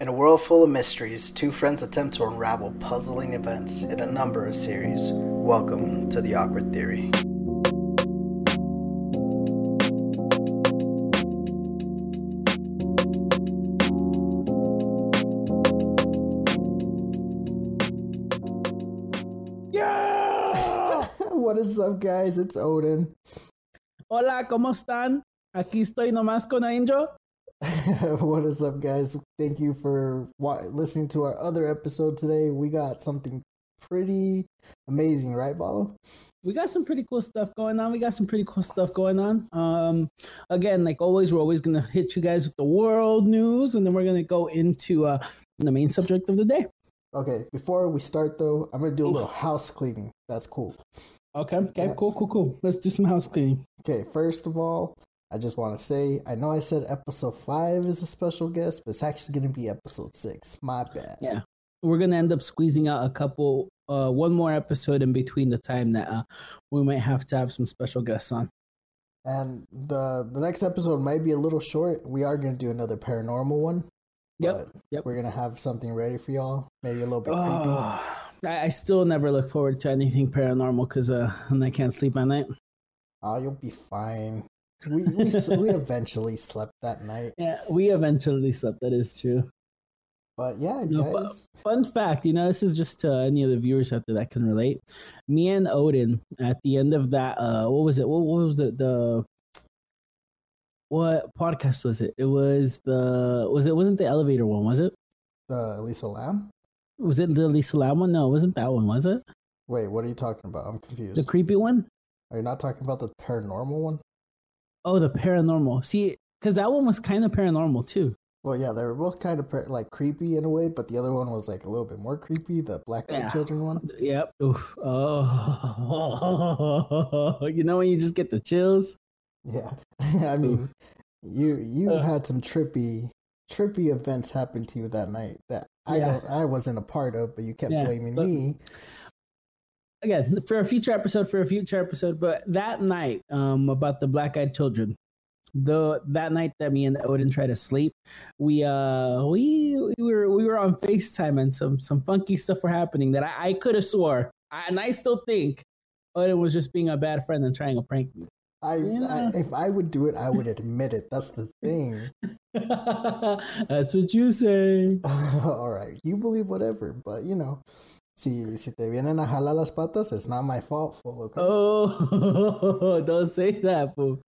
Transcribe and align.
In 0.00 0.08
a 0.08 0.12
world 0.12 0.40
full 0.40 0.64
of 0.64 0.70
mysteries, 0.70 1.30
two 1.30 1.52
friends 1.52 1.82
attempt 1.82 2.14
to 2.14 2.24
unravel 2.24 2.72
puzzling 2.80 3.34
events 3.34 3.82
in 3.82 4.00
a 4.00 4.10
number 4.10 4.46
of 4.46 4.56
series. 4.56 5.10
Welcome 5.12 6.08
to 6.08 6.22
The 6.22 6.36
Awkward 6.36 6.72
Theory. 6.72 7.10
Yeah! 19.70 21.04
what 21.28 21.58
is 21.58 21.78
up, 21.78 22.00
guys? 22.00 22.38
It's 22.38 22.56
Odin. 22.56 23.12
Hola, 24.08 24.48
¿cómo 24.48 24.70
están? 24.70 25.20
Aquí 25.54 25.82
estoy 25.82 26.10
nomás 26.10 26.48
con 26.48 26.64
Angel. 26.64 27.06
what 28.20 28.44
is 28.44 28.62
up, 28.62 28.80
guys? 28.80 29.16
Thank 29.38 29.60
you 29.60 29.74
for 29.74 30.26
wa- 30.38 30.62
listening 30.70 31.08
to 31.08 31.24
our 31.24 31.38
other 31.38 31.66
episode 31.66 32.16
today. 32.16 32.48
We 32.48 32.70
got 32.70 33.02
something 33.02 33.42
pretty 33.86 34.46
amazing, 34.88 35.34
right, 35.34 35.54
Balo? 35.54 35.94
We 36.42 36.54
got 36.54 36.70
some 36.70 36.86
pretty 36.86 37.04
cool 37.06 37.20
stuff 37.20 37.54
going 37.54 37.78
on. 37.78 37.92
We 37.92 37.98
got 37.98 38.14
some 38.14 38.24
pretty 38.24 38.44
cool 38.46 38.62
stuff 38.62 38.94
going 38.94 39.18
on. 39.18 39.46
Um, 39.52 40.08
again, 40.48 40.84
like 40.84 41.02
always, 41.02 41.34
we're 41.34 41.40
always 41.40 41.60
gonna 41.60 41.82
hit 41.82 42.16
you 42.16 42.22
guys 42.22 42.46
with 42.46 42.56
the 42.56 42.64
world 42.64 43.28
news, 43.28 43.74
and 43.74 43.84
then 43.84 43.92
we're 43.92 44.06
gonna 44.06 44.22
go 44.22 44.46
into 44.46 45.04
uh, 45.04 45.18
the 45.58 45.70
main 45.70 45.90
subject 45.90 46.30
of 46.30 46.38
the 46.38 46.46
day. 46.46 46.66
Okay, 47.12 47.44
before 47.52 47.90
we 47.90 48.00
start 48.00 48.38
though, 48.38 48.70
I'm 48.72 48.80
gonna 48.80 48.96
do 48.96 49.06
a 49.06 49.08
little 49.08 49.28
house 49.28 49.70
cleaning. 49.70 50.12
That's 50.30 50.46
cool. 50.46 50.74
Okay. 51.34 51.58
Okay. 51.58 51.86
Yeah. 51.88 51.94
Cool. 51.94 52.12
Cool. 52.12 52.28
Cool. 52.28 52.58
Let's 52.62 52.78
do 52.78 52.88
some 52.88 53.04
house 53.04 53.28
cleaning. 53.28 53.66
Okay, 53.80 54.04
first 54.12 54.46
of 54.46 54.56
all, 54.56 54.94
I 55.32 55.38
just 55.38 55.56
want 55.56 55.76
to 55.76 55.82
say 55.82 56.20
I 56.26 56.34
know 56.34 56.50
I 56.50 56.58
said 56.58 56.84
episode 56.88 57.38
five 57.38 57.84
is 57.84 58.02
a 58.02 58.06
special 58.06 58.48
guest, 58.48 58.82
but 58.84 58.90
it's 58.90 59.02
actually 59.02 59.38
gonna 59.38 59.52
be 59.52 59.68
episode 59.68 60.16
six. 60.16 60.58
My 60.62 60.84
bad. 60.84 61.18
Yeah. 61.20 61.40
We're 61.82 61.98
gonna 61.98 62.16
end 62.16 62.32
up 62.32 62.42
squeezing 62.42 62.88
out 62.88 63.06
a 63.06 63.10
couple, 63.10 63.68
uh, 63.88 64.10
one 64.10 64.32
more 64.32 64.52
episode 64.52 65.02
in 65.02 65.12
between 65.12 65.50
the 65.50 65.58
time 65.58 65.92
that 65.92 66.08
uh, 66.08 66.22
we 66.70 66.82
might 66.82 66.98
have 66.98 67.24
to 67.26 67.38
have 67.38 67.52
some 67.52 67.64
special 67.64 68.02
guests 68.02 68.32
on. 68.32 68.50
And 69.24 69.66
the 69.70 70.28
the 70.30 70.40
next 70.40 70.62
episode 70.62 71.00
might 71.00 71.22
be 71.22 71.32
a 71.32 71.36
little 71.36 71.60
short. 71.60 72.06
We 72.06 72.24
are 72.24 72.36
gonna 72.36 72.56
do 72.56 72.70
another 72.70 72.96
paranormal 72.96 73.58
one. 73.58 73.84
Yep, 74.40 74.54
but 74.54 74.82
yep. 74.90 75.04
We're 75.04 75.16
gonna 75.16 75.30
have 75.30 75.58
something 75.58 75.92
ready 75.92 76.18
for 76.18 76.32
y'all. 76.32 76.68
Maybe 76.82 77.00
a 77.02 77.04
little 77.04 77.20
bit 77.20 77.34
creepy. 77.34 77.46
Oh, 77.46 78.20
I, 78.46 78.62
I 78.62 78.68
still 78.68 79.04
never 79.04 79.30
look 79.30 79.50
forward 79.50 79.78
to 79.80 79.90
anything 79.90 80.30
paranormal 80.30 80.88
because 80.88 81.10
uh, 81.10 81.32
and 81.48 81.62
I 81.62 81.70
can't 81.70 81.94
sleep 81.94 82.16
at 82.16 82.26
night. 82.26 82.46
Oh, 83.22 83.40
you'll 83.40 83.52
be 83.52 83.70
fine. 83.70 84.44
We 84.88 85.04
we 85.16 85.30
we 85.58 85.68
eventually 85.70 86.36
slept 86.36 86.72
that 86.82 87.04
night, 87.04 87.32
Yeah, 87.36 87.58
we 87.70 87.90
eventually 87.90 88.52
slept. 88.52 88.78
That 88.80 88.92
is 88.94 89.20
true. 89.20 89.50
but 90.38 90.56
yeah, 90.58 90.84
No, 90.88 91.12
guys. 91.12 91.46
Fun 91.56 91.84
fact, 91.84 92.24
you 92.24 92.32
know, 92.32 92.46
this 92.46 92.62
is 92.62 92.76
just 92.76 93.00
to 93.00 93.12
any 93.12 93.42
of 93.42 93.50
the 93.50 93.58
viewers 93.58 93.92
out 93.92 94.04
there 94.06 94.16
that 94.16 94.30
can 94.30 94.46
relate. 94.46 94.80
Me 95.28 95.48
and 95.48 95.68
Odin 95.68 96.20
at 96.38 96.62
the 96.62 96.78
end 96.78 96.94
of 96.94 97.10
that, 97.10 97.36
uh, 97.38 97.68
what 97.68 97.84
was 97.84 97.98
it? 97.98 98.08
What, 98.08 98.20
what 98.20 98.46
was 98.46 98.60
it? 98.60 98.78
The 98.78 99.24
what 100.88 101.30
podcast 101.38 101.84
was 101.84 102.00
it? 102.00 102.14
It 102.16 102.24
was 102.24 102.80
the 102.84 103.46
was 103.50 103.66
it 103.66 103.76
wasn't 103.76 103.98
the 103.98 104.06
elevator 104.06 104.46
one, 104.46 104.64
was 104.64 104.80
it? 104.80 104.94
The 105.48 105.76
Elisa 105.78 106.08
Lam. 106.08 106.50
Was 106.98 107.18
it 107.18 107.34
the 107.34 107.48
Lisa 107.48 107.76
Lam 107.78 108.00
one? 108.00 108.12
No, 108.12 108.28
it 108.28 108.30
wasn't 108.30 108.54
that 108.56 108.72
one, 108.72 108.86
was 108.86 109.06
it? 109.06 109.22
Wait, 109.68 109.88
what 109.88 110.04
are 110.04 110.08
you 110.08 110.14
talking 110.14 110.48
about? 110.50 110.66
I'm 110.66 110.78
confused. 110.78 111.16
The 111.16 111.24
creepy 111.24 111.56
one? 111.56 111.86
Are 112.30 112.36
you 112.38 112.42
not 112.42 112.60
talking 112.60 112.82
about 112.84 112.98
the 113.00 113.10
paranormal 113.22 113.80
one? 113.80 114.00
Oh, 114.84 114.98
the 114.98 115.10
paranormal. 115.10 115.84
See, 115.84 116.16
because 116.40 116.54
that 116.56 116.72
one 116.72 116.86
was 116.86 116.98
kind 117.00 117.24
of 117.24 117.32
paranormal 117.32 117.86
too. 117.86 118.14
Well, 118.42 118.56
yeah, 118.58 118.72
they 118.72 118.82
were 118.84 118.94
both 118.94 119.20
kind 119.20 119.38
of 119.38 119.52
like 119.68 119.90
creepy 119.90 120.36
in 120.36 120.46
a 120.46 120.48
way, 120.48 120.70
but 120.74 120.88
the 120.88 120.96
other 120.96 121.12
one 121.12 121.30
was 121.30 121.46
like 121.46 121.64
a 121.64 121.68
little 121.68 121.84
bit 121.84 121.98
more 121.98 122.16
creepy. 122.16 122.62
The 122.62 122.80
Black 122.86 123.04
Yeah. 123.10 123.28
Children 123.28 123.60
one. 123.60 123.80
Yep. 124.00 124.32
Oof. 124.42 124.74
Oh, 126.10 127.46
you 127.52 127.64
know 127.64 127.78
when 127.78 127.88
you 127.88 127.98
just 127.98 128.14
get 128.14 128.30
the 128.30 128.40
chills. 128.40 128.96
Yeah, 129.44 129.70
I 130.26 130.36
mean, 130.38 130.70
you 131.22 131.56
you 131.56 131.92
Uh. 131.92 132.02
had 132.02 132.24
some 132.26 132.40
trippy 132.40 133.10
trippy 133.50 133.90
events 133.94 134.30
happen 134.30 134.64
to 134.64 134.78
you 134.78 134.88
that 134.88 135.10
night 135.10 135.36
that 135.48 135.66
I 135.86 135.96
Yeah. 135.96 136.12
don't 136.12 136.24
I 136.30 136.44
wasn't 136.46 136.78
a 136.78 136.82
part 136.82 137.14
of, 137.14 137.34
but 137.34 137.44
you 137.44 137.52
kept 137.54 137.72
Yeah, 137.72 137.84
blaming 137.84 138.14
but- 138.14 138.26
me. 138.26 138.56
Again, 140.02 140.40
for 140.48 140.58
a 140.58 140.64
future 140.64 140.92
episode, 140.92 141.30
for 141.30 141.40
a 141.40 141.46
future 141.46 141.80
episode. 141.80 142.18
But 142.18 142.42
that 142.46 142.80
night, 142.80 143.20
um, 143.30 143.68
about 143.68 144.00
the 144.00 144.08
black-eyed 144.08 144.54
children, 144.54 144.96
the 145.54 146.00
that 146.08 146.32
night 146.32 146.52
that 146.58 146.72
me 146.72 146.84
and 146.84 146.96
Odin 147.04 147.30
tried 147.30 147.48
to 147.48 147.56
sleep, 147.56 147.92
we 148.38 148.64
uh 148.64 149.24
we 149.24 149.76
we 149.98 150.04
were 150.04 150.30
we 150.30 150.44
were 150.44 150.58
on 150.58 150.74
Facetime 150.74 151.40
and 151.40 151.54
some 151.54 151.78
some 151.78 152.00
funky 152.02 152.36
stuff 152.36 152.62
were 152.62 152.70
happening 152.70 153.12
that 153.12 153.24
I, 153.24 153.48
I 153.48 153.52
could 153.54 153.74
have 153.74 153.84
swore, 153.84 154.30
I, 154.50 154.64
and 154.68 154.78
I 154.78 154.90
still 154.92 155.22
think 155.26 155.62
Odin 156.14 156.38
was 156.38 156.52
just 156.52 156.72
being 156.72 156.88
a 156.88 156.96
bad 156.96 157.26
friend 157.26 157.44
and 157.44 157.54
trying 157.54 157.76
to 157.76 157.82
prank 157.82 158.14
me. 158.14 158.26
I, 158.62 158.76
Yeah. 158.76 159.30
I 159.34 159.38
if 159.38 159.52
I 159.52 159.70
would 159.70 159.90
do 159.90 160.06
it, 160.06 160.16
I 160.16 160.28
would 160.30 160.46
admit 160.46 160.92
it. 160.92 161.04
That's 161.10 161.30
the 161.32 161.48
thing. 161.62 162.10
That's 163.68 163.94
what 163.94 164.12
you 164.12 164.32
say. 164.32 165.00
All 165.44 165.70
right, 165.70 165.98
you 166.04 166.16
believe 166.16 166.46
whatever, 166.46 166.92
but 166.92 167.22
you 167.24 167.34
know, 167.34 167.62
si 168.20 168.56
si 168.56 168.70
te 168.72 168.88
vienen 168.90 169.18
a 169.20 169.26
jalar 169.26 169.54
las 169.54 169.70
patas, 169.72 170.12
it's 170.12 170.28
not 170.28 170.42
my 170.42 170.60
fault. 170.60 171.00
Fool, 171.02 171.22
okay? 171.24 171.40
Oh, 171.40 173.02
don't 173.06 173.26
say 173.26 173.52
that, 173.62 173.94
fool. 173.94 174.20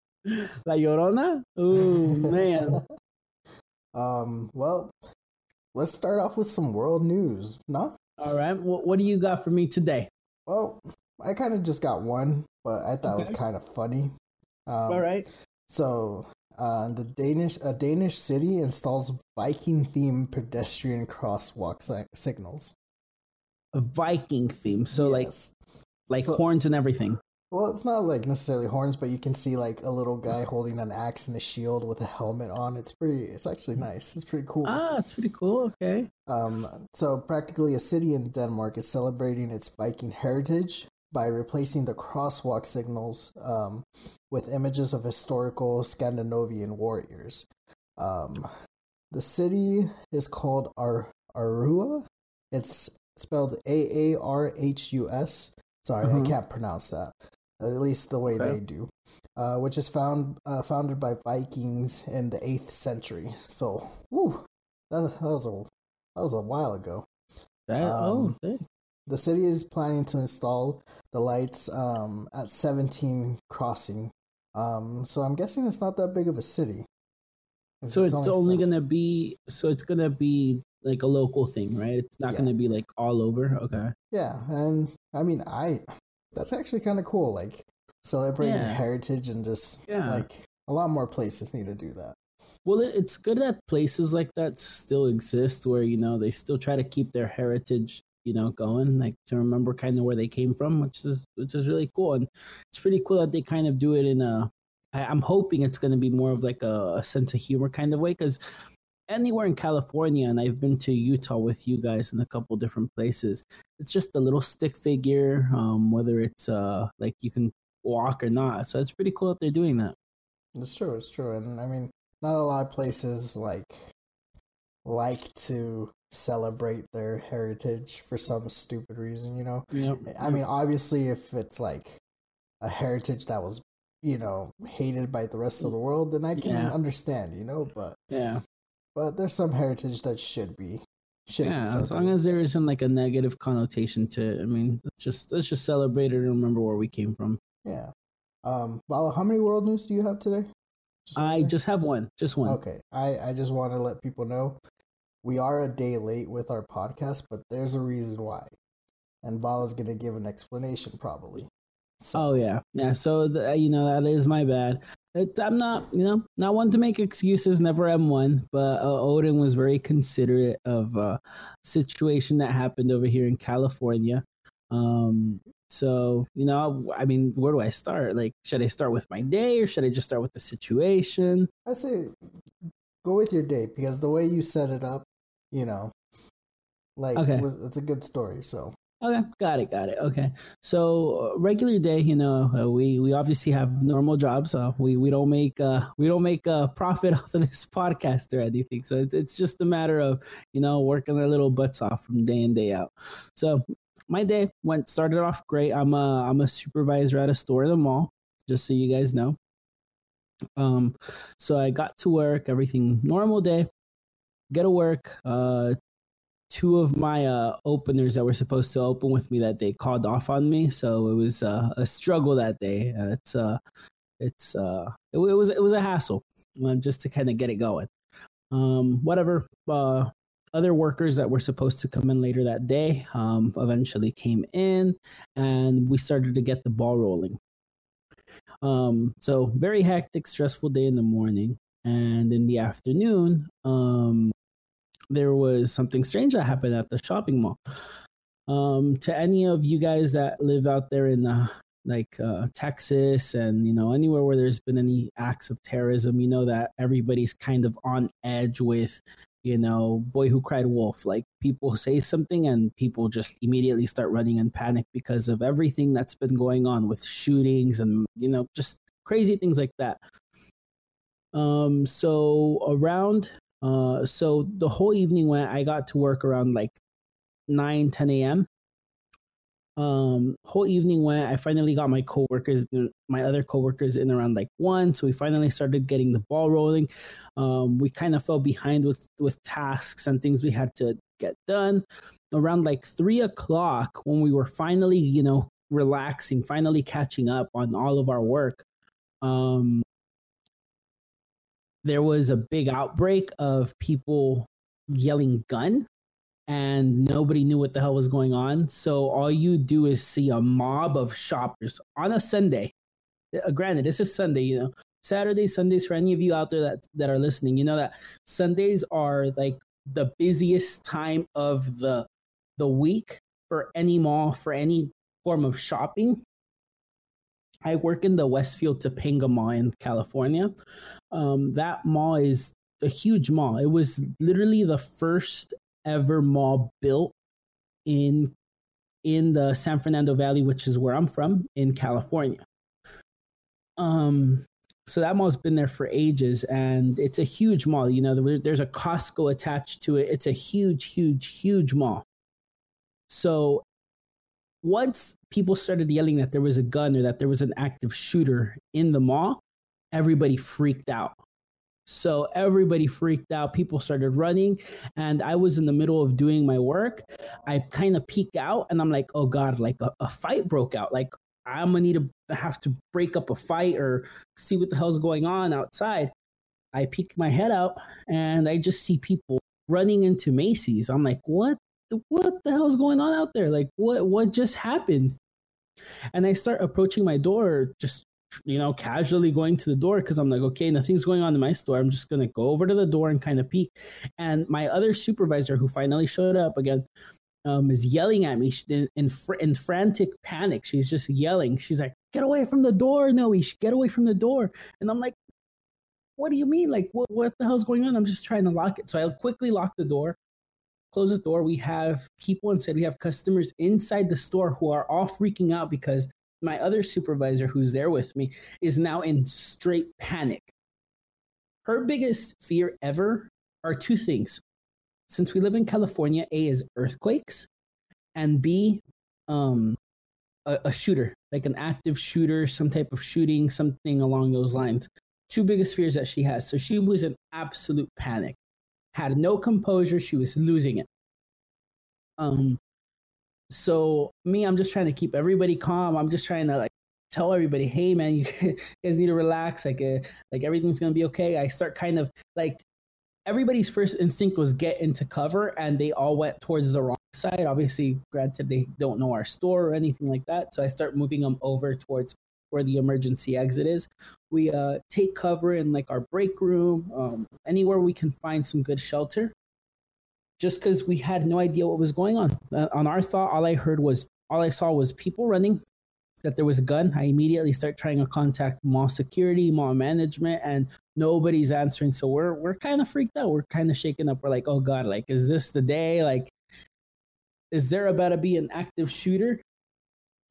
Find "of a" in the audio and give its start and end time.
76.29-76.43, 170.65-171.21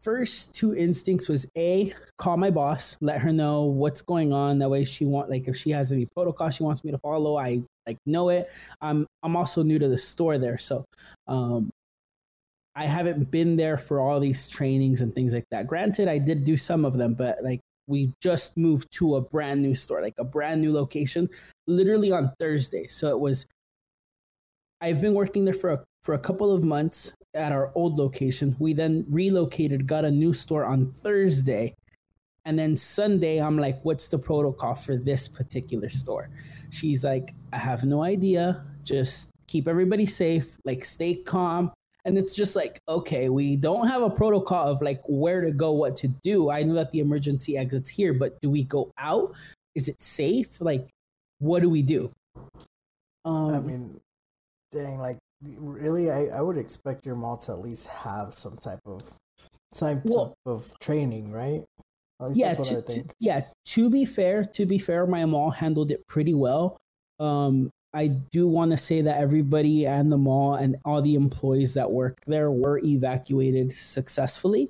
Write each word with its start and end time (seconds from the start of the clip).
First 0.02 0.56
two 0.56 0.76
instincts 0.76 1.30
was 1.30 1.48
a 1.56 1.94
call 2.18 2.36
my 2.36 2.50
boss, 2.50 2.98
let 3.02 3.22
her 3.22 3.32
know 3.32 3.66
what's 3.66 4.02
going 4.02 4.34
on. 4.34 4.58
That 4.60 4.70
way 4.70 4.84
she 4.84 5.06
want 5.06 5.30
like 5.30 5.48
if 5.48 5.56
she 5.56 5.70
has 5.72 5.92
any 5.92 6.08
protocol 6.16 6.50
she 6.50 6.64
wants 6.64 6.84
me 6.84 6.92
to 6.92 6.98
follow, 6.98 7.38
I 7.38 7.62
like 7.86 7.98
know 8.08 8.30
it. 8.30 8.50
I'm 8.82 9.06
I'm 9.22 9.36
also 9.36 9.62
new 9.62 9.78
to 9.78 9.88
the 9.88 9.98
store 9.98 10.40
there, 10.40 10.58
so 10.58 10.84
um, 11.28 11.70
I 12.76 12.86
haven't 12.86 13.30
been 13.30 13.58
there 13.58 13.78
for 13.78 14.00
all 14.00 14.20
these 14.20 14.50
trainings 14.50 15.02
and 15.02 15.14
things 15.14 15.34
like 15.34 15.46
that. 15.52 15.68
Granted, 15.68 16.08
I 16.08 16.18
did 16.18 16.46
do 16.46 16.58
some 16.58 16.84
of 16.86 16.94
them, 16.98 17.14
but 17.14 17.44
like 17.44 17.60
we 17.88 18.12
just 18.24 18.58
moved 18.58 18.88
to 18.94 19.18
a 19.18 19.22
brand 19.22 19.62
new 19.62 19.76
store, 19.76 20.02
like 20.02 20.16
a 20.18 20.24
brand 20.24 20.62
new 20.62 20.74
location, 20.74 21.30
literally 21.68 22.12
on 22.12 22.32
Thursday. 22.40 22.88
So 22.88 23.10
it 23.10 23.20
was. 23.20 23.46
I've 24.84 25.00
been 25.00 25.14
working 25.14 25.46
there 25.46 25.54
for 25.54 25.70
a 25.70 25.84
for 26.04 26.14
a 26.16 26.20
couple 26.20 26.52
of 26.52 26.64
months 26.64 27.14
at 27.34 27.52
our 27.52 27.72
old 27.76 27.98
location. 27.98 28.56
We 28.60 28.74
then 28.74 29.06
relocated, 29.10 29.88
got 29.88 30.06
a 30.06 30.12
new 30.12 30.34
store 30.34 30.66
on 30.66 30.88
Thursday. 30.88 31.74
And 32.46 32.58
then 32.58 32.76
Sunday, 32.76 33.40
I'm 33.40 33.58
like, 33.58 33.80
what's 33.84 34.08
the 34.08 34.18
protocol 34.18 34.74
for 34.74 34.96
this 34.96 35.28
particular 35.28 35.90
store? 35.90 36.30
She's 36.72 37.06
like, 37.06 37.36
I 37.54 37.58
have 37.58 37.84
no 37.84 38.04
idea. 38.04 38.66
Just 38.84 39.32
keep 39.48 39.68
everybody 39.68 40.06
safe, 40.06 40.58
like 40.66 40.84
stay 40.84 41.16
calm. 41.16 41.72
And 42.04 42.18
it's 42.18 42.34
just 42.36 42.56
like, 42.56 42.80
okay, 42.90 43.30
we 43.30 43.56
don't 43.56 43.88
have 43.88 44.02
a 44.02 44.10
protocol 44.10 44.68
of 44.68 44.82
like 44.82 45.02
where 45.08 45.42
to 45.42 45.52
go, 45.52 45.72
what 45.72 45.96
to 45.98 46.08
do. 46.24 46.50
I 46.50 46.64
know 46.64 46.74
that 46.74 46.92
the 46.92 47.00
emergency 47.00 47.58
exit's 47.58 47.90
here, 47.90 48.14
but 48.14 48.42
do 48.42 48.50
we 48.50 48.64
go 48.64 48.92
out? 48.98 49.36
Is 49.76 49.88
it 49.88 50.02
safe? 50.02 50.60
Like, 50.60 50.90
what 51.38 51.62
do 51.62 51.70
we 51.70 51.84
do? 51.84 52.12
Um, 53.24 53.54
I 53.54 53.60
mean, 53.60 54.00
dang, 54.72 54.98
like 54.98 55.20
really, 55.44 56.10
I, 56.10 56.38
I 56.38 56.42
would 56.42 56.58
expect 56.58 57.06
your 57.06 57.16
mall 57.16 57.38
to 57.38 57.52
at 57.54 57.60
least 57.60 57.90
have 57.90 58.34
some 58.34 58.58
type 58.58 58.80
of 58.86 59.02
type 59.78 60.02
well, 60.06 60.36
of 60.46 60.72
training, 60.80 61.32
right? 61.32 61.64
yeah, 62.34 62.54
to, 62.54 62.82
to, 62.82 63.04
yeah. 63.20 63.42
To 63.66 63.90
be 63.90 64.06
fair, 64.06 64.44
to 64.44 64.66
be 64.66 64.78
fair, 64.78 65.08
my 65.08 65.26
mall 65.26 65.50
handled 65.50 65.92
it 65.92 66.06
pretty 66.08 66.34
well. 66.34 66.78
Um, 67.20 67.72
I 67.94 68.08
do 68.08 68.48
want 68.48 68.72
to 68.72 68.78
say 68.78 69.02
that 69.02 69.18
everybody 69.18 69.86
and 69.86 70.12
the 70.12 70.18
mall 70.18 70.56
and 70.56 70.78
all 70.86 71.02
the 71.02 71.16
employees 71.16 71.74
that 71.74 71.92
work 71.92 72.18
there 72.26 72.50
were 72.50 72.80
evacuated 72.84 73.72
successfully. 73.74 74.70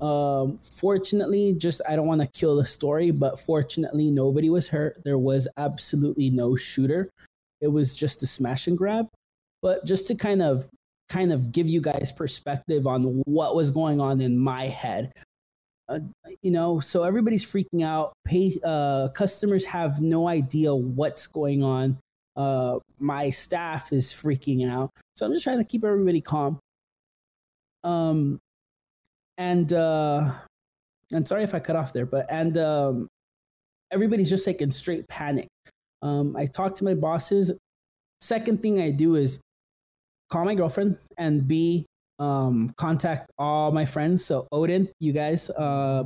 Um, 0.00 0.58
fortunately, 0.58 1.54
just 1.54 1.80
I 1.88 1.94
don't 1.94 2.06
want 2.06 2.22
to 2.22 2.26
kill 2.26 2.56
the 2.56 2.66
story, 2.66 3.12
but 3.12 3.38
fortunately, 3.38 4.10
nobody 4.10 4.50
was 4.50 4.70
hurt. 4.70 5.02
There 5.04 5.18
was 5.18 5.46
absolutely 5.56 6.30
no 6.30 6.56
shooter. 6.56 7.08
It 7.60 7.68
was 7.68 7.94
just 7.94 8.22
a 8.22 8.26
smash 8.26 8.66
and 8.66 8.76
grab. 8.76 9.06
But 9.66 9.84
just 9.84 10.06
to 10.06 10.14
kind 10.14 10.42
of 10.42 10.70
kind 11.08 11.32
of 11.32 11.50
give 11.50 11.68
you 11.68 11.80
guys 11.80 12.12
perspective 12.12 12.86
on 12.86 13.02
what 13.26 13.56
was 13.56 13.72
going 13.72 14.00
on 14.00 14.20
in 14.20 14.38
my 14.38 14.66
head. 14.66 15.10
Uh, 15.88 15.98
you 16.40 16.52
know, 16.52 16.78
so 16.78 17.02
everybody's 17.02 17.44
freaking 17.44 17.84
out. 17.84 18.12
Pay 18.24 18.52
uh, 18.62 19.08
customers 19.08 19.64
have 19.64 20.00
no 20.00 20.28
idea 20.28 20.72
what's 20.72 21.26
going 21.26 21.64
on. 21.64 21.98
Uh, 22.36 22.78
my 23.00 23.28
staff 23.30 23.92
is 23.92 24.12
freaking 24.12 24.70
out. 24.70 24.92
So 25.16 25.26
I'm 25.26 25.32
just 25.32 25.42
trying 25.42 25.58
to 25.58 25.64
keep 25.64 25.82
everybody 25.82 26.20
calm. 26.20 26.60
Um, 27.82 28.38
and 29.36 29.72
uh, 29.72 30.32
and 31.10 31.26
sorry 31.26 31.42
if 31.42 31.56
I 31.56 31.58
cut 31.58 31.74
off 31.74 31.92
there, 31.92 32.06
but 32.06 32.26
and 32.30 32.56
um, 32.56 33.08
everybody's 33.90 34.30
just 34.30 34.46
like 34.46 34.60
in 34.60 34.70
straight 34.70 35.08
panic. 35.08 35.48
Um, 36.02 36.36
I 36.36 36.46
talk 36.46 36.76
to 36.76 36.84
my 36.84 36.94
bosses. 36.94 37.50
Second 38.20 38.62
thing 38.62 38.80
I 38.80 38.90
do 38.90 39.16
is 39.16 39.40
call 40.30 40.44
my 40.44 40.54
girlfriend 40.54 40.98
and 41.18 41.46
B 41.46 41.86
um 42.18 42.72
contact 42.78 43.30
all 43.38 43.72
my 43.72 43.84
friends. 43.84 44.24
So 44.24 44.46
Odin, 44.50 44.88
you 45.00 45.12
guys, 45.12 45.50
uh 45.50 46.04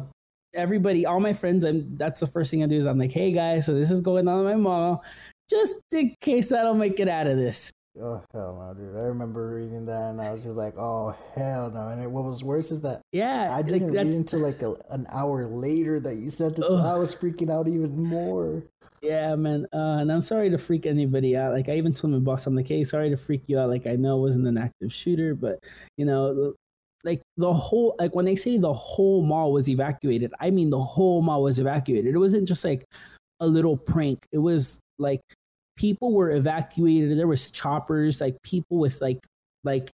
everybody, 0.55 1.07
all 1.07 1.21
my 1.21 1.33
friends, 1.33 1.65
and 1.65 1.99
that's 1.99 2.21
the 2.21 2.27
first 2.27 2.51
thing 2.51 2.63
I 2.63 2.67
do 2.67 2.77
is 2.77 2.87
I'm 2.87 2.99
like, 2.99 3.13
hey 3.13 3.33
guys, 3.33 3.67
so 3.67 3.75
this 3.75 3.91
is 3.91 4.01
going 4.01 4.27
on 4.27 4.41
in 4.41 4.45
my 4.45 4.57
mall. 4.57 5.05
Just 5.49 5.77
in 5.93 6.15
case 6.21 6.53
I 6.53 6.63
don't 6.63 6.79
make 6.79 6.99
it 7.01 7.09
out 7.09 7.27
of 7.27 7.37
this. 7.37 7.73
Oh 7.99 8.23
hell 8.33 8.57
no, 8.57 8.73
dude! 8.81 8.97
I 8.97 9.07
remember 9.07 9.57
reading 9.57 9.85
that, 9.87 10.11
and 10.11 10.21
I 10.21 10.31
was 10.31 10.45
just 10.45 10.57
like, 10.57 10.75
"Oh 10.79 11.13
hell 11.35 11.71
no!" 11.71 11.89
And 11.89 12.01
it, 12.01 12.09
what 12.09 12.23
was 12.23 12.45
worse 12.45 12.71
is 12.71 12.83
that 12.83 13.03
yeah, 13.11 13.49
I 13.51 13.63
didn't 13.63 13.89
like 13.89 14.05
read 14.05 14.15
until 14.15 14.39
like 14.39 14.63
a, 14.63 14.77
an 14.91 15.07
hour 15.13 15.47
later 15.47 15.99
that 15.99 16.15
you 16.15 16.31
sent 16.31 16.59
it. 16.61 16.65
So 16.69 16.79
I 16.79 16.97
was 16.97 17.17
freaking 17.17 17.51
out 17.51 17.67
even 17.67 18.01
more. 18.05 18.63
Yeah, 19.03 19.35
man. 19.35 19.67
Uh, 19.73 19.99
and 20.01 20.13
I'm 20.13 20.21
sorry 20.21 20.51
to 20.51 20.59
freak 20.59 20.87
anybody 20.87 21.37
out. 21.37 21.53
Like 21.53 21.69
I 21.69 21.73
even 21.73 21.93
told 21.93 22.13
my 22.13 22.21
boss, 22.21 22.47
I'm 22.47 22.55
like, 22.55 22.69
"Hey, 22.69 22.85
sorry 22.85 23.11
to 23.11 23.17
freak 23.17 23.49
you 23.49 23.59
out. 23.59 23.69
Like 23.69 23.89
I 23.89 23.97
know 23.97 24.19
it 24.19 24.23
wasn't 24.23 24.47
an 24.47 24.57
active 24.57 24.93
shooter, 24.93 25.35
but 25.35 25.59
you 25.97 26.05
know, 26.05 26.55
like 27.03 27.21
the 27.39 27.53
whole 27.53 27.97
like 27.99 28.15
when 28.15 28.25
they 28.25 28.37
say 28.37 28.57
the 28.57 28.73
whole 28.73 29.25
mall 29.25 29.53
was 29.53 29.69
evacuated, 29.69 30.33
I 30.39 30.53
mean 30.53 30.71
the 30.71 30.81
whole 30.81 31.23
mall 31.23 31.43
was 31.43 31.59
evacuated. 31.59 32.15
It 32.15 32.19
wasn't 32.19 32.47
just 32.47 32.65
like 32.65 32.85
a 33.41 33.49
little 33.49 33.77
prank. 33.77 34.27
It 34.31 34.39
was 34.39 34.81
like 34.99 35.23
people 35.81 36.13
were 36.13 36.31
evacuated. 36.31 37.19
There 37.19 37.27
was 37.27 37.51
choppers, 37.51 38.21
like 38.21 38.37
people 38.43 38.79
with 38.79 39.01
like 39.01 39.27
like 39.65 39.91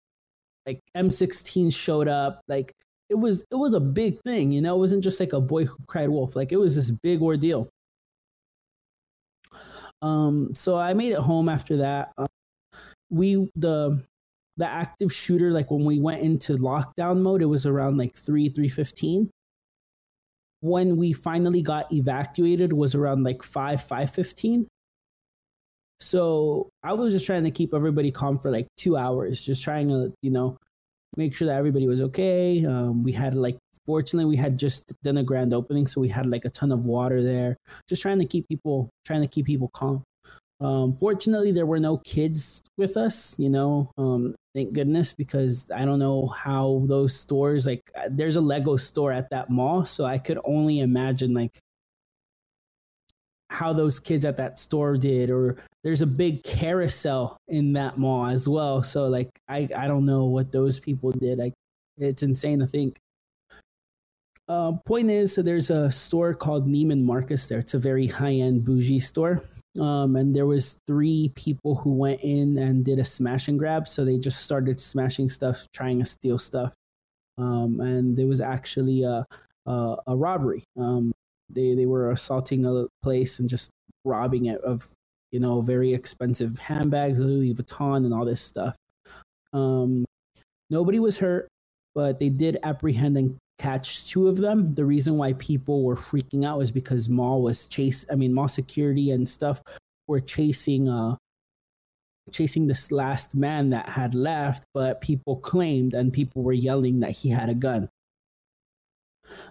like 0.66 0.80
M16 0.98 1.72
showed 1.74 2.08
up. 2.08 2.42
Like 2.48 2.74
it 3.10 3.16
was 3.16 3.44
it 3.52 3.56
was 3.56 3.76
a 3.76 3.80
big 3.80 4.20
thing, 4.24 4.52
you 4.52 4.62
know. 4.62 4.76
It 4.76 4.80
wasn't 4.80 5.04
just 5.04 5.20
like 5.20 5.34
a 5.34 5.40
boy 5.42 5.66
who 5.66 5.78
cried 5.86 6.10
wolf. 6.10 6.36
Like 6.36 6.52
it 6.52 6.58
was 6.58 6.76
this 6.76 6.90
big 6.90 7.22
ordeal. 7.22 7.70
Um, 10.02 10.56
so 10.56 10.78
I 10.78 10.94
made 10.94 11.14
it 11.14 11.20
home 11.20 11.50
after 11.50 11.78
that. 11.78 12.12
Um, 12.18 12.28
we 13.12 13.48
the 13.56 14.04
the 14.58 14.68
active 14.68 15.14
shooter 15.14 15.52
like 15.52 15.70
when 15.70 15.86
we 15.86 16.00
went 16.00 16.22
into 16.22 16.54
lockdown 16.56 17.22
mode, 17.22 17.44
it 17.44 17.46
was 17.46 17.68
around 17.68 17.98
like 17.98 18.16
three 18.16 18.50
three 18.50 18.70
fifteen. 18.70 19.30
When 20.62 20.98
we 20.98 21.14
finally 21.14 21.62
got 21.62 21.94
evacuated, 21.94 22.74
was 22.74 22.96
around 22.96 23.24
like 23.24 23.44
five 23.44 23.84
five 23.84 24.10
fifteen. 24.10 24.68
So 26.00 26.70
I 26.84 26.94
was 26.94 27.14
just 27.14 27.26
trying 27.26 27.46
to 27.46 27.52
keep 27.52 27.74
everybody 27.74 28.12
calm 28.12 28.40
for 28.40 28.52
like 28.52 28.68
two 28.78 28.98
hours, 28.98 29.46
just 29.46 29.64
trying 29.64 29.90
to, 29.90 30.14
you 30.22 30.32
know, 30.32 30.58
make 31.18 31.34
sure 31.34 31.48
that 31.48 31.58
everybody 31.58 31.88
was 31.88 32.02
okay. 32.02 32.66
Um, 32.66 33.04
we 33.04 33.14
had 33.14 33.36
like, 33.36 33.58
fortunately, 33.86 34.30
we 34.30 34.36
had 34.36 34.58
just 34.58 34.94
done 35.04 35.18
a 35.18 35.24
grand 35.24 35.54
opening, 35.54 35.88
so 35.88 36.02
we 36.02 36.10
had 36.10 36.26
like 36.26 36.44
a 36.44 36.50
ton 36.50 36.72
of 36.72 36.86
water 36.86 37.24
there. 37.24 37.56
Just 37.88 38.02
trying 38.02 38.20
to 38.20 38.26
keep 38.26 38.48
people, 38.48 38.90
trying 39.06 39.22
to 39.22 39.28
keep 39.28 39.46
people 39.46 39.70
calm. 39.74 40.04
Um, 40.62 40.96
fortunately, 40.98 41.52
there 41.52 41.66
were 41.66 41.80
no 41.80 41.98
kids 41.98 42.64
with 42.78 42.98
us, 42.98 43.38
you 43.38 43.50
know. 43.50 43.92
Um, 43.98 44.36
thank 44.54 44.74
goodness, 44.74 45.14
because 45.14 45.70
I 45.70 45.86
don't 45.86 46.00
know 46.00 46.28
how 46.28 46.84
those 46.86 47.16
stores 47.16 47.68
like. 47.68 47.92
There's 48.10 48.38
a 48.38 48.42
Lego 48.42 48.78
store 48.78 49.12
at 49.12 49.30
that 49.32 49.50
mall, 49.50 49.86
so 49.86 50.06
I 50.06 50.18
could 50.18 50.40
only 50.46 50.80
imagine 50.80 51.34
like 51.34 51.60
how 53.50 53.74
those 53.74 54.00
kids 54.00 54.26
at 54.26 54.38
that 54.38 54.58
store 54.58 54.98
did 54.98 55.30
or 55.30 55.58
there's 55.84 56.02
a 56.02 56.08
big 56.08 56.44
carousel 56.44 57.38
in 57.48 57.74
that 57.74 57.98
mall 57.98 58.26
as 58.26 58.50
well. 58.50 58.82
So 58.82 59.08
like 59.08 59.30
i 59.48 59.68
i 59.76 59.88
don't 59.88 60.06
know 60.06 60.26
what 60.26 60.52
those 60.52 60.80
people 60.80 61.12
did. 61.12 61.38
Like 61.38 61.54
it's 61.98 62.24
insane 62.24 62.60
to 62.60 62.68
think. 62.68 62.98
Uh, 64.48 64.74
point 64.86 65.10
is 65.10 65.34
so 65.34 65.42
there's 65.42 65.72
a 65.72 65.90
store 65.90 66.34
called 66.34 66.68
neiman 66.68 67.04
marcus 67.04 67.48
there. 67.48 67.60
It's 67.60 67.74
a 67.74 67.80
very 67.80 68.08
high-end 68.08 68.64
bougie 68.64 69.00
store. 69.00 69.42
Um, 69.80 70.16
and 70.16 70.36
there 70.36 70.46
was 70.46 70.80
three 70.88 71.32
people 71.36 71.76
who 71.76 71.94
went 71.94 72.22
in 72.22 72.58
and 72.58 72.86
did 72.86 73.00
a 73.00 73.04
smash 73.04 73.48
and 73.48 73.58
grab. 73.60 73.88
So 73.88 74.06
they 74.06 74.18
just 74.18 74.44
started 74.44 74.80
smashing 74.80 75.30
stuff, 75.30 75.68
trying 75.74 76.00
to 76.00 76.06
steal 76.06 76.38
stuff, 76.38 76.74
um, 77.38 77.80
and 77.80 78.16
there 78.16 78.28
was 78.28 78.40
actually 78.40 79.04
a 79.04 79.26
a, 79.66 79.96
a 80.08 80.16
robbery. 80.16 80.64
Um, 80.78 81.12
they 81.50 81.76
they 81.76 81.86
were 81.86 82.12
assaulting 82.12 82.66
a 82.66 82.88
place 83.04 83.40
and 83.40 83.50
just 83.50 83.72
robbing 84.04 84.46
it 84.46 84.62
of 84.62 84.90
you 85.32 85.40
know 85.40 85.62
very 85.62 85.94
expensive 85.94 86.60
handbags, 86.60 87.20
Louis 87.20 87.54
Vuitton, 87.54 88.06
and 88.06 88.14
all 88.14 88.26
this 88.26 88.42
stuff. 88.42 88.76
Um, 89.54 90.06
nobody 90.70 91.00
was 91.00 91.20
hurt, 91.20 91.48
but 91.94 92.20
they 92.20 92.30
did 92.30 92.58
apprehend 92.64 93.18
and 93.18 93.38
catch 93.58 94.10
two 94.10 94.28
of 94.28 94.38
them. 94.38 94.76
The 94.76 94.86
reason 94.86 95.18
why 95.18 95.34
people 95.34 95.84
were 95.84 95.96
freaking 95.96 96.46
out 96.46 96.58
was 96.58 96.72
because 96.72 97.10
mall 97.10 97.42
was 97.42 97.68
chase. 97.68 98.06
I 98.12 98.16
mean, 98.16 98.34
mall 98.34 98.48
security 98.48 99.12
and 99.12 99.30
stuff 99.30 99.62
were 100.08 100.20
chasing 100.20 100.90
uh 100.90 101.16
chasing 102.32 102.68
this 102.68 102.92
last 102.92 103.36
man 103.36 103.70
that 103.70 103.90
had 103.90 104.16
left, 104.16 104.66
but 104.74 105.02
people 105.02 105.38
claimed 105.38 105.94
and 105.94 106.12
people 106.12 106.42
were 106.42 106.54
yelling 106.54 107.00
that 107.00 107.12
he 107.12 107.30
had 107.30 107.50
a 107.50 107.54
gun. 107.54 107.90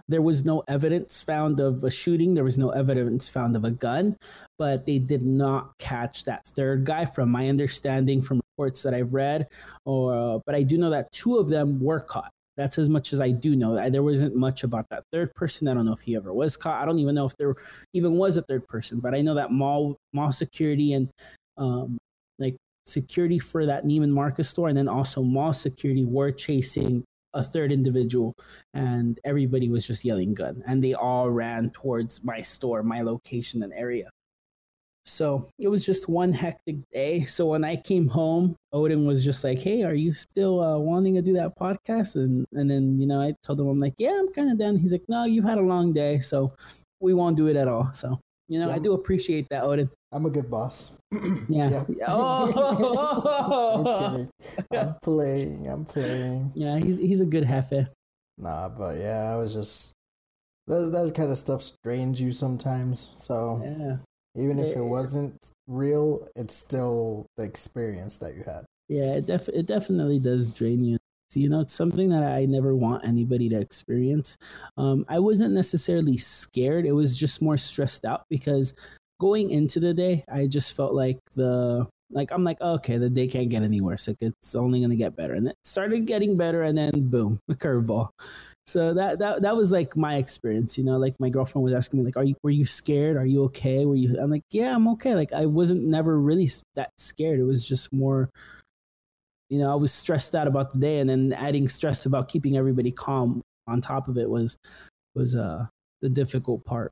There 0.07 0.21
was 0.21 0.45
no 0.45 0.63
evidence 0.67 1.21
found 1.21 1.59
of 1.59 1.83
a 1.83 1.91
shooting. 1.91 2.33
There 2.33 2.43
was 2.43 2.57
no 2.57 2.69
evidence 2.69 3.29
found 3.29 3.55
of 3.55 3.63
a 3.63 3.71
gun, 3.71 4.17
but 4.57 4.85
they 4.85 4.99
did 4.99 5.23
not 5.23 5.77
catch 5.79 6.25
that 6.25 6.45
third 6.45 6.85
guy, 6.85 7.05
from 7.05 7.31
my 7.31 7.49
understanding 7.49 8.21
from 8.21 8.41
reports 8.51 8.83
that 8.83 8.93
I've 8.93 9.13
read. 9.13 9.47
Or, 9.85 10.41
but 10.45 10.55
I 10.55 10.63
do 10.63 10.77
know 10.77 10.89
that 10.89 11.11
two 11.11 11.37
of 11.37 11.49
them 11.49 11.79
were 11.79 11.99
caught. 11.99 12.31
That's 12.57 12.77
as 12.77 12.87
much 12.87 13.11
as 13.11 13.19
I 13.19 13.31
do 13.31 13.55
know. 13.55 13.89
There 13.89 14.03
wasn't 14.03 14.35
much 14.35 14.63
about 14.63 14.87
that 14.89 15.03
third 15.11 15.33
person. 15.35 15.67
I 15.67 15.73
don't 15.73 15.85
know 15.85 15.93
if 15.93 16.01
he 16.01 16.15
ever 16.15 16.33
was 16.33 16.55
caught. 16.55 16.81
I 16.81 16.85
don't 16.85 16.99
even 16.99 17.15
know 17.15 17.25
if 17.25 17.35
there 17.37 17.55
even 17.93 18.13
was 18.13 18.37
a 18.37 18.41
third 18.41 18.65
person. 18.67 18.99
But 18.99 19.13
I 19.13 19.21
know 19.21 19.35
that 19.35 19.51
mall 19.51 19.97
mall 20.13 20.31
security 20.31 20.93
and 20.93 21.09
um, 21.57 21.97
like 22.39 22.55
security 22.85 23.39
for 23.39 23.65
that 23.65 23.83
Neiman 23.83 24.11
Marcus 24.11 24.49
store, 24.49 24.69
and 24.69 24.77
then 24.77 24.87
also 24.87 25.21
mall 25.21 25.51
security 25.51 26.05
were 26.05 26.31
chasing 26.31 27.03
a 27.35 27.43
third 27.43 27.71
individual, 27.71 28.33
and 28.73 29.19
everybody 29.23 29.69
was 29.69 29.85
just 29.85 30.03
yelling 30.03 30.33
gun, 30.33 30.63
and 30.65 30.83
they 30.83 30.93
all 30.95 31.29
ran 31.29 31.69
towards 31.69 32.23
my 32.23 32.41
store, 32.41 32.81
my 32.81 33.01
location 33.01 33.61
and 33.61 33.73
area. 33.73 34.09
So 35.05 35.49
it 35.59 35.67
was 35.67 35.85
just 35.85 36.09
one 36.09 36.33
hectic 36.33 36.77
day. 36.91 37.25
So 37.25 37.45
when 37.45 37.63
I 37.63 37.75
came 37.75 38.07
home, 38.07 38.55
Odin 38.73 39.05
was 39.05 39.23
just 39.23 39.43
like, 39.43 39.59
"Hey, 39.59 39.83
are 39.83 39.93
you 39.93 40.13
still 40.13 40.59
uh, 40.59 40.79
wanting 40.79 41.13
to 41.13 41.21
do 41.21 41.33
that 41.33 41.57
podcast?" 41.59 42.15
And 42.15 42.45
and 42.53 42.69
then 42.69 42.99
you 42.99 43.05
know 43.05 43.21
I 43.21 43.35
told 43.43 43.59
him 43.59 43.67
I'm 43.67 43.79
like, 43.79 43.93
"Yeah, 43.99 44.17
I'm 44.19 44.33
kind 44.33 44.51
of 44.51 44.57
done." 44.57 44.77
He's 44.77 44.91
like, 44.91 45.05
"No, 45.07 45.25
you've 45.25 45.45
had 45.45 45.59
a 45.59 45.61
long 45.61 45.93
day, 45.93 46.19
so 46.19 46.51
we 46.99 47.13
won't 47.13 47.37
do 47.37 47.47
it 47.47 47.55
at 47.55 47.67
all." 47.67 47.93
So 47.93 48.19
you 48.47 48.59
know, 48.59 48.67
so 48.67 48.73
I 48.73 48.79
do 48.79 48.93
appreciate 48.93 49.47
that, 49.49 49.63
Odin. 49.63 49.89
I'm 50.15 50.25
a 50.25 50.29
good 50.29 50.49
boss. 50.49 50.97
yeah. 51.49 51.83
yeah. 51.89 52.05
Oh. 52.07 53.75
I'm 53.75 54.15
kidding. 54.15 54.29
I'm 54.79 54.95
playing. 55.03 55.67
I'm 55.67 55.83
playing. 55.83 56.53
Yeah, 56.55 56.79
he's 56.79 56.97
he's 56.97 57.19
a 57.19 57.25
good 57.25 57.45
jefe. 57.45 57.89
Nah, 58.37 58.69
but 58.69 58.97
yeah, 58.97 59.33
I 59.33 59.35
was 59.35 59.53
just 59.53 59.93
that 60.67 60.89
that 60.93 61.13
kind 61.15 61.31
of 61.31 61.37
stuff 61.37 61.61
strains 61.61 62.21
you 62.21 62.31
sometimes. 62.31 62.99
So 62.99 63.61
yeah. 63.61 63.97
Even 64.37 64.59
if 64.59 64.75
it 64.75 64.81
wasn't 64.81 65.51
real, 65.65 66.27
it's 66.35 66.53
still 66.53 67.25
the 67.37 67.43
experience 67.43 68.19
that 68.19 68.35
you 68.35 68.43
had. 68.43 68.65
Yeah, 68.89 69.15
it, 69.15 69.27
def- 69.27 69.47
it 69.47 69.65
definitely 69.65 70.19
does 70.19 70.53
drain 70.53 70.83
you. 70.83 70.97
You 71.33 71.49
know, 71.49 71.61
it's 71.61 71.73
something 71.73 72.09
that 72.09 72.23
I 72.23 72.45
never 72.45 72.75
want 72.75 73.05
anybody 73.05 73.47
to 73.49 73.59
experience. 73.59 74.37
Um, 74.77 75.05
I 75.07 75.19
wasn't 75.19 75.53
necessarily 75.53 76.17
scared. 76.17 76.85
It 76.85 76.91
was 76.91 77.15
just 77.15 77.41
more 77.41 77.57
stressed 77.57 78.03
out 78.03 78.25
because 78.29 78.73
going 79.25 79.49
into 79.49 79.79
the 79.79 79.91
day, 79.91 80.23
I 80.31 80.45
just 80.45 80.77
felt 80.77 80.93
like 80.93 81.17
the 81.33 81.87
like 82.11 82.29
I'm 82.31 82.43
like, 82.43 82.61
okay, 82.61 82.99
the 82.99 83.09
day 83.09 83.27
can't 83.27 83.49
get 83.49 83.63
any 83.63 83.81
worse. 83.81 84.07
Like 84.07 84.21
it's 84.21 84.53
only 84.53 84.81
gonna 84.81 84.95
get 84.95 85.15
better. 85.15 85.33
And 85.33 85.47
it 85.47 85.55
started 85.63 86.05
getting 86.05 86.37
better 86.37 86.61
and 86.61 86.77
then 86.77 86.91
boom, 87.09 87.39
a 87.49 87.55
curveball. 87.55 88.09
So 88.67 88.93
that 88.93 89.17
that 89.17 89.41
that 89.41 89.57
was 89.57 89.71
like 89.71 89.97
my 89.97 90.15
experience 90.17 90.77
you 90.77 90.83
know 90.83 90.97
like 90.97 91.15
my 91.19 91.29
girlfriend 91.29 91.63
was 91.63 91.73
asking 91.73 91.99
me 91.99 92.05
like 92.05 92.17
are 92.17 92.23
you 92.23 92.35
were 92.43 92.51
you 92.51 92.65
scared? 92.65 93.17
Are 93.17 93.25
you 93.25 93.43
okay? 93.45 93.85
Were 93.85 93.95
you 93.95 94.15
i'm 94.19 94.29
like 94.29 94.43
yeah 94.51 94.75
i'm 94.75 94.87
okay. 94.89 95.15
Like 95.15 95.33
i 95.33 95.47
wasn't 95.47 95.83
never 95.83 96.19
really 96.19 96.49
that 96.75 96.91
scared. 96.97 97.39
It 97.39 97.43
was 97.43 97.67
just 97.67 97.91
more 97.91 98.29
you 99.49 99.59
know 99.59 99.71
i 99.71 99.75
was 99.75 99.93
stressed 99.93 100.33
out 100.33 100.47
about 100.47 100.73
the 100.73 100.79
day 100.79 100.97
and 100.99 101.07
then 101.09 101.31
adding 101.33 101.67
stress 101.67 102.07
about 102.07 102.27
keeping 102.27 102.57
everybody 102.57 102.91
calm 102.91 103.41
on 103.67 103.79
top 103.79 104.07
of 104.07 104.17
it 104.17 104.27
was 104.27 104.57
was 105.13 105.35
uh 105.35 105.67
the 106.01 106.09
difficult 106.09 106.65
part 106.65 106.91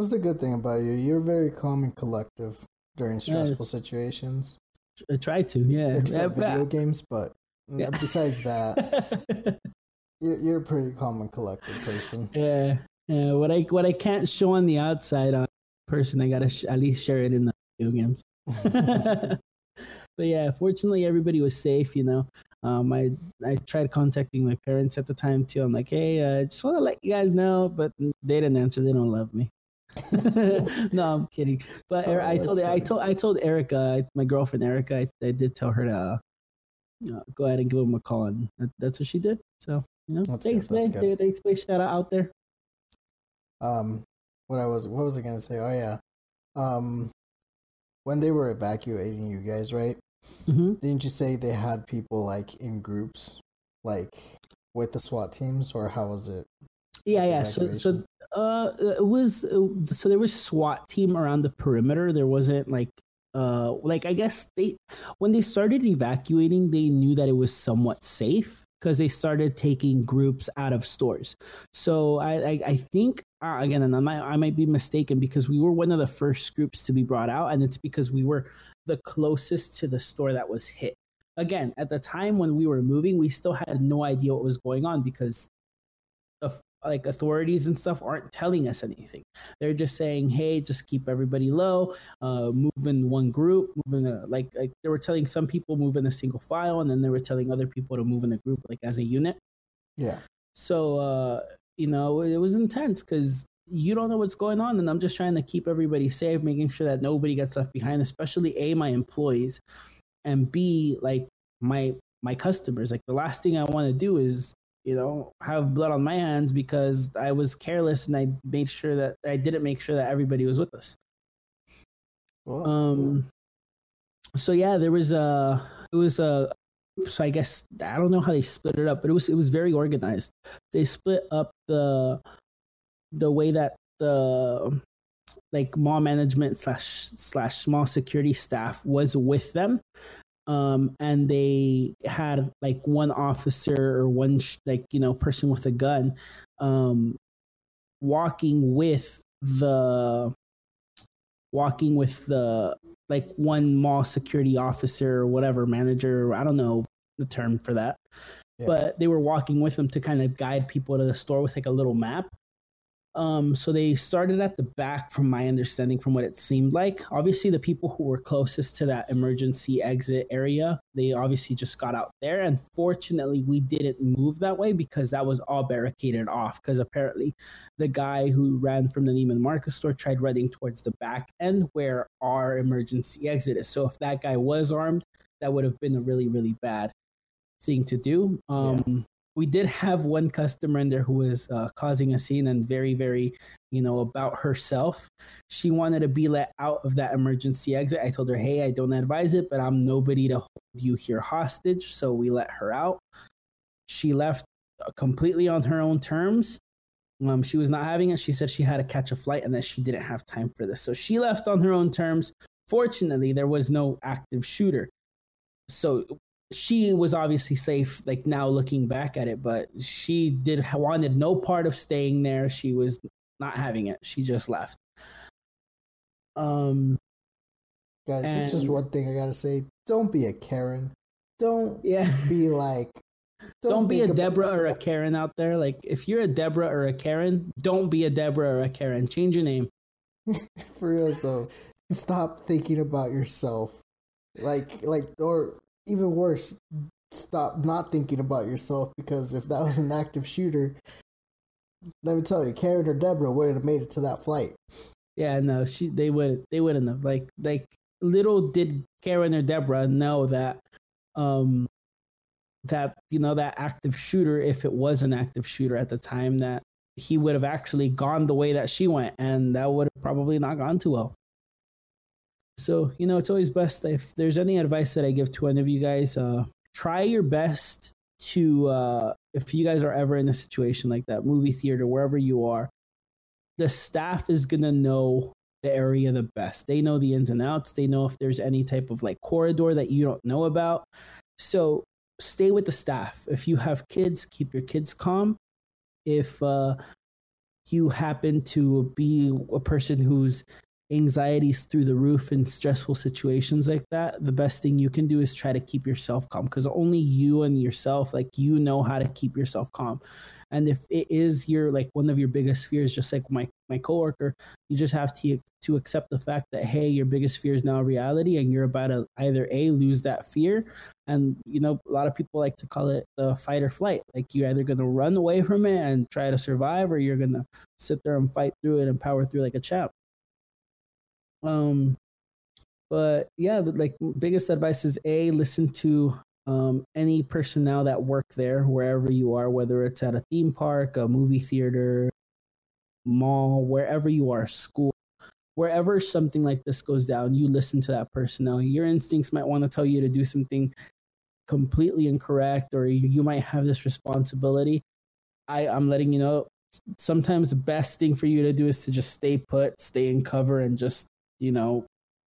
that's 0.00 0.12
the 0.12 0.18
good 0.18 0.40
thing 0.40 0.54
about 0.54 0.80
you 0.80 0.92
you're 0.92 1.20
very 1.20 1.50
calm 1.50 1.84
and 1.84 1.94
collective 1.94 2.64
during 2.96 3.20
stressful 3.20 3.64
yeah. 3.64 3.80
situations 3.80 4.58
i 5.12 5.16
try 5.16 5.42
to 5.42 5.60
yeah 5.60 5.96
except 5.96 6.36
yeah, 6.36 6.50
video 6.50 6.64
games 6.66 7.04
but 7.08 7.32
yeah. 7.68 7.90
besides 7.90 8.42
that 8.42 9.58
You're, 10.20 10.38
you're 10.38 10.58
a 10.58 10.62
pretty 10.62 10.92
calm 10.92 11.20
and 11.22 11.32
collected 11.32 11.74
person. 11.82 12.28
Yeah, 12.34 12.76
yeah. 13.08 13.32
What 13.32 13.50
I 13.50 13.60
what 13.70 13.86
I 13.86 13.92
can't 13.92 14.28
show 14.28 14.52
on 14.52 14.66
the 14.66 14.78
outside 14.78 15.32
on 15.32 15.46
person, 15.88 16.20
I 16.20 16.28
gotta 16.28 16.50
sh- 16.50 16.64
at 16.64 16.78
least 16.78 17.06
share 17.06 17.18
it 17.18 17.32
in 17.32 17.46
the 17.46 17.52
video 17.78 17.92
games. 17.92 18.22
but 18.62 19.38
yeah, 20.18 20.50
fortunately, 20.50 21.06
everybody 21.06 21.40
was 21.40 21.56
safe. 21.56 21.96
You 21.96 22.04
know, 22.04 22.26
um, 22.62 22.92
I 22.92 23.12
I 23.46 23.56
tried 23.66 23.90
contacting 23.90 24.46
my 24.46 24.58
parents 24.66 24.98
at 24.98 25.06
the 25.06 25.14
time 25.14 25.46
too. 25.46 25.62
I'm 25.62 25.72
like, 25.72 25.88
hey, 25.88 26.22
I 26.22 26.42
uh, 26.42 26.44
just 26.44 26.62
want 26.64 26.76
to 26.76 26.82
let 26.82 27.02
you 27.02 27.12
guys 27.12 27.32
know, 27.32 27.70
but 27.70 27.92
they 27.98 28.40
didn't 28.40 28.58
answer. 28.58 28.82
They 28.82 28.92
don't 28.92 29.10
love 29.10 29.32
me. 29.32 29.48
no, 30.92 31.14
I'm 31.14 31.26
kidding. 31.28 31.62
But 31.88 32.08
oh, 32.08 32.20
I 32.24 32.36
told 32.36 32.58
funny. 32.60 32.72
I 32.72 32.78
told 32.78 33.00
I 33.02 33.12
told 33.12 33.38
Erica, 33.42 34.06
my 34.14 34.24
girlfriend 34.24 34.64
Erica, 34.64 34.98
I, 34.98 35.26
I 35.26 35.30
did 35.32 35.54
tell 35.54 35.72
her 35.72 35.84
to 35.84 36.20
uh, 37.12 37.20
go 37.34 37.46
ahead 37.46 37.58
and 37.58 37.70
give 37.70 37.80
him 37.80 37.94
a 37.94 38.00
call, 38.00 38.26
and 38.26 38.48
that's 38.78 39.00
what 39.00 39.06
she 39.06 39.18
did. 39.18 39.40
So 39.60 39.84
you 40.08 40.14
know, 40.16 40.22
that's 40.26 40.44
thanks, 40.44 40.66
good. 40.66 40.92
man. 40.92 41.16
Thanks, 41.16 41.40
thanks, 41.40 41.64
shout 41.64 41.80
out 41.80 41.90
out 41.90 42.10
there. 42.10 42.30
Um, 43.60 44.04
what 44.46 44.58
I 44.58 44.66
was, 44.66 44.88
what 44.88 45.04
was 45.04 45.18
I 45.18 45.22
gonna 45.22 45.40
say? 45.40 45.58
Oh 45.58 45.72
yeah, 45.72 45.98
um, 46.56 47.10
when 48.04 48.20
they 48.20 48.30
were 48.30 48.50
evacuating 48.50 49.30
you 49.30 49.40
guys, 49.40 49.72
right? 49.72 49.96
Mm-hmm. 50.46 50.74
Didn't 50.74 51.04
you 51.04 51.10
say 51.10 51.36
they 51.36 51.52
had 51.52 51.86
people 51.86 52.24
like 52.24 52.54
in 52.56 52.80
groups, 52.80 53.40
like 53.84 54.14
with 54.74 54.92
the 54.92 55.00
SWAT 55.00 55.32
teams, 55.32 55.72
or 55.72 55.88
how 55.88 56.08
was 56.08 56.28
it? 56.28 56.46
Yeah, 57.04 57.24
yeah. 57.24 57.42
So, 57.44 57.66
so 57.78 58.02
uh, 58.34 58.70
it 58.78 59.06
was 59.06 59.40
so 59.42 60.08
there 60.08 60.18
was 60.18 60.32
SWAT 60.32 60.88
team 60.88 61.16
around 61.16 61.42
the 61.42 61.50
perimeter. 61.50 62.12
There 62.12 62.26
wasn't 62.26 62.70
like 62.70 62.88
uh 63.32 63.72
like 63.82 64.06
I 64.06 64.12
guess 64.12 64.50
they 64.56 64.76
when 65.18 65.32
they 65.32 65.40
started 65.40 65.84
evacuating, 65.84 66.70
they 66.70 66.88
knew 66.88 67.14
that 67.14 67.28
it 67.28 67.36
was 67.36 67.54
somewhat 67.54 68.04
safe 68.04 68.64
because 68.80 68.98
they 68.98 69.08
started 69.08 69.56
taking 69.56 70.02
groups 70.02 70.48
out 70.56 70.72
of 70.72 70.86
stores. 70.86 71.36
So 71.72 72.18
I, 72.18 72.32
I, 72.32 72.60
I 72.66 72.76
think 72.76 73.22
uh, 73.42 73.58
again, 73.60 73.82
and 73.82 73.94
I 73.94 74.00
might, 74.00 74.20
I 74.20 74.36
might 74.36 74.56
be 74.56 74.66
mistaken 74.66 75.18
because 75.18 75.48
we 75.48 75.60
were 75.60 75.72
one 75.72 75.92
of 75.92 75.98
the 75.98 76.06
first 76.06 76.54
groups 76.54 76.84
to 76.84 76.92
be 76.92 77.02
brought 77.02 77.30
out, 77.30 77.52
and 77.52 77.62
it's 77.62 77.78
because 77.78 78.10
we 78.10 78.22
were 78.22 78.46
the 78.86 78.98
closest 78.98 79.78
to 79.80 79.88
the 79.88 80.00
store 80.00 80.32
that 80.32 80.48
was 80.48 80.68
hit. 80.68 80.94
Again, 81.36 81.72
at 81.78 81.88
the 81.88 81.98
time 81.98 82.38
when 82.38 82.56
we 82.56 82.66
were 82.66 82.82
moving, 82.82 83.18
we 83.18 83.28
still 83.28 83.54
had 83.54 83.80
no 83.80 84.04
idea 84.04 84.34
what 84.34 84.44
was 84.44 84.58
going 84.58 84.84
on 84.84 85.02
because 85.02 85.48
like 86.84 87.06
authorities 87.06 87.66
and 87.66 87.76
stuff 87.76 88.02
aren't 88.02 88.32
telling 88.32 88.68
us 88.68 88.82
anything. 88.82 89.22
They're 89.60 89.74
just 89.74 89.96
saying, 89.96 90.30
"Hey, 90.30 90.60
just 90.60 90.86
keep 90.86 91.08
everybody 91.08 91.50
low. 91.50 91.94
Uh, 92.20 92.50
move 92.52 92.86
in 92.86 93.10
one 93.10 93.30
group. 93.30 93.72
Move 93.84 94.04
in 94.04 94.06
a 94.06 94.26
like 94.26 94.48
like 94.54 94.72
they 94.82 94.88
were 94.88 94.98
telling 94.98 95.26
some 95.26 95.46
people 95.46 95.76
move 95.76 95.96
in 95.96 96.06
a 96.06 96.10
single 96.10 96.40
file, 96.40 96.80
and 96.80 96.90
then 96.90 97.02
they 97.02 97.10
were 97.10 97.20
telling 97.20 97.52
other 97.52 97.66
people 97.66 97.96
to 97.96 98.04
move 98.04 98.24
in 98.24 98.32
a 98.32 98.38
group 98.38 98.60
like 98.68 98.78
as 98.82 98.98
a 98.98 99.02
unit. 99.02 99.36
Yeah. 99.96 100.18
So 100.54 100.98
uh, 100.98 101.40
you 101.76 101.86
know, 101.86 102.22
it 102.22 102.36
was 102.38 102.54
intense 102.54 103.02
because 103.02 103.46
you 103.70 103.94
don't 103.94 104.08
know 104.08 104.16
what's 104.16 104.34
going 104.34 104.60
on, 104.60 104.78
and 104.78 104.88
I'm 104.88 105.00
just 105.00 105.16
trying 105.16 105.34
to 105.36 105.42
keep 105.42 105.68
everybody 105.68 106.08
safe, 106.08 106.42
making 106.42 106.68
sure 106.68 106.86
that 106.86 107.02
nobody 107.02 107.34
gets 107.34 107.56
left 107.56 107.72
behind, 107.72 108.02
especially 108.02 108.56
a 108.56 108.74
my 108.74 108.88
employees, 108.88 109.60
and 110.24 110.50
b 110.50 110.98
like 111.02 111.28
my 111.60 111.94
my 112.22 112.34
customers. 112.34 112.90
Like 112.90 113.02
the 113.06 113.14
last 113.14 113.42
thing 113.42 113.56
I 113.56 113.64
want 113.64 113.86
to 113.88 113.92
do 113.92 114.16
is 114.16 114.54
you 114.84 114.96
know, 114.96 115.32
have 115.42 115.74
blood 115.74 115.92
on 115.92 116.02
my 116.02 116.14
hands 116.14 116.52
because 116.52 117.14
I 117.16 117.32
was 117.32 117.54
careless 117.54 118.08
and 118.08 118.16
I 118.16 118.28
made 118.44 118.68
sure 118.68 118.96
that 118.96 119.16
I 119.26 119.36
didn't 119.36 119.62
make 119.62 119.80
sure 119.80 119.96
that 119.96 120.10
everybody 120.10 120.46
was 120.46 120.58
with 120.58 120.74
us. 120.74 120.96
Cool. 122.46 122.66
Um, 122.66 123.24
so 124.36 124.52
yeah, 124.52 124.78
there 124.78 124.92
was 124.92 125.12
a, 125.12 125.62
it 125.92 125.96
was 125.96 126.18
a, 126.18 126.50
so 127.04 127.24
I 127.24 127.30
guess 127.30 127.66
I 127.82 127.96
don't 127.96 128.10
know 128.10 128.20
how 128.20 128.32
they 128.32 128.42
split 128.42 128.78
it 128.78 128.86
up, 128.86 129.02
but 129.02 129.10
it 129.10 129.14
was 129.14 129.28
it 129.28 129.34
was 129.34 129.48
very 129.48 129.72
organized. 129.72 130.32
They 130.72 130.84
split 130.84 131.22
up 131.30 131.50
the 131.66 132.20
the 133.12 133.30
way 133.30 133.52
that 133.52 133.76
the 133.98 134.80
like 135.52 135.76
mall 135.76 136.00
management 136.00 136.56
slash 136.56 136.84
slash 136.84 137.56
small 137.56 137.86
security 137.86 138.32
staff 138.32 138.84
was 138.84 139.16
with 139.16 139.52
them 139.52 139.80
um, 140.46 140.96
and 140.98 141.28
they 141.28 141.94
had 142.04 142.50
like 142.62 142.80
one 142.84 143.10
officer 143.10 143.98
or 143.98 144.08
one 144.08 144.38
sh- 144.38 144.58
like 144.66 144.84
you 144.90 145.00
know 145.00 145.14
person 145.14 145.48
with 145.48 145.66
a 145.66 145.70
gun 145.70 146.14
um, 146.58 147.16
walking 148.00 148.74
with 148.74 149.22
the 149.42 150.34
walking 151.52 151.96
with 151.96 152.26
the 152.26 152.76
like 153.08 153.28
one 153.36 153.74
mall 153.76 154.04
security 154.04 154.56
officer 154.56 155.18
or 155.18 155.26
whatever 155.26 155.66
manager. 155.66 156.32
I 156.34 156.44
don't 156.44 156.56
know 156.56 156.84
the 157.18 157.26
term 157.26 157.58
for 157.58 157.74
that, 157.74 157.96
yeah. 158.58 158.66
but 158.66 158.98
they 158.98 159.08
were 159.08 159.20
walking 159.20 159.60
with 159.60 159.76
them 159.76 159.88
to 159.88 160.00
kind 160.00 160.22
of 160.22 160.36
guide 160.36 160.68
people 160.68 160.96
to 160.96 161.04
the 161.04 161.14
store 161.14 161.42
with 161.42 161.56
like 161.56 161.66
a 161.66 161.70
little 161.70 161.94
map. 161.94 162.26
Um, 163.16 163.56
so 163.56 163.72
they 163.72 163.94
started 163.94 164.40
at 164.40 164.56
the 164.56 164.62
back, 164.62 165.10
from 165.10 165.28
my 165.28 165.48
understanding, 165.48 165.98
from 165.98 166.14
what 166.14 166.24
it 166.24 166.38
seemed 166.38 166.72
like. 166.72 167.02
Obviously, 167.10 167.50
the 167.50 167.58
people 167.58 167.88
who 167.88 168.04
were 168.04 168.18
closest 168.18 168.76
to 168.76 168.86
that 168.86 169.10
emergency 169.10 169.82
exit 169.82 170.28
area, 170.30 170.80
they 170.94 171.12
obviously 171.12 171.56
just 171.56 171.78
got 171.78 171.94
out 171.94 172.12
there. 172.22 172.42
And 172.42 172.60
fortunately, 172.74 173.42
we 173.42 173.60
didn't 173.60 174.00
move 174.00 174.38
that 174.40 174.58
way 174.58 174.72
because 174.72 175.10
that 175.10 175.26
was 175.26 175.40
all 175.40 175.64
barricaded 175.64 176.28
off. 176.28 176.62
Because 176.62 176.78
apparently, 176.78 177.34
the 177.78 177.88
guy 177.88 178.30
who 178.30 178.58
ran 178.58 178.88
from 178.88 179.06
the 179.06 179.12
Neiman 179.12 179.40
Marcus 179.40 179.74
store 179.74 179.92
tried 179.92 180.20
running 180.20 180.48
towards 180.48 180.82
the 180.82 180.92
back 181.00 181.30
end 181.40 181.68
where 181.72 182.06
our 182.20 182.58
emergency 182.58 183.28
exit 183.28 183.56
is. 183.56 183.68
So 183.68 183.86
if 183.86 183.98
that 183.98 184.22
guy 184.22 184.36
was 184.36 184.70
armed, 184.70 185.02
that 185.40 185.52
would 185.52 185.64
have 185.64 185.78
been 185.80 185.96
a 185.96 186.00
really, 186.00 186.28
really 186.28 186.54
bad 186.62 186.92
thing 187.62 187.84
to 187.84 187.96
do. 187.96 188.38
Um, 188.48 188.82
yeah 188.86 189.02
we 189.36 189.46
did 189.46 189.66
have 189.66 190.04
one 190.04 190.28
customer 190.28 190.80
in 190.80 190.88
there 190.88 191.02
who 191.02 191.14
was 191.14 191.48
uh, 191.50 191.68
causing 191.76 192.14
a 192.14 192.18
scene 192.18 192.48
and 192.48 192.66
very 192.66 192.94
very 192.94 193.34
you 193.70 193.80
know 193.80 194.00
about 194.00 194.38
herself. 194.38 195.08
She 195.48 195.70
wanted 195.70 196.00
to 196.00 196.08
be 196.08 196.28
let 196.28 196.52
out 196.58 196.80
of 196.84 196.96
that 196.96 197.12
emergency 197.14 197.76
exit. 197.76 198.00
I 198.02 198.10
told 198.10 198.28
her 198.28 198.36
hey 198.36 198.64
i 198.64 198.70
don't 198.70 198.92
advise 198.92 199.34
it 199.34 199.48
but 199.50 199.60
i'm 199.60 199.84
nobody 199.84 200.28
to 200.28 200.38
hold 200.38 200.48
you 200.74 200.94
here 200.94 201.20
hostage. 201.20 201.84
So 201.84 202.12
we 202.12 202.30
let 202.30 202.50
her 202.50 202.72
out. 202.72 202.98
She 203.88 204.12
left 204.12 204.44
uh, 204.84 204.90
completely 204.96 205.48
on 205.48 205.62
her 205.62 205.80
own 205.80 206.00
terms. 206.00 206.58
Um, 207.24 207.42
she 207.42 207.58
was 207.58 207.68
not 207.68 207.84
having 207.84 208.10
it. 208.10 208.18
She 208.18 208.32
said 208.32 208.48
she 208.48 208.62
had 208.62 208.78
to 208.78 208.84
catch 208.84 209.12
a 209.12 209.16
flight 209.16 209.44
and 209.44 209.54
that 209.54 209.64
she 209.64 209.82
didn't 209.82 210.02
have 210.02 210.24
time 210.24 210.48
for 210.56 210.66
this. 210.66 210.80
So 210.80 210.94
she 210.94 211.18
left 211.18 211.48
on 211.48 211.62
her 211.62 211.72
own 211.72 211.90
terms. 211.90 212.32
Fortunately 212.68 213.32
there 213.32 213.46
was 213.46 213.70
no 213.70 213.98
active 214.02 214.44
shooter. 214.46 214.88
So 215.68 216.06
she 216.52 216.92
was 216.92 217.14
obviously 217.14 217.56
safe 217.56 218.02
like 218.06 218.26
now 218.26 218.48
looking 218.48 218.88
back 218.88 219.16
at 219.16 219.28
it 219.28 219.42
but 219.42 219.68
she 219.80 220.30
did 220.30 220.64
wanted 220.74 221.16
no 221.16 221.36
part 221.36 221.66
of 221.66 221.74
staying 221.74 222.22
there. 222.22 222.48
She 222.48 222.72
was 222.72 223.00
not 223.38 223.54
having 223.54 223.86
it. 223.86 223.98
She 224.02 224.22
just 224.22 224.48
left. 224.48 224.76
Um 226.36 226.98
guys 228.08 228.24
and, 228.24 228.42
it's 228.42 228.52
just 228.52 228.68
one 228.68 228.90
thing 228.90 229.08
i 229.08 229.14
gotta 229.14 229.34
say. 229.34 229.64
Don't 229.86 230.10
be 230.10 230.26
a 230.26 230.32
karen. 230.32 230.90
Don't 231.38 231.84
yeah. 231.84 232.10
be 232.28 232.48
like 232.48 232.90
don't, 233.62 233.72
don't 233.72 233.88
be 233.88 234.02
a 234.02 234.12
deborah 234.12 234.50
or 234.50 234.66
a 234.66 234.74
karen 234.86 235.14
out 235.14 235.32
there. 235.36 235.56
Like 235.56 235.78
if 235.84 236.08
you're 236.08 236.20
a 236.20 236.28
deborah 236.28 236.68
or 236.68 236.86
a 236.86 236.92
karen 236.92 237.52
don't 237.60 237.90
be 237.90 238.04
a 238.04 238.10
deborah 238.10 238.56
or 238.56 238.62
a 238.62 238.68
karen. 238.68 239.06
Change 239.06 239.36
your 239.36 239.44
name. 239.44 239.68
For 240.78 240.94
real 240.94 241.12
though. 241.22 241.48
Stop 241.92 242.40
thinking 242.40 242.80
about 242.80 243.12
yourself. 243.12 243.80
Like 244.38 244.82
like 244.82 245.04
or 245.18 245.54
even 245.90 246.14
worse, 246.14 246.58
stop 247.10 247.64
not 247.64 247.90
thinking 247.90 248.20
about 248.20 248.46
yourself 248.46 248.92
because 248.96 249.34
if 249.34 249.44
that 249.44 249.62
was 249.62 249.78
an 249.78 249.90
active 249.92 250.26
shooter, 250.26 250.76
let 252.02 252.16
me 252.16 252.22
tell 252.22 252.46
you, 252.46 252.52
Karen 252.52 252.88
or 252.88 252.94
Deborah 252.94 253.32
would 253.32 253.54
have 253.54 253.64
made 253.64 253.82
it 253.82 253.90
to 253.90 254.00
that 254.00 254.22
flight. 254.22 254.54
Yeah, 255.16 255.40
no, 255.40 255.64
she 255.64 255.88
they 255.88 256.10
would 256.10 256.44
they 256.50 256.60
wouldn't 256.60 256.88
have 256.88 257.04
like 257.04 257.28
like 257.42 257.66
little 258.00 258.48
did 258.48 258.84
Karen 259.02 259.34
or 259.34 259.42
Deborah 259.42 259.88
know 259.88 260.26
that 260.26 260.58
um 261.16 261.66
that 262.64 262.94
you 263.10 263.18
know 263.18 263.34
that 263.34 263.54
active 263.56 263.98
shooter 263.98 264.40
if 264.40 264.64
it 264.64 264.72
was 264.72 265.02
an 265.02 265.12
active 265.12 265.46
shooter 265.46 265.76
at 265.76 265.88
the 265.88 265.98
time 265.98 266.38
that 266.38 266.62
he 266.96 267.16
would 267.16 267.34
have 267.34 267.44
actually 267.44 267.88
gone 267.88 268.26
the 268.26 268.34
way 268.34 268.52
that 268.52 268.68
she 268.68 268.86
went 268.86 269.14
and 269.18 269.54
that 269.54 269.70
would 269.70 269.88
have 269.94 270.02
probably 270.02 270.38
not 270.38 270.58
gone 270.58 270.78
too 270.78 270.90
well 270.90 271.14
so, 272.60 272.92
you 272.98 273.06
know, 273.06 273.18
it's 273.18 273.30
always 273.30 273.50
best 273.50 273.84
if 273.84 274.14
there's 274.14 274.38
any 274.38 274.58
advice 274.58 274.94
that 274.94 275.04
I 275.04 275.12
give 275.12 275.32
to 275.32 275.48
any 275.48 275.60
of 275.60 275.68
you 275.68 275.80
guys, 275.80 276.16
uh, 276.16 276.44
try 276.74 277.02
your 277.02 277.22
best 277.22 277.92
to, 278.20 278.68
uh, 278.68 279.14
if 279.34 279.54
you 279.54 279.64
guys 279.64 279.82
are 279.82 279.92
ever 279.92 280.16
in 280.16 280.28
a 280.28 280.34
situation 280.34 280.90
like 280.90 281.06
that, 281.06 281.24
movie 281.24 281.52
theater, 281.52 281.86
wherever 281.86 282.18
you 282.18 282.46
are, 282.46 282.68
the 283.58 283.68
staff 283.68 284.28
is 284.28 284.46
going 284.46 284.62
to 284.62 284.72
know 284.72 285.32
the 285.62 285.74
area 285.74 286.10
the 286.12 286.22
best. 286.34 286.66
They 286.66 286.80
know 286.82 286.98
the 286.98 287.14
ins 287.14 287.30
and 287.30 287.42
outs. 287.42 287.72
They 287.72 287.86
know 287.86 288.06
if 288.06 288.16
there's 288.18 288.40
any 288.40 288.64
type 288.64 288.90
of 288.90 289.02
like 289.02 289.20
corridor 289.20 289.74
that 289.74 289.90
you 289.90 290.04
don't 290.04 290.24
know 290.24 290.44
about. 290.44 290.84
So 291.38 291.84
stay 292.18 292.50
with 292.50 292.64
the 292.64 292.72
staff. 292.72 293.26
If 293.30 293.46
you 293.48 293.56
have 293.56 293.88
kids, 293.88 294.24
keep 294.24 294.54
your 294.54 294.62
kids 294.62 294.94
calm. 294.94 295.36
If 296.06 296.42
uh, 296.42 296.76
you 297.68 297.90
happen 297.90 298.42
to 298.44 298.92
be 298.96 299.32
a 299.52 299.60
person 299.60 300.00
who's 300.00 300.44
anxieties 300.90 301.64
through 301.64 301.84
the 301.84 301.94
roof 301.94 302.32
in 302.32 302.44
stressful 302.44 302.94
situations 302.94 303.68
like 303.68 303.84
that, 303.90 304.24
the 304.24 304.32
best 304.32 304.62
thing 304.62 304.78
you 304.78 304.90
can 304.90 305.06
do 305.06 305.20
is 305.20 305.34
try 305.34 305.52
to 305.52 305.60
keep 305.60 305.86
yourself 305.86 306.28
calm 306.28 306.44
because 306.44 306.66
only 306.66 306.98
you 306.98 307.42
and 307.44 307.60
yourself, 307.60 308.12
like 308.12 308.36
you 308.36 308.58
know 308.58 308.82
how 308.82 308.98
to 308.98 309.08
keep 309.08 309.36
yourself 309.36 309.70
calm. 309.72 310.00
And 310.50 310.68
if 310.68 310.84
it 310.90 311.06
is 311.10 311.48
your 311.48 311.70
like 311.70 311.90
one 311.92 312.10
of 312.10 312.18
your 312.18 312.28
biggest 312.28 312.68
fears, 312.68 312.94
just 312.94 313.12
like 313.12 313.22
my 313.30 313.48
my 313.68 313.78
coworker, 313.78 314.34
you 314.68 314.76
just 314.76 314.92
have 314.92 315.14
to 315.20 315.38
to 315.62 315.76
accept 315.76 316.10
the 316.10 316.18
fact 316.18 316.46
that 316.52 316.64
hey, 316.64 316.88
your 316.88 317.06
biggest 317.06 317.38
fear 317.38 317.54
is 317.54 317.64
now 317.64 317.78
a 317.78 317.84
reality, 317.84 318.36
and 318.38 318.52
you're 318.52 318.64
about 318.64 318.88
to 318.88 319.06
either 319.18 319.46
a 319.52 319.70
lose 319.70 320.02
that 320.02 320.26
fear, 320.26 320.64
and 321.06 321.36
you 321.46 321.60
know 321.60 321.78
a 321.88 321.92
lot 321.92 322.08
of 322.08 322.16
people 322.16 322.40
like 322.40 322.56
to 322.56 322.66
call 322.66 322.88
it 322.88 323.04
the 323.16 323.36
fight 323.36 323.62
or 323.62 323.70
flight. 323.70 324.02
Like 324.14 324.34
you're 324.34 324.50
either 324.50 324.64
gonna 324.64 324.86
run 324.86 325.16
away 325.16 325.42
from 325.42 325.66
it 325.66 325.78
and 325.78 326.10
try 326.10 326.30
to 326.30 326.38
survive, 326.38 326.90
or 326.90 326.98
you're 326.98 327.16
gonna 327.16 327.46
sit 327.78 328.00
there 328.04 328.16
and 328.16 328.32
fight 328.34 328.52
through 328.62 328.80
it 328.80 328.88
and 328.88 329.00
power 329.00 329.24
through 329.24 329.42
like 329.42 329.54
a 329.54 329.60
champ. 329.60 329.92
Um, 331.42 331.96
but 332.90 333.28
yeah, 333.36 333.60
like 333.64 333.94
biggest 334.18 334.50
advice 334.50 334.84
is 334.84 334.98
a 335.04 335.30
listen 335.30 335.68
to 335.74 336.18
um, 336.46 336.84
any 336.96 337.22
personnel 337.22 337.84
that 337.84 338.02
work 338.02 338.26
there 338.36 338.64
wherever 338.64 339.12
you 339.12 339.34
are, 339.34 339.48
whether 339.48 339.84
it's 339.84 340.02
at 340.02 340.14
a 340.16 340.24
theme 340.30 340.52
park, 340.52 340.96
a 340.96 341.06
movie 341.06 341.38
theater, 341.38 342.10
mall, 343.04 343.64
wherever 343.64 344.08
you 344.08 344.32
are, 344.32 344.46
school, 344.46 344.92
wherever 345.54 346.00
something 346.00 346.42
like 346.42 346.64
this 346.64 346.82
goes 346.82 347.06
down, 347.06 347.34
you 347.34 347.46
listen 347.48 347.80
to 347.82 347.92
that 347.92 348.12
personnel. 348.12 348.60
Your 348.60 348.86
instincts 348.86 349.32
might 349.32 349.46
want 349.46 349.62
to 349.64 349.70
tell 349.70 349.86
you 349.86 350.00
to 350.00 350.08
do 350.08 350.24
something 350.24 350.74
completely 351.46 352.06
incorrect, 352.06 352.74
or 352.74 352.86
you, 352.86 353.08
you 353.08 353.22
might 353.22 353.44
have 353.44 353.64
this 353.66 353.84
responsibility. 353.84 354.82
I, 355.48 355.68
I'm 355.68 355.88
letting 355.88 356.12
you 356.12 356.18
know 356.20 356.46
sometimes 356.98 357.50
the 357.50 357.56
best 357.56 357.98
thing 358.00 358.14
for 358.14 358.26
you 358.26 358.42
to 358.44 358.52
do 358.52 358.68
is 358.68 358.84
to 358.84 358.92
just 358.92 359.12
stay 359.12 359.36
put, 359.38 359.80
stay 359.80 360.08
in 360.08 360.24
cover, 360.24 360.60
and 360.60 360.78
just 360.78 361.09
you 361.40 361.52
know, 361.52 361.86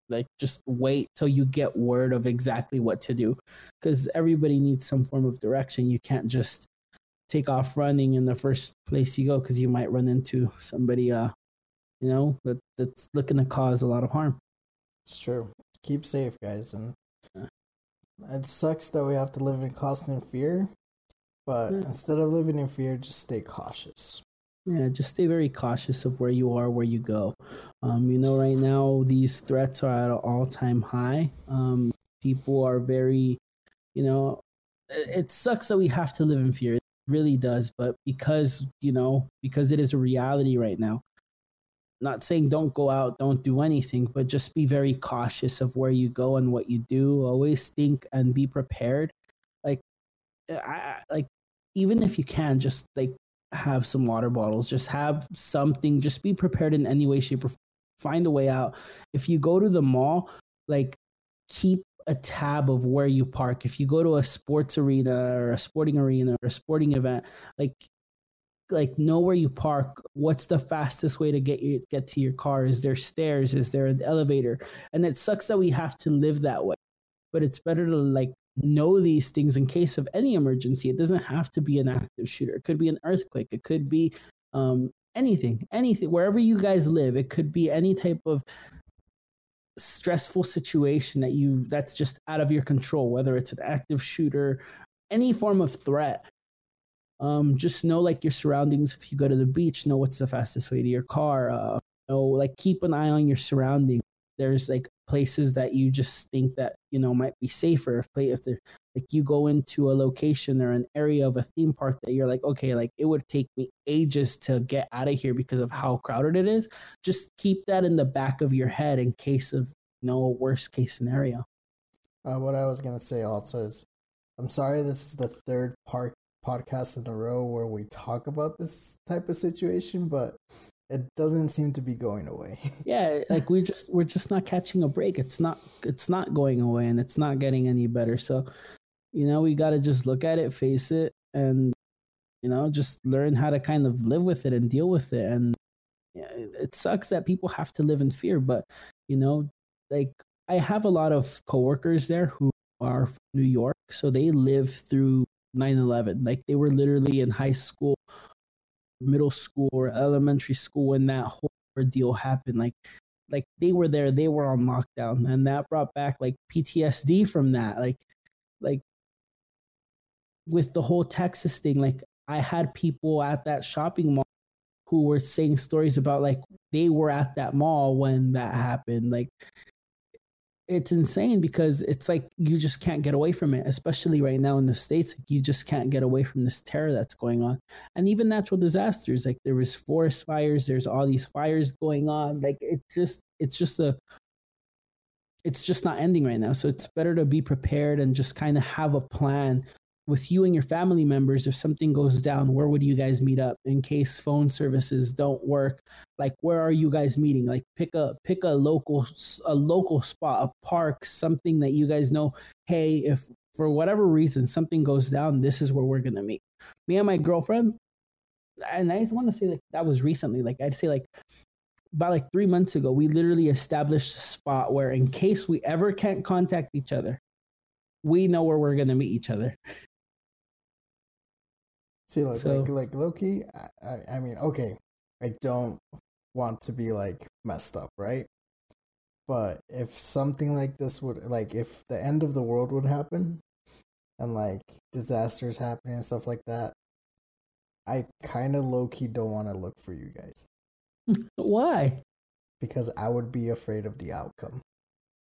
like 0.10 0.26
just 0.40 0.62
wait 0.66 1.08
till 1.16 1.28
you 1.28 1.46
get 1.46 1.76
word 1.76 2.14
of 2.14 2.26
exactly 2.26 2.80
what 2.80 3.02
to 3.02 3.14
do 3.14 3.38
because 3.80 4.10
everybody 4.16 4.60
needs 4.60 4.86
some 4.86 5.06
form 5.06 5.26
of 5.26 5.40
direction. 5.40 5.90
You 5.90 6.00
can't 6.00 6.28
just 6.28 6.68
take 7.28 7.48
off 7.48 7.78
running 7.78 8.16
in 8.16 8.26
the 8.26 8.36
first 8.36 8.74
place 8.88 9.18
you 9.18 9.28
go 9.28 9.40
because 9.40 9.60
you 9.62 9.70
might 9.70 9.92
run 9.92 10.08
into 10.08 10.52
somebody, 10.58 11.12
uh, 11.12 11.30
you 12.02 12.10
know, 12.10 12.38
that, 12.44 12.60
that's 12.78 13.08
looking 13.14 13.38
to 13.38 13.46
cause 13.46 13.82
a 13.82 13.88
lot 13.88 14.04
of 14.04 14.12
harm. 14.12 14.40
It's 15.06 15.20
true. 15.20 15.52
Keep 15.84 16.06
safe, 16.06 16.38
guys. 16.42 16.74
And 16.74 16.94
yeah. 17.36 17.46
it 18.32 18.46
sucks 18.46 18.90
that 18.92 19.06
we 19.06 19.14
have 19.14 19.32
to 19.34 19.44
live 19.44 19.62
in 19.62 19.72
constant 19.72 20.26
fear, 20.26 20.70
but 21.46 21.72
yeah. 21.72 21.78
instead 21.80 22.18
of 22.18 22.30
living 22.30 22.58
in 22.58 22.68
fear, 22.68 22.98
just 22.98 23.20
stay 23.20 23.42
cautious. 23.42 24.24
Yeah, 24.66 24.90
just 24.90 25.12
stay 25.12 25.26
very 25.26 25.50
cautious 25.50 26.06
of 26.06 26.20
where 26.20 26.30
you 26.30 26.54
are, 26.54 26.70
where 26.70 26.86
you 26.86 27.00
go. 27.00 27.34
Um, 27.82 28.10
you 28.12 28.18
know, 28.20 28.38
right 28.38 28.58
now 28.58 29.04
these 29.08 29.42
threats 29.42 29.84
are 29.84 29.92
at 29.94 30.12
an 30.12 30.18
all-time 30.18 30.82
high. 30.82 31.30
Um, 31.50 31.92
people 32.22 32.64
are 32.64 32.80
very, 32.80 33.38
you 33.96 34.04
know, 34.04 34.42
it 34.90 35.32
sucks 35.32 35.68
that 35.70 35.78
we 35.78 35.88
have 35.88 36.14
to 36.14 36.26
live 36.26 36.40
in 36.40 36.54
fear. 36.54 36.76
It 36.76 36.84
really 37.08 37.38
does, 37.38 37.72
but 37.78 37.96
because 38.06 38.66
you 38.82 38.92
know, 38.92 39.28
because 39.42 39.72
it 39.72 39.80
is 39.80 39.94
a 39.94 39.98
reality 39.98 40.58
right 40.58 40.80
now. 40.80 41.02
Not 42.02 42.24
saying 42.24 42.50
don't 42.50 42.74
go 42.74 42.90
out, 42.90 43.18
don't 43.20 43.44
do 43.44 43.62
anything, 43.62 44.06
but 44.06 44.28
just 44.28 44.56
be 44.56 44.66
very 44.66 44.94
cautious 44.94 45.60
of 45.62 45.76
where 45.76 45.92
you 45.92 46.10
go 46.10 46.38
and 46.38 46.52
what 46.52 46.70
you 46.70 46.80
do. 46.80 47.26
Always 47.26 47.70
think 47.70 48.08
and 48.14 48.34
be 48.34 48.48
prepared. 48.48 49.12
Like, 49.66 49.82
I 50.50 51.02
like 51.12 51.28
even 51.76 52.04
if 52.04 52.18
you 52.18 52.24
can, 52.26 52.60
just 52.60 52.88
like 52.96 53.14
have 53.52 53.86
some 53.86 54.06
water 54.06 54.30
bottles, 54.30 54.70
just 54.70 54.88
have 54.90 55.28
something, 55.34 56.02
just 56.02 56.24
be 56.24 56.34
prepared 56.34 56.74
in 56.74 56.86
any 56.86 57.08
way, 57.08 57.20
shape, 57.20 57.46
or 57.46 57.52
find 58.00 58.26
a 58.26 58.32
way 58.32 58.50
out. 58.50 58.76
If 59.14 59.30
you 59.30 59.40
go 59.40 59.60
to 59.60 59.70
the 59.70 59.82
mall, 59.82 60.30
like 60.68 60.96
keep 61.50 61.82
a 62.08 62.16
tab 62.16 62.70
of 62.70 62.86
where 62.86 63.08
you 63.08 63.26
park. 63.26 63.66
If 63.66 63.80
you 63.80 63.86
go 63.86 64.04
to 64.04 64.18
a 64.18 64.24
sports 64.24 64.78
arena 64.78 65.36
or 65.36 65.52
a 65.52 65.58
sporting 65.58 65.98
arena 65.98 66.34
or 66.42 66.48
a 66.48 66.52
sporting 66.52 66.94
event, 66.94 67.26
like 67.58 67.74
like 68.72 69.00
know 69.00 69.20
where 69.20 69.36
you 69.36 69.50
park. 69.50 70.02
What's 70.14 70.46
the 70.46 70.60
fastest 70.60 71.20
way 71.20 71.32
to 71.32 71.40
get 71.40 71.60
you 71.62 71.82
get 71.90 72.08
to 72.08 72.20
your 72.20 72.34
car? 72.34 72.66
Is 72.66 72.84
there 72.84 72.96
stairs? 72.96 73.56
Is 73.56 73.72
there 73.72 73.88
an 73.88 74.02
elevator? 74.04 74.60
And 74.94 75.06
it 75.06 75.18
sucks 75.18 75.48
that 75.48 75.58
we 75.58 75.72
have 75.72 75.98
to 75.98 76.12
live 76.12 76.42
that 76.42 76.64
way 76.64 76.76
but 77.32 77.44
it's 77.44 77.60
better 77.60 77.86
to 77.86 77.96
like 77.96 78.32
know 78.64 79.00
these 79.00 79.32
things 79.32 79.58
in 79.58 79.66
case 79.66 79.98
of 79.98 80.08
any 80.14 80.36
emergency. 80.36 80.90
It 80.90 80.98
doesn't 80.98 81.24
have 81.24 81.52
to 81.52 81.62
be 81.62 81.80
an 81.80 81.88
active 81.88 82.30
shooter. 82.30 82.54
It 82.54 82.64
could 82.64 82.78
be 82.78 82.90
an 82.90 83.00
earthquake. 83.04 83.48
It 83.52 83.64
could 83.64 83.90
be 83.90 84.14
um, 84.54 84.92
anything, 85.16 85.68
anything, 85.72 86.12
wherever 86.12 86.40
you 86.40 86.58
guys 86.58 86.88
live. 86.88 87.16
It 87.16 87.30
could 87.30 87.52
be 87.52 87.70
any 87.70 87.96
type 87.96 88.22
of 88.26 88.44
stressful 89.78 90.44
situation 90.44 91.22
that 91.22 91.32
you 91.32 91.66
that's 91.68 91.96
just 91.96 92.20
out 92.28 92.42
of 92.42 92.52
your 92.52 92.64
control, 92.64 93.10
whether 93.10 93.38
it's 93.38 93.52
an 93.54 93.60
active 93.64 94.04
shooter, 94.04 94.60
any 95.12 95.34
form 95.34 95.62
of 95.62 95.74
threat. 95.74 96.26
Um, 97.20 97.58
just 97.58 97.84
know 97.84 98.00
like 98.00 98.24
your 98.24 98.32
surroundings. 98.32 98.96
If 98.96 99.12
you 99.12 99.18
go 99.18 99.28
to 99.28 99.36
the 99.36 99.46
beach, 99.46 99.86
know 99.86 99.98
what's 99.98 100.20
the 100.20 100.28
fastest 100.28 100.72
way 100.72 100.82
to 100.82 100.88
your 100.88 101.04
car. 101.04 101.50
Uh, 101.50 101.80
know 102.08 102.24
like 102.24 102.56
keep 102.58 102.84
an 102.84 102.94
eye 102.94 103.10
on 103.10 103.28
your 103.28 103.38
surroundings. 103.38 104.04
There's 104.38 104.70
like 104.70 104.88
places 105.10 105.56
that 105.56 105.74
you 105.74 105.90
just 105.90 106.30
think 106.30 106.56
that 106.56 106.76
you 106.92 107.00
know 107.00 107.16
might 107.16 107.34
be 107.42 107.48
safer 107.48 107.98
if 107.98 108.14
play 108.14 108.30
if 108.30 108.44
they're 108.44 108.60
like 108.96 109.06
you 109.12 109.24
go 109.24 109.48
into 109.48 109.90
a 109.90 109.94
location 109.94 110.62
or 110.62 110.72
an 110.72 110.86
area 110.96 111.28
of 111.28 111.36
a 111.36 111.42
theme 111.42 111.74
park 111.74 111.98
that 112.04 112.14
you're 112.14 112.28
like 112.28 112.44
okay 112.44 112.76
like 112.76 112.92
it 112.98 113.06
would 113.06 113.28
take 113.28 113.48
me 113.58 113.68
ages 113.88 114.38
to 114.38 114.60
get 114.60 114.88
out 114.92 115.08
of 115.08 115.20
here 115.20 115.34
because 115.34 115.60
of 115.60 115.72
how 115.72 115.98
crowded 115.98 116.36
it 116.36 116.48
is 116.48 116.70
just 117.04 117.32
keep 117.38 117.66
that 117.66 117.84
in 117.84 117.96
the 117.96 118.06
back 118.06 118.42
of 118.42 118.54
your 118.54 118.68
head 118.68 119.00
in 119.00 119.12
case 119.14 119.52
of 119.52 119.74
you 120.02 120.08
know 120.08 120.20
a 120.20 120.30
worst 120.30 120.72
case 120.72 120.94
scenario. 120.94 121.44
Uh, 122.24 122.36
what 122.36 122.54
i 122.54 122.66
was 122.66 122.80
gonna 122.80 123.00
say 123.00 123.24
also 123.24 123.60
is 123.60 123.86
i'm 124.38 124.50
sorry 124.50 124.84
this 124.84 125.08
is 125.08 125.16
the 125.16 125.28
third 125.28 125.74
park 125.88 126.14
podcast 126.46 127.04
in 127.04 127.12
a 127.12 127.16
row 127.16 127.44
where 127.44 127.68
we 127.68 127.84
talk 127.86 128.28
about 128.28 128.58
this 128.60 129.00
type 129.08 129.28
of 129.28 129.36
situation 129.36 130.08
but 130.08 130.36
it 130.90 131.14
doesn't 131.16 131.50
seem 131.50 131.74
to 131.74 131.82
be 131.82 131.96
going 131.96 132.28
away. 132.28 132.58
Yeah 132.86 133.22
like 133.30 133.50
we 133.50 133.62
just 133.62 133.94
we're 133.94 134.04
just 134.04 134.32
not 134.32 134.46
catching 134.46 134.84
a 134.84 134.88
break. 134.88 135.20
It's 135.20 135.40
not 135.40 135.58
it's 135.84 136.10
not 136.10 136.34
going 136.34 136.62
away 136.62 136.88
and 136.88 137.00
it's 137.00 137.18
not 137.18 137.40
getting 137.40 137.68
any 137.68 137.88
better. 137.88 138.18
So 138.18 138.46
you 139.14 139.28
know 139.28 139.42
we 139.42 139.56
got 139.56 139.72
to 139.72 139.80
just 139.80 140.06
look 140.06 140.24
at 140.24 140.40
it 140.40 140.54
face 140.54 140.92
it 140.92 141.14
and 141.34 141.74
you 142.42 142.50
know 142.50 142.70
just 142.70 143.06
learn 143.06 143.36
how 143.36 143.50
to 143.50 143.60
kind 143.60 143.86
of 143.86 144.02
live 144.06 144.24
with 144.24 144.46
it 144.46 144.54
and 144.54 144.70
deal 144.70 144.90
with 144.90 145.14
it. 145.14 145.26
And 145.26 145.56
yeah, 146.16 146.28
it, 146.36 146.76
sucks 146.76 147.10
that 147.10 147.26
people 147.26 147.50
have 147.50 147.72
to 147.74 147.84
live 147.84 148.02
in 148.02 148.12
fear 148.12 148.40
but 148.40 148.66
you 149.08 149.16
know 149.16 149.50
like 149.90 150.12
i 150.48 150.56
have 150.56 150.86
a 150.86 150.90
lot 150.90 151.12
of 151.12 151.42
coworkers 151.46 152.08
there 152.08 152.28
who 152.28 152.52
are 152.82 153.06
from 153.06 153.18
new 153.34 153.44
york 153.44 153.76
so 153.90 154.10
they 154.10 154.32
live 154.32 154.70
through 154.70 155.26
9-11 155.56 156.26
like 156.26 156.42
they 156.48 156.56
were 156.56 156.72
literally 156.72 157.22
in 157.22 157.30
high 157.30 157.52
school 157.52 157.96
middle 159.02 159.32
school 159.32 159.70
or 159.72 159.90
elementary 159.90 160.56
school 160.56 160.88
when 160.88 161.06
that 161.06 161.26
whole 161.26 161.52
ordeal 161.78 162.14
happened 162.14 162.58
like 162.58 162.74
like 163.32 163.46
they 163.60 163.72
were 163.72 163.88
there 163.88 164.12
they 164.12 164.28
were 164.28 164.46
on 164.46 164.66
lockdown 164.66 165.32
and 165.32 165.48
that 165.48 165.68
brought 165.70 165.94
back 165.94 166.18
like 166.20 166.36
ptsd 166.52 167.30
from 167.30 167.52
that 167.54 167.80
like 167.80 167.98
like 168.62 168.82
with 170.48 170.74
the 170.74 170.82
whole 170.82 171.04
texas 171.04 171.60
thing 171.60 171.80
like 171.80 172.04
i 172.28 172.38
had 172.38 172.74
people 172.74 173.22
at 173.22 173.46
that 173.46 173.64
shopping 173.64 174.16
mall 174.16 174.26
who 174.88 175.04
were 175.04 175.20
saying 175.20 175.58
stories 175.58 175.98
about 175.98 176.22
like 176.22 176.42
they 176.72 176.90
were 176.90 177.12
at 177.12 177.36
that 177.36 177.54
mall 177.54 177.96
when 177.96 178.34
that 178.34 178.54
happened 178.54 179.12
like 179.12 179.30
it's 180.70 180.92
insane 180.92 181.42
because 181.42 181.82
it's 181.82 182.08
like 182.08 182.30
you 182.38 182.56
just 182.56 182.80
can't 182.80 183.02
get 183.02 183.16
away 183.16 183.32
from 183.32 183.56
it 183.56 183.66
especially 183.66 184.22
right 184.22 184.40
now 184.40 184.60
in 184.60 184.68
the 184.68 184.76
states 184.76 185.16
like 185.18 185.30
you 185.30 185.42
just 185.42 185.66
can't 185.66 185.90
get 185.90 186.04
away 186.04 186.24
from 186.24 186.46
this 186.46 186.62
terror 186.62 186.94
that's 186.94 187.16
going 187.16 187.42
on. 187.42 187.60
And 187.96 188.08
even 188.08 188.30
natural 188.30 188.60
disasters 188.60 189.26
like 189.26 189.38
there 189.44 189.56
was 189.56 189.76
forest 189.76 190.26
fires 190.26 190.68
there's 190.68 190.88
all 190.88 191.08
these 191.08 191.26
fires 191.26 191.72
going 191.72 192.08
on 192.08 192.40
like 192.42 192.58
it 192.62 192.82
just 192.94 193.22
it's 193.40 193.58
just 193.58 193.80
a 193.80 193.98
it's 195.44 195.66
just 195.66 195.86
not 195.86 196.00
ending 196.00 196.26
right 196.26 196.40
now. 196.40 196.54
So 196.54 196.68
it's 196.68 196.88
better 196.88 197.16
to 197.16 197.26
be 197.26 197.42
prepared 197.42 198.00
and 198.00 198.14
just 198.14 198.36
kind 198.36 198.58
of 198.58 198.64
have 198.66 198.94
a 198.94 199.02
plan 199.02 199.64
with 200.10 200.32
you 200.32 200.44
and 200.44 200.54
your 200.54 200.64
family 200.64 201.06
members 201.06 201.48
if 201.48 201.56
something 201.56 201.94
goes 201.94 202.22
down 202.22 202.54
where 202.54 202.68
would 202.68 202.84
you 202.84 202.96
guys 202.96 203.22
meet 203.22 203.40
up 203.40 203.58
in 203.66 203.82
case 203.82 204.20
phone 204.20 204.50
services 204.50 205.14
don't 205.14 205.46
work? 205.46 205.80
Like 206.18 206.34
where 206.42 206.60
are 206.60 206.72
you 206.72 206.90
guys 206.90 207.18
meeting? 207.18 207.46
Like 207.46 207.64
pick 207.78 207.94
a 207.96 208.16
pick 208.24 208.44
a 208.44 208.50
local 208.50 209.08
a 209.46 209.56
local 209.56 210.02
spot 210.02 210.50
a 210.50 210.66
park 210.66 211.06
something 211.06 211.60
that 211.60 211.72
you 211.72 211.88
guys 211.88 212.12
know 212.12 212.34
hey 212.68 212.98
if 212.98 213.28
for 213.56 213.70
whatever 213.70 214.08
reason 214.08 214.48
something 214.48 214.84
goes 214.84 215.10
down 215.10 215.42
this 215.42 215.62
is 215.62 215.72
where 215.72 215.86
we're 215.86 216.00
gonna 216.00 216.24
meet. 216.24 216.42
Me 216.88 216.98
and 216.98 217.06
my 217.06 217.18
girlfriend 217.18 217.76
and 218.72 218.92
i 218.92 219.00
just 219.00 219.14
want 219.14 219.28
to 219.28 219.34
say 219.34 219.48
like 219.48 219.60
that 219.72 219.86
was 219.86 220.02
recently 220.02 220.42
like 220.42 220.58
i'd 220.62 220.74
say 220.74 220.88
like 220.88 221.06
about 221.94 222.12
like 222.12 222.32
three 222.32 222.46
months 222.46 222.76
ago 222.76 222.92
we 222.92 223.08
literally 223.08 223.50
established 223.50 224.16
a 224.16 224.20
spot 224.20 224.74
where 224.74 224.92
in 224.92 225.08
case 225.08 225.48
we 225.48 225.62
ever 225.64 225.92
can't 225.92 226.24
contact 226.24 226.70
each 226.74 226.92
other 226.92 227.20
we 228.04 228.28
know 228.28 228.44
where 228.44 228.58
we're 228.58 228.76
gonna 228.76 228.96
meet 228.96 229.12
each 229.12 229.30
other 229.30 229.56
See, 232.10 232.24
like, 232.24 232.38
so, 232.38 232.60
like, 232.60 232.70
like 232.70 232.96
low 232.96 233.12
key. 233.12 233.44
I, 233.84 234.16
I 234.16 234.20
mean, 234.20 234.38
okay, 234.38 234.78
I 235.24 235.34
don't 235.42 235.78
want 236.34 236.62
to 236.62 236.72
be 236.72 236.92
like 236.92 237.28
messed 237.46 237.76
up, 237.76 237.90
right? 237.98 238.26
But 239.28 239.60
if 239.70 239.90
something 239.90 240.56
like 240.56 240.78
this 240.78 241.02
would, 241.04 241.24
like, 241.26 241.54
if 241.54 241.84
the 241.88 242.04
end 242.04 242.24
of 242.24 242.34
the 242.34 242.42
world 242.42 242.72
would 242.72 242.86
happen, 242.86 243.42
and 244.20 244.34
like 244.34 244.62
disasters 244.92 245.58
happening 245.58 245.96
and 245.96 246.06
stuff 246.06 246.28
like 246.28 246.42
that, 246.46 246.74
I 247.88 248.06
kind 248.24 248.56
of 248.56 248.66
low 248.66 248.88
key 248.88 249.08
don't 249.08 249.32
want 249.32 249.48
to 249.48 249.58
look 249.58 249.80
for 249.80 249.94
you 249.94 250.12
guys. 250.16 250.46
Why? 251.36 252.04
Because 252.62 252.92
I 252.98 253.08
would 253.08 253.32
be 253.32 253.50
afraid 253.50 253.86
of 253.86 253.98
the 253.98 254.12
outcome. 254.12 254.62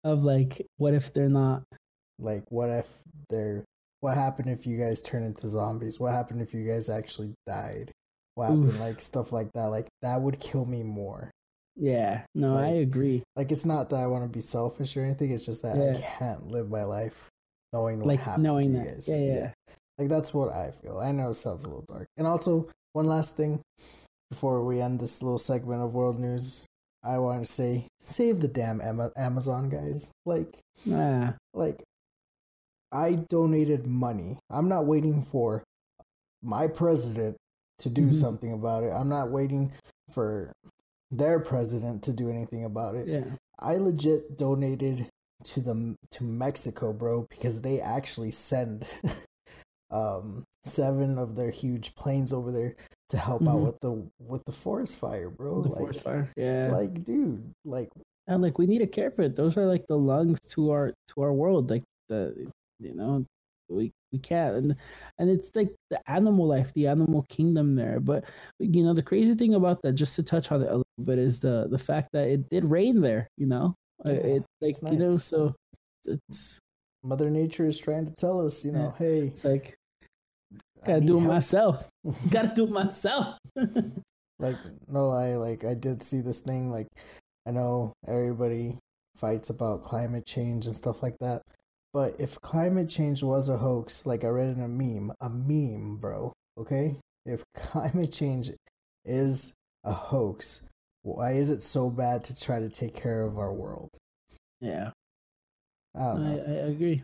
Of 0.04 0.24
like, 0.24 0.62
what 0.78 0.94
if 0.94 1.14
they're 1.14 1.30
not? 1.30 1.64
Like, 2.20 2.44
what 2.50 2.70
if 2.70 3.02
they're 3.30 3.66
what 4.04 4.18
happened 4.18 4.50
if 4.50 4.68
you 4.68 4.78
guys 4.78 5.02
turn 5.02 5.24
into 5.24 5.48
zombies? 5.48 5.98
What 5.98 6.12
happened 6.12 6.42
if 6.42 6.54
you 6.54 6.68
guys 6.68 6.90
actually 6.90 7.36
died? 7.48 7.94
What 8.36 8.48
happened? 8.48 8.66
Oof. 8.66 8.80
Like 8.82 9.00
stuff 9.00 9.32
like 9.32 9.54
that. 9.54 9.68
Like 9.68 9.88
that 10.02 10.20
would 10.20 10.42
kill 10.42 10.66
me 10.66 10.84
more. 10.84 11.32
Yeah, 11.78 12.26
no, 12.36 12.56
like, 12.56 12.66
I 12.66 12.70
agree. 12.80 13.24
Like 13.38 13.50
it's 13.50 13.66
not 13.66 13.90
that 13.90 13.96
I 13.96 14.08
want 14.08 14.26
to 14.26 14.30
be 14.30 14.42
selfish 14.42 14.98
or 14.98 15.06
anything. 15.06 15.32
It's 15.32 15.46
just 15.46 15.64
that 15.64 15.78
yeah. 15.78 15.98
I 15.98 16.20
can't 16.20 16.48
live 16.48 16.70
my 16.70 16.84
life 16.84 17.30
knowing 17.72 18.00
what 18.00 18.08
like, 18.08 18.20
happened 18.20 18.44
knowing 18.44 18.66
to 18.66 18.70
you 18.72 18.84
guys. 18.84 19.08
Yeah, 19.10 19.18
yeah, 19.18 19.34
yeah. 19.34 19.52
Like 19.98 20.10
that's 20.10 20.34
what 20.34 20.50
I 20.54 20.72
feel. 20.72 21.00
I 21.00 21.14
know 21.14 21.30
it 21.30 21.36
sounds 21.36 21.64
a 21.64 21.70
little 21.70 21.86
dark. 21.88 22.08
And 22.18 22.28
also, 22.28 22.70
one 22.92 23.06
last 23.06 23.38
thing 23.38 23.62
before 24.30 24.66
we 24.66 24.82
end 24.82 25.00
this 25.00 25.24
little 25.24 25.40
segment 25.40 25.82
of 25.82 25.94
world 25.94 26.20
news, 26.20 26.66
I 27.06 27.20
want 27.20 27.46
to 27.46 27.50
say, 27.50 27.88
save 28.02 28.42
the 28.42 28.50
damn 28.50 28.82
Amazon 29.16 29.70
guys. 29.70 30.12
Like, 30.26 30.60
nah. 30.86 31.32
like 31.54 31.84
I 32.94 33.16
donated 33.28 33.88
money. 33.88 34.38
I'm 34.50 34.70
not 34.70 34.86
waiting 34.86 35.24
for 35.24 35.64
my 36.42 36.68
president 36.68 37.38
to 37.80 37.90
do 37.90 38.04
mm-hmm. 38.04 38.12
something 38.12 38.54
about 38.54 38.84
it. 38.84 38.92
I'm 38.92 39.10
not 39.10 39.32
waiting 39.32 39.72
for 40.12 40.54
their 41.10 41.40
president 41.40 42.04
to 42.04 42.14
do 42.14 42.30
anything 42.30 42.64
about 42.64 42.96
it. 42.96 43.08
Yeah. 43.08 43.26
I 43.60 43.76
legit 43.76 44.38
donated 44.38 45.08
to 45.46 45.62
the 45.62 45.96
to 46.12 46.24
Mexico, 46.24 46.94
bro, 46.94 47.26
because 47.30 47.62
they 47.62 47.80
actually 47.80 48.32
send 48.32 48.88
um 49.92 50.44
seven 50.64 51.18
of 51.18 51.36
their 51.36 51.52
huge 51.52 51.96
planes 51.96 52.32
over 52.32 52.52
there 52.52 52.76
to 53.10 53.18
help 53.18 53.42
mm-hmm. 53.42 53.50
out 53.50 53.62
with 53.62 53.80
the 53.82 54.10
with 54.20 54.44
the 54.46 54.52
forest 54.52 55.00
fire, 55.00 55.30
bro. 55.30 55.62
The 55.62 55.70
like, 55.70 55.80
forest 55.80 56.04
fire. 56.04 56.30
Yeah. 56.38 56.70
Like, 56.72 57.04
dude, 57.04 57.54
like 57.66 57.90
and 58.28 58.42
like 58.42 58.58
we 58.58 58.68
need 58.68 58.80
to 58.80 58.88
care 58.88 59.12
for 59.12 59.24
it. 59.24 59.36
Those 59.36 59.58
are 59.58 59.66
like 59.66 59.88
the 59.88 59.98
lungs 59.98 60.40
to 60.52 60.72
our 60.72 60.94
to 61.10 61.22
our 61.22 61.34
world. 61.34 61.70
Like 61.70 61.84
the 62.10 62.52
you 62.84 62.94
know 62.96 63.26
we 63.70 63.92
we 64.12 64.20
can't 64.20 64.56
and 64.56 64.76
and 65.18 65.30
it's 65.30 65.56
like 65.56 65.74
the 65.90 66.00
animal 66.10 66.48
life 66.48 66.74
the 66.74 66.88
animal 66.88 67.26
kingdom 67.30 67.76
there 67.76 68.00
but 68.00 68.26
you 68.60 68.84
know 68.84 68.94
the 68.94 69.02
crazy 69.02 69.36
thing 69.36 69.54
about 69.54 69.82
that 69.82 69.94
just 69.94 70.16
to 70.16 70.24
touch 70.24 70.52
on 70.52 70.62
it 70.62 70.68
a 70.68 70.78
little 70.78 70.86
bit 71.04 71.18
is 71.18 71.40
the 71.40 71.68
the 71.70 71.78
fact 71.78 72.10
that 72.14 72.28
it 72.28 72.50
did 72.50 72.64
rain 72.66 73.02
there 73.02 73.28
you 73.38 73.48
know 73.48 73.74
yeah, 74.06 74.14
it 74.14 74.44
like 74.62 74.76
nice. 74.84 74.94
you 74.94 75.00
know 75.00 75.16
so 75.18 75.52
it's 76.06 76.60
mother 77.04 77.30
nature 77.30 77.66
is 77.66 77.80
trying 77.80 78.06
to 78.06 78.14
tell 78.16 78.46
us 78.46 78.64
you 78.64 78.72
know 78.72 78.94
yeah. 79.00 79.06
hey 79.06 79.20
it's 79.28 79.44
like 79.44 79.76
gotta 80.86 81.02
do 81.02 81.18
it 81.18 81.22
help. 81.22 81.34
myself 81.34 81.90
gotta 82.32 82.54
do 82.56 82.66
it 82.66 82.72
myself 82.72 83.38
like 84.40 84.58
no 84.88 85.12
i 85.12 85.36
like 85.36 85.64
i 85.64 85.74
did 85.74 86.02
see 86.04 86.22
this 86.22 86.42
thing 86.42 86.70
like 86.70 86.88
i 87.48 87.52
know 87.52 87.94
everybody 88.08 88.78
fights 89.16 89.50
about 89.50 89.84
climate 89.84 90.26
change 90.26 90.66
and 90.66 90.76
stuff 90.76 91.04
like 91.04 91.16
that 91.20 91.42
but 91.94 92.20
if 92.20 92.42
climate 92.42 92.90
change 92.90 93.22
was 93.22 93.50
a 93.50 93.58
hoax, 93.58 94.06
like 94.06 94.24
I 94.24 94.28
read 94.28 94.58
in 94.58 94.62
a 94.62 94.68
meme, 94.68 95.12
a 95.22 95.30
meme, 95.30 95.98
bro, 95.98 96.34
okay? 96.58 96.98
If 97.26 97.44
climate 97.56 98.12
change 98.12 98.52
is 99.06 99.54
a 99.84 99.94
hoax, 99.94 100.68
why 101.04 101.32
is 101.32 101.52
it 101.52 101.62
so 101.62 101.90
bad 101.90 102.24
to 102.26 102.40
try 102.40 102.60
to 102.60 102.70
take 102.70 102.96
care 102.96 103.22
of 103.22 103.38
our 103.38 103.54
world? 103.54 103.90
Yeah. 104.60 104.92
I. 105.96 106.02
I, 106.02 106.32
I 106.32 106.68
agree. 106.70 107.04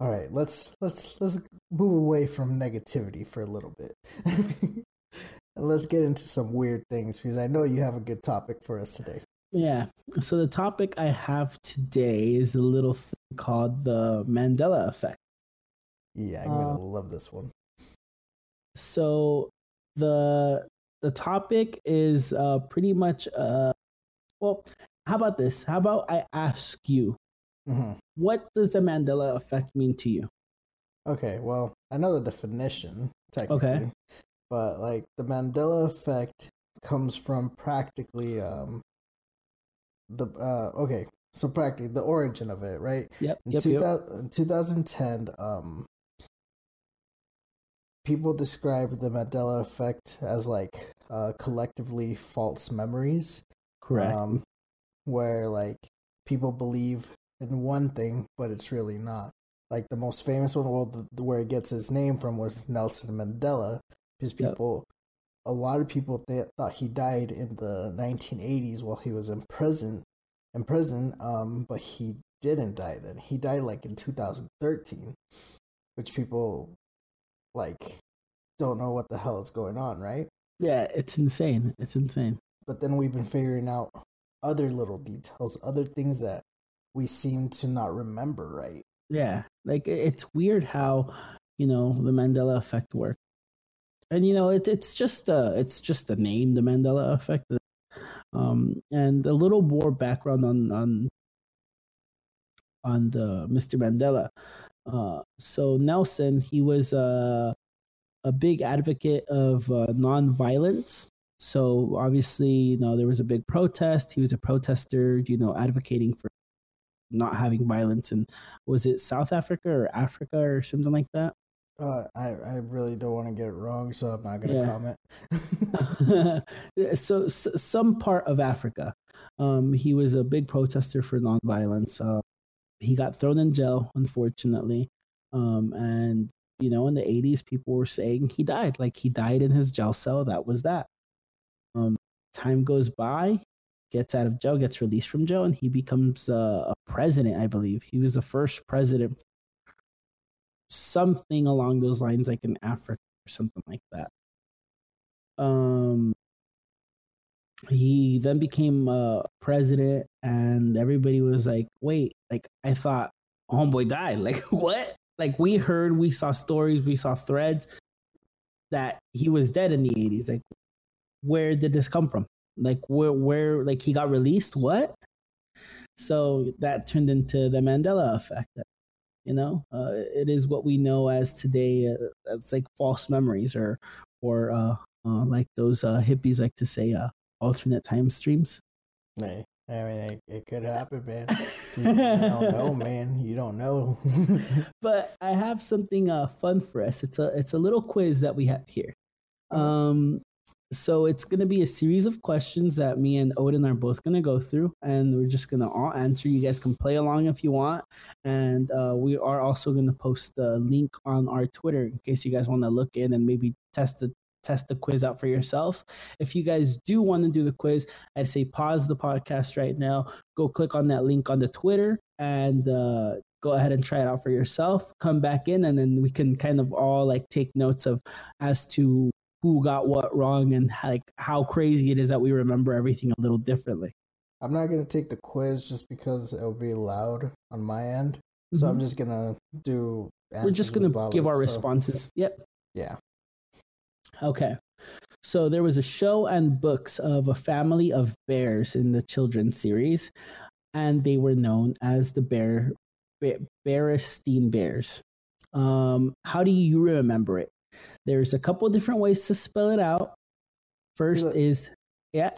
All 0.00 0.10
right, 0.10 0.32
let's 0.32 0.74
let's 0.80 1.20
let's 1.20 1.46
move 1.70 1.92
away 1.92 2.26
from 2.26 2.58
negativity 2.58 3.24
for 3.24 3.40
a 3.40 3.46
little 3.46 3.72
bit. 3.78 3.92
and 4.24 4.84
let's 5.56 5.86
get 5.86 6.02
into 6.02 6.22
some 6.22 6.54
weird 6.54 6.82
things 6.90 7.20
because 7.20 7.38
I 7.38 7.46
know 7.46 7.62
you 7.62 7.82
have 7.82 7.94
a 7.94 8.00
good 8.00 8.22
topic 8.22 8.64
for 8.64 8.80
us 8.80 8.96
today. 8.96 9.22
Yeah. 9.52 9.86
So 10.20 10.38
the 10.38 10.46
topic 10.46 10.94
I 10.96 11.04
have 11.06 11.60
today 11.62 12.34
is 12.34 12.54
a 12.54 12.62
little 12.62 12.94
thing 12.94 13.14
called 13.36 13.84
the 13.84 14.24
Mandela 14.26 14.88
effect. 14.88 15.18
Yeah, 16.14 16.44
I'm 16.44 16.58
gonna 16.58 16.74
uh, 16.74 16.78
love 16.78 17.10
this 17.10 17.32
one. 17.32 17.50
So 18.76 19.50
the 19.96 20.66
the 21.02 21.10
topic 21.10 21.80
is 21.84 22.32
uh, 22.32 22.60
pretty 22.70 22.94
much 22.94 23.28
uh, 23.36 23.72
well, 24.40 24.64
how 25.06 25.16
about 25.16 25.36
this? 25.36 25.64
How 25.64 25.78
about 25.78 26.10
I 26.10 26.26
ask 26.32 26.78
you, 26.88 27.16
Mhm. 27.68 27.98
what 28.16 28.48
does 28.54 28.72
the 28.74 28.80
Mandela 28.80 29.36
effect 29.36 29.76
mean 29.76 29.96
to 29.98 30.10
you? 30.10 30.28
Okay, 31.06 31.38
well, 31.40 31.74
I 31.90 31.98
know 31.98 32.14
the 32.18 32.24
definition 32.30 33.12
technically, 33.32 33.92
but 34.50 34.78
like 34.80 35.04
the 35.18 35.24
Mandela 35.24 35.86
effect 35.86 36.50
comes 36.82 37.16
from 37.16 37.50
practically 37.50 38.40
um 38.40 38.82
the 40.16 40.26
uh 40.26 40.82
okay, 40.82 41.06
so 41.34 41.48
practically 41.48 41.88
the 41.88 42.00
origin 42.02 42.50
of 42.50 42.62
it, 42.62 42.80
right? 42.80 43.08
Yep. 43.20 43.38
In, 43.46 43.52
Yep. 43.52 43.62
2000, 43.62 44.06
yep. 44.08 44.20
in 44.24 44.28
2010, 44.30 45.28
um, 45.38 45.86
people 48.04 48.34
describe 48.34 48.90
the 48.90 49.10
Mandela 49.10 49.60
effect 49.62 50.18
as 50.22 50.46
like 50.46 50.92
uh, 51.10 51.32
collectively 51.38 52.14
false 52.14 52.70
memories. 52.70 53.44
Correct. 53.80 54.14
Um, 54.14 54.42
where 55.04 55.48
like 55.48 55.76
people 56.26 56.52
believe 56.52 57.06
in 57.40 57.60
one 57.60 57.90
thing, 57.90 58.26
but 58.38 58.50
it's 58.50 58.70
really 58.72 58.98
not. 58.98 59.30
Like 59.70 59.86
the 59.90 59.96
most 59.96 60.26
famous 60.26 60.54
one, 60.54 60.68
well, 60.68 61.08
the, 61.12 61.22
where 61.22 61.40
it 61.40 61.48
gets 61.48 61.72
its 61.72 61.90
name 61.90 62.18
from 62.18 62.36
was 62.36 62.68
Nelson 62.68 63.16
Mandela, 63.16 63.80
because 64.18 64.32
people, 64.34 64.84
a 65.46 65.52
lot 65.52 65.80
of 65.80 65.88
people 65.88 66.24
th- 66.28 66.46
thought 66.56 66.74
he 66.74 66.88
died 66.88 67.30
in 67.30 67.56
the 67.56 67.94
1980s 67.98 68.82
while 68.82 69.00
he 69.02 69.12
was 69.12 69.28
in 69.28 69.42
prison, 69.48 70.04
in 70.54 70.64
prison. 70.64 71.14
Um, 71.20 71.66
but 71.68 71.80
he 71.80 72.14
didn't 72.40 72.76
die 72.76 72.96
then. 73.02 73.16
He 73.18 73.38
died 73.38 73.62
like 73.62 73.84
in 73.84 73.96
2013, 73.96 75.14
which 75.96 76.14
people 76.14 76.70
like 77.54 77.98
don't 78.58 78.78
know 78.78 78.92
what 78.92 79.08
the 79.08 79.18
hell 79.18 79.40
is 79.42 79.50
going 79.50 79.76
on, 79.76 80.00
right? 80.00 80.28
yeah, 80.58 80.86
it's 80.94 81.18
insane. 81.18 81.74
It's 81.78 81.96
insane. 81.96 82.38
but 82.66 82.80
then 82.80 82.96
we've 82.96 83.12
been 83.12 83.24
figuring 83.24 83.68
out 83.68 83.90
other 84.42 84.70
little 84.70 84.98
details, 84.98 85.58
other 85.64 85.84
things 85.84 86.20
that 86.20 86.42
we 86.94 87.06
seem 87.06 87.48
to 87.48 87.66
not 87.66 87.92
remember 87.94 88.48
right. 88.48 88.82
Yeah, 89.10 89.42
like 89.64 89.88
it's 89.88 90.32
weird 90.34 90.64
how 90.64 91.12
you 91.58 91.66
know 91.66 91.92
the 92.00 92.12
Mandela 92.12 92.56
effect 92.56 92.94
works, 92.94 93.18
and 94.12 94.26
you 94.26 94.34
know 94.34 94.50
it, 94.50 94.68
it's 94.68 94.94
just 94.94 95.28
uh 95.28 95.52
it's 95.54 95.80
just 95.80 96.06
the 96.06 96.16
name, 96.16 96.54
the 96.54 96.60
Mandela 96.60 97.14
effect. 97.14 97.44
Um, 98.34 98.82
and 98.90 99.26
a 99.26 99.32
little 99.32 99.62
more 99.62 99.90
background 99.90 100.44
on 100.44 100.72
on 100.72 101.08
on 102.84 103.10
the 103.10 103.46
Mr. 103.48 103.76
Mandela. 103.76 104.28
Uh, 104.90 105.22
so 105.38 105.76
Nelson, 105.76 106.40
he 106.40 106.60
was 106.60 106.92
uh, 106.92 107.52
a 108.24 108.32
big 108.32 108.62
advocate 108.62 109.24
of 109.28 109.70
uh, 109.70 109.88
nonviolence. 109.92 111.08
So 111.38 111.96
obviously, 111.96 112.48
you 112.48 112.78
know, 112.78 112.96
there 112.96 113.06
was 113.06 113.20
a 113.20 113.24
big 113.24 113.46
protest. 113.46 114.14
He 114.14 114.20
was 114.20 114.32
a 114.32 114.38
protester, 114.38 115.18
you 115.18 115.36
know, 115.36 115.56
advocating 115.56 116.14
for 116.14 116.28
not 117.10 117.36
having 117.36 117.66
violence. 117.68 118.12
And 118.12 118.28
was 118.66 118.86
it 118.86 118.98
South 118.98 119.32
Africa 119.32 119.70
or 119.70 119.94
Africa 119.94 120.38
or 120.38 120.62
something 120.62 120.92
like 120.92 121.08
that? 121.12 121.34
Uh, 121.80 122.04
I, 122.14 122.28
I 122.28 122.56
really 122.62 122.94
don't 122.96 123.12
want 123.12 123.28
to 123.28 123.34
get 123.34 123.48
it 123.48 123.52
wrong, 123.52 123.92
so 123.92 124.08
I'm 124.08 124.22
not 124.22 124.40
going 124.40 124.54
to 124.54 124.60
Yeah. 124.60 126.42
comment. 126.84 126.96
so, 126.98 127.24
s 127.24 127.48
some 127.56 127.98
part 127.98 128.26
of 128.26 128.40
Africa. 128.40 128.94
Um, 129.38 129.72
he 129.72 129.94
was 129.94 130.14
a 130.14 130.22
big 130.24 130.46
protester 130.48 131.02
for 131.02 131.18
nonviolence. 131.18 132.00
Uh, 132.00 132.20
he 132.80 132.94
got 132.96 133.16
thrown 133.16 133.38
in 133.38 133.52
jail, 133.52 133.90
unfortunately. 133.94 134.88
Um, 135.32 135.72
and 135.72 136.30
you 136.60 136.70
know, 136.70 136.86
in 136.88 136.94
the 136.94 137.02
'80s, 137.02 137.44
people 137.44 137.74
were 137.74 137.86
saying 137.86 138.28
he 138.28 138.42
died. 138.44 138.78
Like 138.78 138.96
he 138.96 139.08
died 139.08 139.42
in 139.42 139.50
his 139.50 139.72
jail 139.72 139.92
cell. 139.92 140.24
That 140.24 140.46
was 140.46 140.62
that. 140.62 140.86
Um, 141.74 141.96
time 142.34 142.64
goes 142.64 142.90
by, 142.90 143.40
gets 143.90 144.14
out 144.14 144.26
of 144.26 144.38
jail, 144.40 144.58
gets 144.58 144.80
released 144.80 145.08
from 145.08 145.26
jail, 145.26 145.44
and 145.44 145.54
he 145.54 145.68
becomes 145.68 146.28
uh, 146.28 146.72
a 146.72 146.74
president. 146.86 147.40
I 147.40 147.46
believe 147.46 147.82
he 147.82 147.98
was 147.98 148.14
the 148.14 148.22
first 148.22 148.66
president. 148.68 149.22
Something 150.72 151.46
along 151.46 151.80
those 151.80 152.00
lines, 152.00 152.28
like 152.28 152.44
in 152.44 152.58
Africa 152.62 153.00
or 153.26 153.28
something 153.28 153.62
like 153.66 153.80
that. 153.92 154.08
Um, 155.38 156.14
he 157.68 158.18
then 158.18 158.38
became 158.38 158.88
uh, 158.88 159.22
president, 159.40 160.06
and 160.22 160.76
everybody 160.78 161.20
was 161.20 161.46
like, 161.46 161.68
"Wait, 161.82 162.12
like 162.30 162.48
I 162.64 162.74
thought 162.74 163.10
homeboy 163.50 163.88
died. 163.88 164.18
Like 164.22 164.40
what? 164.50 164.94
Like 165.18 165.38
we 165.38 165.56
heard, 165.56 165.96
we 165.96 166.10
saw 166.10 166.32
stories, 166.32 166.82
we 166.86 166.96
saw 166.96 167.14
threads 167.14 167.78
that 168.70 168.98
he 169.12 169.28
was 169.28 169.52
dead 169.52 169.72
in 169.72 169.82
the 169.82 169.90
'80s. 169.90 170.28
Like, 170.30 170.42
where 171.22 171.54
did 171.54 171.72
this 171.72 171.88
come 171.88 172.08
from? 172.08 172.26
Like 172.56 172.80
where, 172.88 173.12
where, 173.12 173.64
like 173.64 173.82
he 173.82 173.92
got 173.92 174.10
released? 174.10 174.56
What? 174.56 174.94
So 175.98 176.52
that 176.60 176.86
turned 176.86 177.10
into 177.10 177.48
the 177.48 177.60
Mandela 177.60 178.16
effect. 178.16 178.48
You 179.24 179.34
know, 179.34 179.64
uh, 179.72 179.90
it 179.92 180.28
is 180.28 180.48
what 180.48 180.64
we 180.64 180.78
know 180.78 181.08
as 181.08 181.34
today. 181.34 181.86
Uh, 181.86 182.32
as 182.32 182.52
like 182.52 182.66
false 182.76 183.08
memories, 183.08 183.54
or 183.54 183.78
or 184.20 184.50
uh, 184.50 184.76
uh, 185.04 185.24
like 185.24 185.48
those 185.56 185.84
uh, 185.84 186.02
hippies 186.04 186.40
like 186.40 186.56
to 186.56 186.66
say, 186.66 186.92
uh, 186.92 187.08
alternate 187.40 187.84
time 187.84 188.10
streams. 188.10 188.60
Hey, 189.20 189.44
I 189.68 189.72
mean, 189.72 190.00
it, 190.00 190.20
it 190.26 190.46
could 190.46 190.64
happen, 190.64 191.04
man. 191.06 191.28
You 191.76 191.84
don't 191.84 192.52
know, 192.52 192.74
man. 192.84 193.20
You 193.20 193.36
don't 193.36 193.58
know. 193.58 193.98
but 194.82 195.14
I 195.20 195.30
have 195.30 195.62
something 195.62 196.10
uh, 196.10 196.26
fun 196.26 196.60
for 196.60 196.82
us. 196.82 197.02
It's 197.02 197.18
a 197.18 197.36
it's 197.38 197.52
a 197.52 197.58
little 197.58 197.82
quiz 197.82 198.20
that 198.22 198.34
we 198.34 198.46
have 198.46 198.64
here. 198.68 198.92
Um, 199.50 200.22
so 200.72 201.06
it's 201.06 201.24
gonna 201.24 201.46
be 201.46 201.62
a 201.62 201.66
series 201.66 202.06
of 202.06 202.22
questions 202.22 202.76
that 202.76 202.98
me 202.98 203.18
and 203.18 203.32
Odin 203.36 203.64
are 203.66 203.74
both 203.74 204.02
gonna 204.02 204.20
go 204.20 204.40
through, 204.40 204.72
and 204.82 205.14
we're 205.14 205.28
just 205.28 205.50
gonna 205.50 205.70
all 205.70 205.92
answer. 205.92 206.28
You 206.28 206.40
guys 206.42 206.58
can 206.58 206.74
play 206.76 206.96
along 206.96 207.26
if 207.26 207.44
you 207.44 207.52
want, 207.52 207.84
and 208.24 208.70
uh, 208.70 208.94
we 208.96 209.16
are 209.16 209.40
also 209.40 209.72
gonna 209.72 209.92
post 209.92 210.38
a 210.38 210.56
link 210.56 210.94
on 211.04 211.28
our 211.28 211.46
Twitter 211.46 211.84
in 211.84 211.98
case 212.04 212.24
you 212.24 212.32
guys 212.32 212.48
want 212.48 212.62
to 212.62 212.70
look 212.70 212.96
in 212.96 213.12
and 213.12 213.26
maybe 213.26 213.54
test 213.72 214.00
the 214.00 214.12
test 214.42 214.68
the 214.68 214.74
quiz 214.74 215.04
out 215.04 215.20
for 215.20 215.26
yourselves. 215.26 215.84
If 216.18 216.34
you 216.34 216.42
guys 216.42 216.78
do 216.78 217.00
want 217.00 217.24
to 217.24 217.30
do 217.30 217.44
the 217.44 217.52
quiz, 217.52 217.86
I'd 218.16 218.26
say 218.26 218.44
pause 218.44 218.88
the 218.88 218.96
podcast 218.96 219.56
right 219.56 219.76
now, 219.78 220.06
go 220.36 220.48
click 220.48 220.74
on 220.74 220.88
that 220.88 221.04
link 221.04 221.30
on 221.30 221.38
the 221.38 221.48
Twitter, 221.48 222.00
and 222.18 222.68
uh, 222.68 223.14
go 223.42 223.52
ahead 223.52 223.72
and 223.72 223.84
try 223.84 224.00
it 224.00 224.06
out 224.06 224.22
for 224.22 224.30
yourself. 224.30 224.92
Come 225.00 225.20
back 225.20 225.48
in, 225.48 225.64
and 225.64 225.78
then 225.78 226.02
we 226.02 226.10
can 226.10 226.36
kind 226.36 226.60
of 226.60 226.72
all 226.72 227.06
like 227.06 227.28
take 227.28 227.54
notes 227.54 227.86
of 227.86 228.02
as 228.40 228.66
to 228.68 229.10
who 229.42 229.62
got 229.62 229.88
what 229.88 230.14
wrong 230.16 230.54
and 230.54 230.70
like 230.84 231.02
how 231.18 231.44
crazy 231.44 231.90
it 231.90 231.98
is 231.98 232.08
that 232.08 232.20
we 232.20 232.32
remember 232.32 232.72
everything 232.72 233.10
a 233.10 233.20
little 233.20 233.38
differently. 233.38 233.92
I'm 234.40 234.52
not 234.52 234.66
gonna 234.66 234.84
take 234.84 235.08
the 235.08 235.18
quiz 235.22 235.68
just 235.68 235.88
because 235.88 236.32
it'll 236.32 236.54
be 236.54 236.74
loud 236.74 237.32
on 237.50 237.60
my 237.60 237.84
end. 237.84 238.18
So 238.54 238.66
I'm 238.66 238.80
just 238.80 238.98
gonna 238.98 239.36
do. 239.64 240.10
Mm-hmm. 240.34 240.44
We're 240.44 240.50
just 240.50 240.74
gonna 240.74 240.88
with 240.88 241.12
give 241.12 241.26
our 241.26 241.34
so- 241.34 241.40
responses. 241.40 242.10
Yep. 242.16 242.40
Yeah. 242.74 242.96
Okay. 244.22 244.56
So 245.22 245.48
there 245.48 245.62
was 245.62 245.78
a 245.78 245.82
show 245.82 246.26
and 246.26 246.60
books 246.60 246.98
of 246.98 247.28
a 247.28 247.34
family 247.34 247.92
of 247.92 248.14
bears 248.26 248.74
in 248.74 248.90
the 248.92 249.02
children's 249.02 249.56
series, 249.56 250.10
and 250.74 251.04
they 251.04 251.16
were 251.16 251.36
known 251.36 251.74
as 251.80 252.12
the 252.12 252.22
Bear 252.22 252.72
Be- 253.20 253.36
Bearstein 253.66 254.50
Bears. 254.50 255.00
Um, 255.54 256.14
how 256.24 256.42
do 256.42 256.50
you 256.50 256.82
remember 256.82 257.38
it? 257.38 257.50
There's 258.06 258.34
a 258.34 258.38
couple 258.38 258.68
different 258.68 259.00
ways 259.00 259.26
to 259.26 259.34
spell 259.34 259.70
it 259.70 259.80
out. 259.80 260.14
First 260.96 261.24
look- 261.24 261.36
is 261.36 261.70
yeah. 262.12 262.30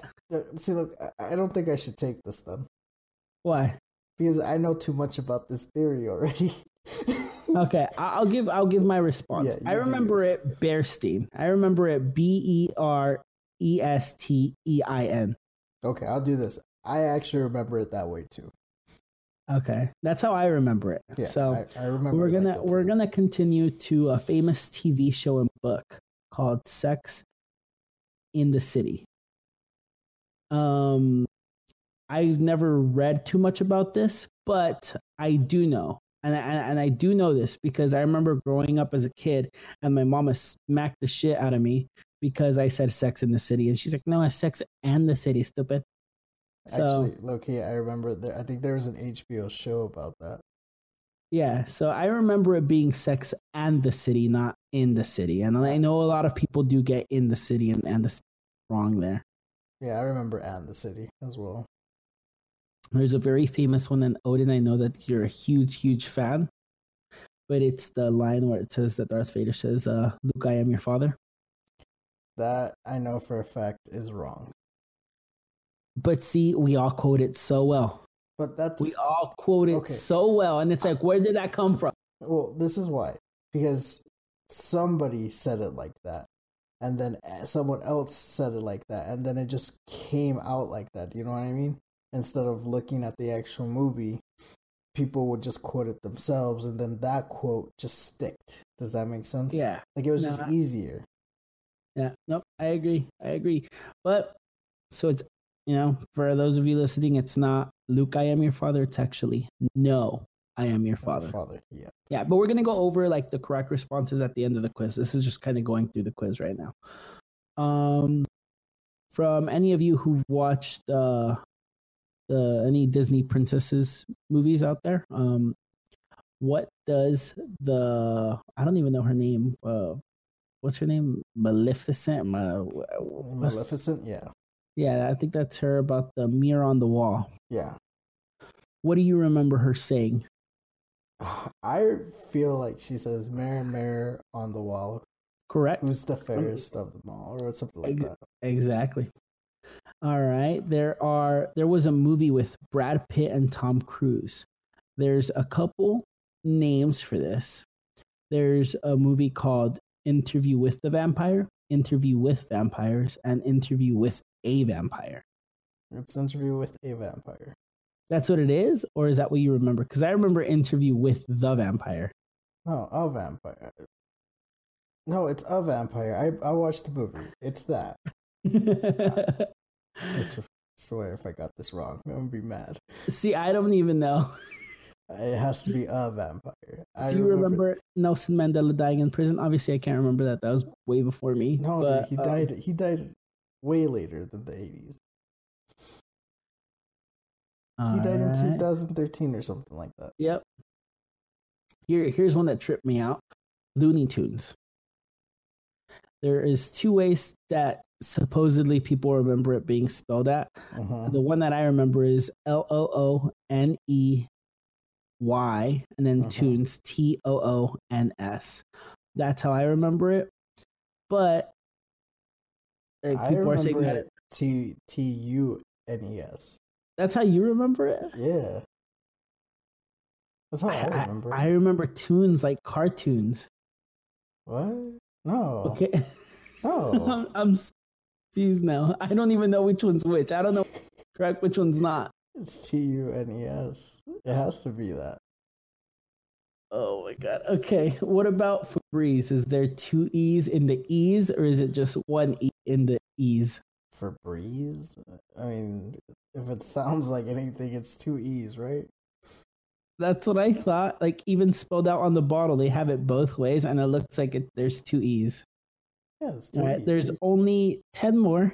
See, 0.57 0.73
look, 0.73 0.95
I- 1.19 1.35
don't 1.35 1.53
think 1.53 1.69
I 1.69 1.77
should 1.77 1.97
take 1.97 2.23
this 2.23 2.43
then 2.43 2.67
Why? 3.43 3.79
because 4.19 4.39
I 4.41 4.57
know 4.57 4.75
too 4.75 4.93
much 4.93 5.19
about 5.19 5.49
this 5.49 5.67
theory 5.75 6.09
already. 6.09 6.53
Okay, 7.57 7.87
I'll 7.97 8.27
give 8.27 8.49
I'll 8.49 8.67
give 8.67 8.85
my 8.85 8.97
response. 8.97 9.59
Yeah, 9.63 9.71
I 9.71 9.75
do 9.75 9.83
remember 9.83 10.25
it 10.25 10.59
Bearstein. 10.61 11.29
I 11.37 11.47
remember 11.47 11.87
it 11.87 12.13
B 12.13 12.43
E 12.45 12.69
R 12.77 13.23
E 13.61 13.81
S 13.81 14.15
T 14.15 14.55
E 14.67 14.81
I 14.87 15.07
N. 15.07 15.37
Okay, 15.85 16.07
I'll 16.07 16.25
do 16.25 16.37
this. 16.37 16.59
I 16.85 17.03
actually 17.03 17.45
remember 17.45 17.79
it 17.79 17.93
that 17.93 18.09
way 18.09 18.25
too. 18.29 18.51
Okay, 19.51 19.91
that's 20.03 20.23
how 20.23 20.33
I 20.33 20.47
remember 20.47 20.93
it. 20.93 21.03
Yeah, 21.19 21.27
so 21.27 21.53
I, 21.53 21.83
I 21.83 21.87
remember. 21.87 22.19
we're 22.19 22.31
gonna 22.31 22.55
that, 22.55 22.65
we're 22.65 22.85
gonna 22.85 23.07
continue 23.07 23.71
to 23.71 24.11
a 24.11 24.19
famous 24.19 24.71
TV 24.71 25.13
show 25.13 25.39
and 25.39 25.51
book 25.63 25.99
called 26.31 26.67
Sex 26.67 27.25
in 28.33 28.53
the 28.53 28.61
City. 28.61 29.05
Um, 30.51 31.27
I've 32.09 32.41
never 32.41 32.81
read 32.81 33.27
too 33.27 33.39
much 33.39 33.61
about 33.61 33.93
this, 33.93 34.29
but 34.47 34.97
I 35.19 35.37
do 35.37 35.67
know, 35.67 35.99
and 36.23 36.35
I, 36.35 36.39
and 36.39 36.81
I 36.81 36.89
do 36.89 37.13
know 37.13 37.35
this 37.35 37.59
because 37.59 37.93
I 37.93 38.01
remember 38.01 38.41
growing 38.47 38.79
up 38.79 38.95
as 38.95 39.05
a 39.05 39.13
kid, 39.13 39.51
and 39.83 39.95
my 39.95 40.05
mama 40.05 40.35
smacked 40.35 40.97
the 41.03 41.07
shit 41.07 41.39
out 41.39 41.53
of 41.53 41.61
me 41.61 41.89
because 42.23 42.57
I 42.59 42.69
said 42.69 42.91
Sex 42.93 43.23
in 43.23 43.31
the 43.31 43.39
City, 43.39 43.69
and 43.69 43.79
she's 43.79 43.93
like, 43.93 44.07
"No, 44.07 44.23
it's 44.23 44.35
Sex 44.35 44.63
and 44.83 45.07
the 45.07 45.17
City, 45.17 45.43
stupid." 45.43 45.83
So 46.69 47.05
Actually, 47.05 47.27
Loki, 47.27 47.63
I 47.63 47.73
remember 47.73 48.15
there. 48.15 48.39
I 48.39 48.43
think 48.43 48.63
there 48.63 48.75
was 48.75 48.87
an 48.87 48.97
HBO 48.97 49.51
show 49.51 49.83
about 49.83 50.15
that. 50.21 50.41
Yeah, 51.31 51.65
so 51.65 51.91
I 51.91 52.07
remember 52.07 52.55
it 52.55 52.69
being 52.69 52.93
sex 52.93 53.35
and 53.53 53.83
the 53.83 53.93
city, 53.93 54.29
not 54.29 54.55
in 54.73 54.95
the 54.95 55.05
city. 55.05 55.43
And 55.43 55.59
I 55.59 55.77
know 55.79 56.01
a 56.01 56.05
lot 56.05 56.25
of 56.25 56.35
people 56.35 56.63
do 56.63 56.83
get 56.83 57.07
in 57.11 57.29
the 57.29 57.37
city 57.37 57.71
and, 57.71 57.85
and 57.85 58.05
the 58.05 58.09
city 58.09 58.25
wrong 58.71 59.01
there. 59.01 59.23
Yeah, 59.81 59.99
I 59.99 60.03
remember 60.03 60.39
and 60.39 60.69
the 60.69 60.75
city 60.75 61.09
as 61.27 61.37
well. 61.37 61.67
There's 62.93 63.15
a 63.15 63.19
very 63.19 63.47
famous 63.47 63.91
one, 63.91 64.03
in 64.03 64.17
Odin, 64.25 64.49
I 64.49 64.61
know 64.61 64.77
that 64.77 65.09
you're 65.09 65.25
a 65.25 65.29
huge, 65.29 65.81
huge 65.81 66.07
fan. 66.07 66.49
But 67.49 67.61
it's 67.61 67.91
the 67.91 68.11
line 68.11 68.49
where 68.49 68.61
it 68.61 68.73
says 68.73 68.97
that 68.97 69.09
Darth 69.09 69.35
Vader 69.35 69.53
says, 69.53 69.87
uh, 69.87 70.13
"Luke, 70.23 70.47
I 70.47 70.55
am 70.55 70.71
your 70.71 70.79
father." 70.79 71.17
That 72.37 72.75
I 72.87 72.99
know 72.99 73.21
for 73.21 73.39
a 73.39 73.45
fact 73.45 73.79
is 73.87 74.13
wrong. 74.13 74.53
But 75.97 76.23
see, 76.23 76.55
we 76.55 76.77
all 76.77 76.91
quote 76.91 77.21
it 77.21 77.37
so 77.37 77.65
well. 77.65 78.05
But 78.39 78.57
that's 78.57 78.83
We 78.83 78.95
all 79.01 79.33
quote 79.39 79.69
it 79.69 79.75
Okay. 79.75 79.93
so 79.93 80.33
well, 80.33 80.61
and 80.61 80.73
it's 80.73 80.85
like, 80.85 81.03
where 81.05 81.21
did 81.21 81.37
that 81.37 81.53
come 81.53 81.77
from? 81.77 81.93
well. 82.21 82.55
This 82.59 82.77
is 82.79 82.89
why 82.89 83.13
because 83.53 84.03
somebody 84.51 85.29
said 85.31 85.61
it 85.61 85.75
like 85.75 85.93
that, 86.05 86.27
and 86.81 86.99
then 86.99 87.17
uh, 87.25 87.45
someone 87.45 87.83
else 87.85 88.15
said 88.15 88.53
it 88.53 88.63
like 88.63 88.83
that, 88.89 89.09
and 89.09 89.25
then 89.25 89.37
it 89.39 89.47
just 89.47 89.79
came 89.87 90.39
out 90.41 90.69
like 90.69 90.89
that. 90.95 91.15
You 91.15 91.23
know 91.25 91.31
what 91.31 91.45
I 91.45 91.53
mean? 91.53 91.79
Instead 92.13 92.47
of 92.47 92.65
looking 92.67 93.05
at 93.05 93.17
the 93.19 93.31
actual 93.31 93.67
movie, 93.69 94.19
people 94.97 95.29
would 95.29 95.43
just 95.43 95.63
quote 95.63 95.87
it 95.87 96.03
themselves, 96.03 96.67
and 96.67 96.79
then 96.81 96.99
that 97.03 97.29
quote 97.29 97.71
just 97.79 98.05
sticked. 98.05 98.63
Does 98.79 98.93
that 98.95 99.07
make 99.07 99.27
sense? 99.27 99.55
Yeah, 99.55 99.81
Like 99.95 100.07
it 100.07 100.11
was 100.13 100.25
No, 100.25 100.31
just 100.31 100.51
easier. 100.53 101.05
yeah. 101.95 102.11
Nope, 102.27 102.43
I 102.59 102.67
agree. 102.67 103.07
I 103.23 103.29
agree. 103.29 103.69
But 104.03 104.35
so 104.91 105.09
it's 105.09 105.23
you 105.67 105.75
know, 105.75 105.99
for 106.15 106.35
those 106.35 106.57
of 106.57 106.67
you 106.67 106.77
listening, 106.77 107.17
it's 107.17 107.37
not 107.37 107.71
Luke, 107.89 108.17
I 108.17 108.25
am 108.25 108.43
your 108.43 108.53
father. 108.53 108.83
It's 108.83 108.99
actually 108.99 109.49
no, 109.75 110.27
I 110.57 110.67
am 110.67 110.87
your 110.87 110.97
father. 110.97 111.29
Father. 111.29 111.63
Yeah. 111.71 111.89
Yeah, 112.11 112.25
but 112.25 112.37
we're 112.37 112.47
gonna 112.47 112.63
go 112.63 112.75
over 112.75 113.09
like 113.09 113.31
the 113.31 113.39
correct 113.39 113.71
responses 113.71 114.21
at 114.23 114.35
the 114.35 114.45
end 114.45 114.57
of 114.57 114.63
the 114.63 114.71
quiz. 114.71 114.95
This 114.97 115.15
is 115.15 115.25
just 115.25 115.41
kind 115.41 115.59
of 115.59 115.65
going 115.65 115.89
through 115.89 116.05
the 116.05 116.13
quiz 116.13 116.41
right 116.41 116.57
now. 116.57 116.73
Um, 117.63 118.25
from 119.11 119.49
any 119.49 119.73
of 119.73 119.81
you 119.81 119.97
who've 119.97 120.25
watched 120.29 120.89
uh, 120.91 121.37
the 122.29 122.65
any 122.67 122.87
Disney 122.87 123.23
princesses 123.23 124.07
movies 124.29 124.63
out 124.63 124.83
there, 124.83 125.05
um, 125.11 125.55
what 126.41 126.69
does 126.87 127.39
the 127.61 128.39
I 128.57 128.65
don't 128.65 128.77
even 128.77 128.93
know 128.93 129.03
her 129.03 129.15
name. 129.15 129.55
Uh, 129.63 129.95
what's 130.61 130.79
her 130.79 130.87
name? 130.87 131.23
Maleficent. 131.35 132.27
Maleficent. 132.27 134.05
Yeah. 134.05 134.29
Yeah, 134.77 135.09
I 135.09 135.15
think 135.15 135.33
that's 135.33 135.59
her 135.61 135.79
about 135.79 136.11
the 136.17 136.29
mirror 136.29 136.65
on 136.65 136.79
the 136.79 136.87
wall. 136.87 137.31
Yeah. 137.51 137.75
What 138.83 138.97
do 138.97 139.03
you 139.03 139.19
remember 139.19 139.59
her 139.59 139.75
saying? 139.75 140.27
I 141.63 141.97
feel 142.31 142.59
like 142.59 142.79
she 142.79 142.95
says, 142.95 143.31
"Mirror, 143.31 143.65
mirror 143.65 144.21
on 144.33 144.53
the 144.53 144.61
wall, 144.61 145.03
Correct. 145.49 145.83
who's 145.83 146.05
the 146.05 146.15
um, 146.15 146.21
fairest 146.21 146.77
of 146.77 146.93
them 146.93 147.03
all," 147.09 147.39
or 147.41 147.53
something 147.53 147.83
like 147.83 147.97
that. 147.99 148.17
Exactly. 148.43 149.11
All 150.03 150.21
right. 150.21 150.61
There 150.63 151.03
are 151.03 151.51
there 151.57 151.67
was 151.67 151.87
a 151.87 151.93
movie 151.93 152.31
with 152.31 152.57
Brad 152.71 153.09
Pitt 153.09 153.31
and 153.31 153.51
Tom 153.51 153.81
Cruise. 153.81 154.45
There's 154.97 155.31
a 155.35 155.45
couple 155.45 156.05
names 156.45 157.01
for 157.01 157.17
this. 157.17 157.65
There's 158.31 158.77
a 158.83 158.97
movie 158.97 159.31
called 159.31 159.79
Interview 160.05 160.59
with 160.59 160.81
the 160.83 160.91
Vampire, 160.91 161.49
Interview 161.71 162.19
with 162.19 162.49
Vampires, 162.51 163.17
and 163.25 163.43
Interview 163.45 163.97
with 163.97 164.21
a 164.45 164.65
Vampire. 164.65 165.23
It's 165.97 166.17
interview 166.17 166.57
with 166.57 166.77
a 166.83 166.95
vampire. 166.95 167.55
That's 168.11 168.29
what 168.29 168.39
it 168.39 168.51
is, 168.51 168.85
or 168.95 169.09
is 169.09 169.17
that 169.17 169.31
what 169.31 169.41
you 169.41 169.53
remember? 169.53 169.83
Because 169.85 170.03
I 170.03 170.11
remember 170.11 170.43
Interview 170.43 170.95
with 170.95 171.25
the 171.29 171.55
Vampire. 171.55 172.13
No, 172.67 172.89
a 172.93 173.11
vampire. 173.11 173.73
No, 175.07 175.27
it's 175.27 175.45
a 175.49 175.63
vampire. 175.63 176.15
I 176.15 176.47
I 176.47 176.53
watched 176.53 176.87
the 176.87 176.93
movie. 176.93 177.31
It's 177.41 177.65
that. 177.65 177.97
I 179.97 180.23
swear, 180.77 181.15
if 181.15 181.27
I 181.27 181.33
got 181.33 181.51
this 181.57 181.73
wrong, 181.75 182.01
I'm 182.07 182.13
gonna 182.13 182.29
be 182.29 182.41
mad. 182.41 182.79
See, 182.89 183.35
I 183.35 183.53
don't 183.53 183.75
even 183.75 183.99
know. 183.99 184.27
It 185.11 185.39
has 185.39 185.65
to 185.65 185.73
be 185.73 185.85
a 185.89 186.11
vampire. 186.11 186.85
I 186.97 187.11
Do 187.11 187.19
you 187.19 187.27
remember 187.27 187.77
Nelson 187.97 188.37
Mandela 188.37 188.75
dying 188.75 189.01
in 189.01 189.11
prison? 189.11 189.39
Obviously, 189.39 189.75
I 189.75 189.79
can't 189.79 189.99
remember 189.99 190.25
that. 190.25 190.41
That 190.41 190.51
was 190.51 190.67
way 190.87 191.03
before 191.03 191.35
me. 191.35 191.59
No, 191.59 191.81
but, 191.83 192.09
dude, 192.09 192.09
he 192.09 192.17
um, 192.17 192.25
died. 192.25 192.51
He 192.59 192.73
died 192.73 193.11
way 193.65 193.87
later 193.87 194.25
than 194.27 194.45
the 194.45 194.53
80s. 194.53 194.99
He 197.95 198.01
died 198.01 198.21
in 198.21 198.33
2013 198.33 199.35
or 199.35 199.43
something 199.43 199.77
like 199.77 199.91
that. 199.99 200.13
Yep. 200.19 200.43
Here, 201.89 202.05
here's 202.09 202.37
one 202.37 202.47
that 202.47 202.61
tripped 202.61 202.85
me 202.85 203.01
out. 203.01 203.19
Looney 203.75 204.07
Tunes. 204.07 204.55
There 206.23 206.41
is 206.41 206.71
two 206.71 206.93
ways 206.93 207.35
that 207.51 207.83
supposedly 208.01 208.79
people 208.81 209.15
remember 209.17 209.55
it 209.55 209.67
being 209.67 209.89
spelled 209.89 210.29
at. 210.29 210.49
Uh-huh. 210.79 211.09
The 211.09 211.21
one 211.21 211.41
that 211.41 211.53
I 211.53 211.65
remember 211.65 212.05
is 212.05 212.31
L 212.47 212.67
O 212.71 212.89
O 212.95 213.33
N 213.51 213.77
E 213.89 214.27
Y, 215.21 215.85
and 215.99 216.07
then 216.07 216.21
Uh-huh. 216.21 216.31
Tunes 216.31 216.81
T 216.85 217.19
O 217.25 217.39
O 217.41 217.77
N 217.91 218.13
S. 218.21 218.63
That's 219.17 219.43
how 219.43 219.53
I 219.53 219.65
remember 219.65 220.13
it. 220.13 220.31
But 221.11 221.51
like, 223.05 223.19
I 223.19 223.29
people 223.29 223.53
are 223.53 223.59
saying 223.59 223.77
remember 223.77 223.95
that 223.95 224.07
it 224.07 224.11
T 224.35 224.75
T 224.89 225.03
U 225.03 225.63
N 225.89 226.01
E 226.11 226.21
S. 226.21 226.59
that's 226.99 227.15
how 227.15 227.23
you 227.23 227.45
remember 227.45 227.87
it. 227.87 228.03
Yeah. 228.17 228.61
That's 230.51 230.63
how 230.63 230.69
I, 230.69 230.75
I, 230.75 231.03
remember. 231.03 231.35
I 231.35 231.49
remember 231.49 231.87
tunes 231.87 232.43
like 232.43 232.63
cartoons. 232.63 233.49
what? 234.45 234.99
No. 235.25 235.65
Okay. 235.73 235.91
No. 236.65 236.93
I'm, 236.93 237.27
I'm 237.35 237.57
confused 238.33 238.65
now. 238.65 238.95
I 238.99 239.09
don't 239.09 239.33
even 239.33 239.51
know 239.51 239.61
which 239.61 239.85
one's 239.85 240.03
which. 240.03 240.33
I 240.33 240.41
don't 240.41 240.55
know 240.55 240.65
correct 241.15 241.43
which 241.43 241.59
one's 241.59 241.79
not. 241.79 242.11
It's 242.35 242.71
T 242.71 242.79
U 242.79 243.13
N 243.13 243.29
E 243.29 243.45
S. 243.45 244.03
It 244.25 244.33
has 244.33 244.63
to 244.63 244.71
be 244.71 244.87
that. 244.93 245.19
Oh 246.71 247.05
my 247.05 247.13
god. 247.21 247.43
Okay. 247.51 247.91
What 248.01 248.25
about 248.27 248.67
Febreze? 248.67 249.31
Is 249.31 249.45
there 249.45 249.67
two 249.67 250.09
E's 250.15 250.49
in 250.49 250.67
the 250.67 250.83
E's 250.89 251.31
or 251.31 251.45
is 251.45 251.61
it 251.61 251.73
just 251.73 251.99
one 252.07 252.39
E 252.41 252.49
in 252.67 252.87
the 252.87 252.99
E's? 253.19 253.61
For 253.93 254.17
breeze? 254.25 254.99
I 255.41 255.45
mean, 255.45 255.95
if 256.35 256.49
it 256.49 256.63
sounds 256.63 257.09
like 257.09 257.27
anything, 257.27 257.75
it's 257.75 257.97
two 257.97 258.19
E's, 258.19 258.59
right? 258.59 258.85
That's 259.99 260.27
what 260.27 260.39
I 260.39 260.53
thought. 260.53 261.01
Like 261.01 261.23
even 261.27 261.53
spelled 261.53 261.87
out 261.87 262.01
on 262.01 262.15
the 262.15 262.23
bottle, 262.23 262.57
they 262.57 262.69
have 262.69 262.89
it 262.89 263.07
both 263.07 263.39
ways 263.39 263.65
and 263.65 263.79
it 263.79 263.87
looks 263.87 264.19
like 264.19 264.35
it, 264.35 264.49
there's 264.57 264.83
two 264.83 265.01
E's. 265.01 265.45
Yeah, 266.21 266.33
it's 266.35 266.51
two 266.51 266.61
All 266.61 266.67
right. 266.67 266.79
E's. 266.79 266.85
There's 266.85 267.11
only 267.23 267.81
10 267.93 268.19
more. 268.19 268.53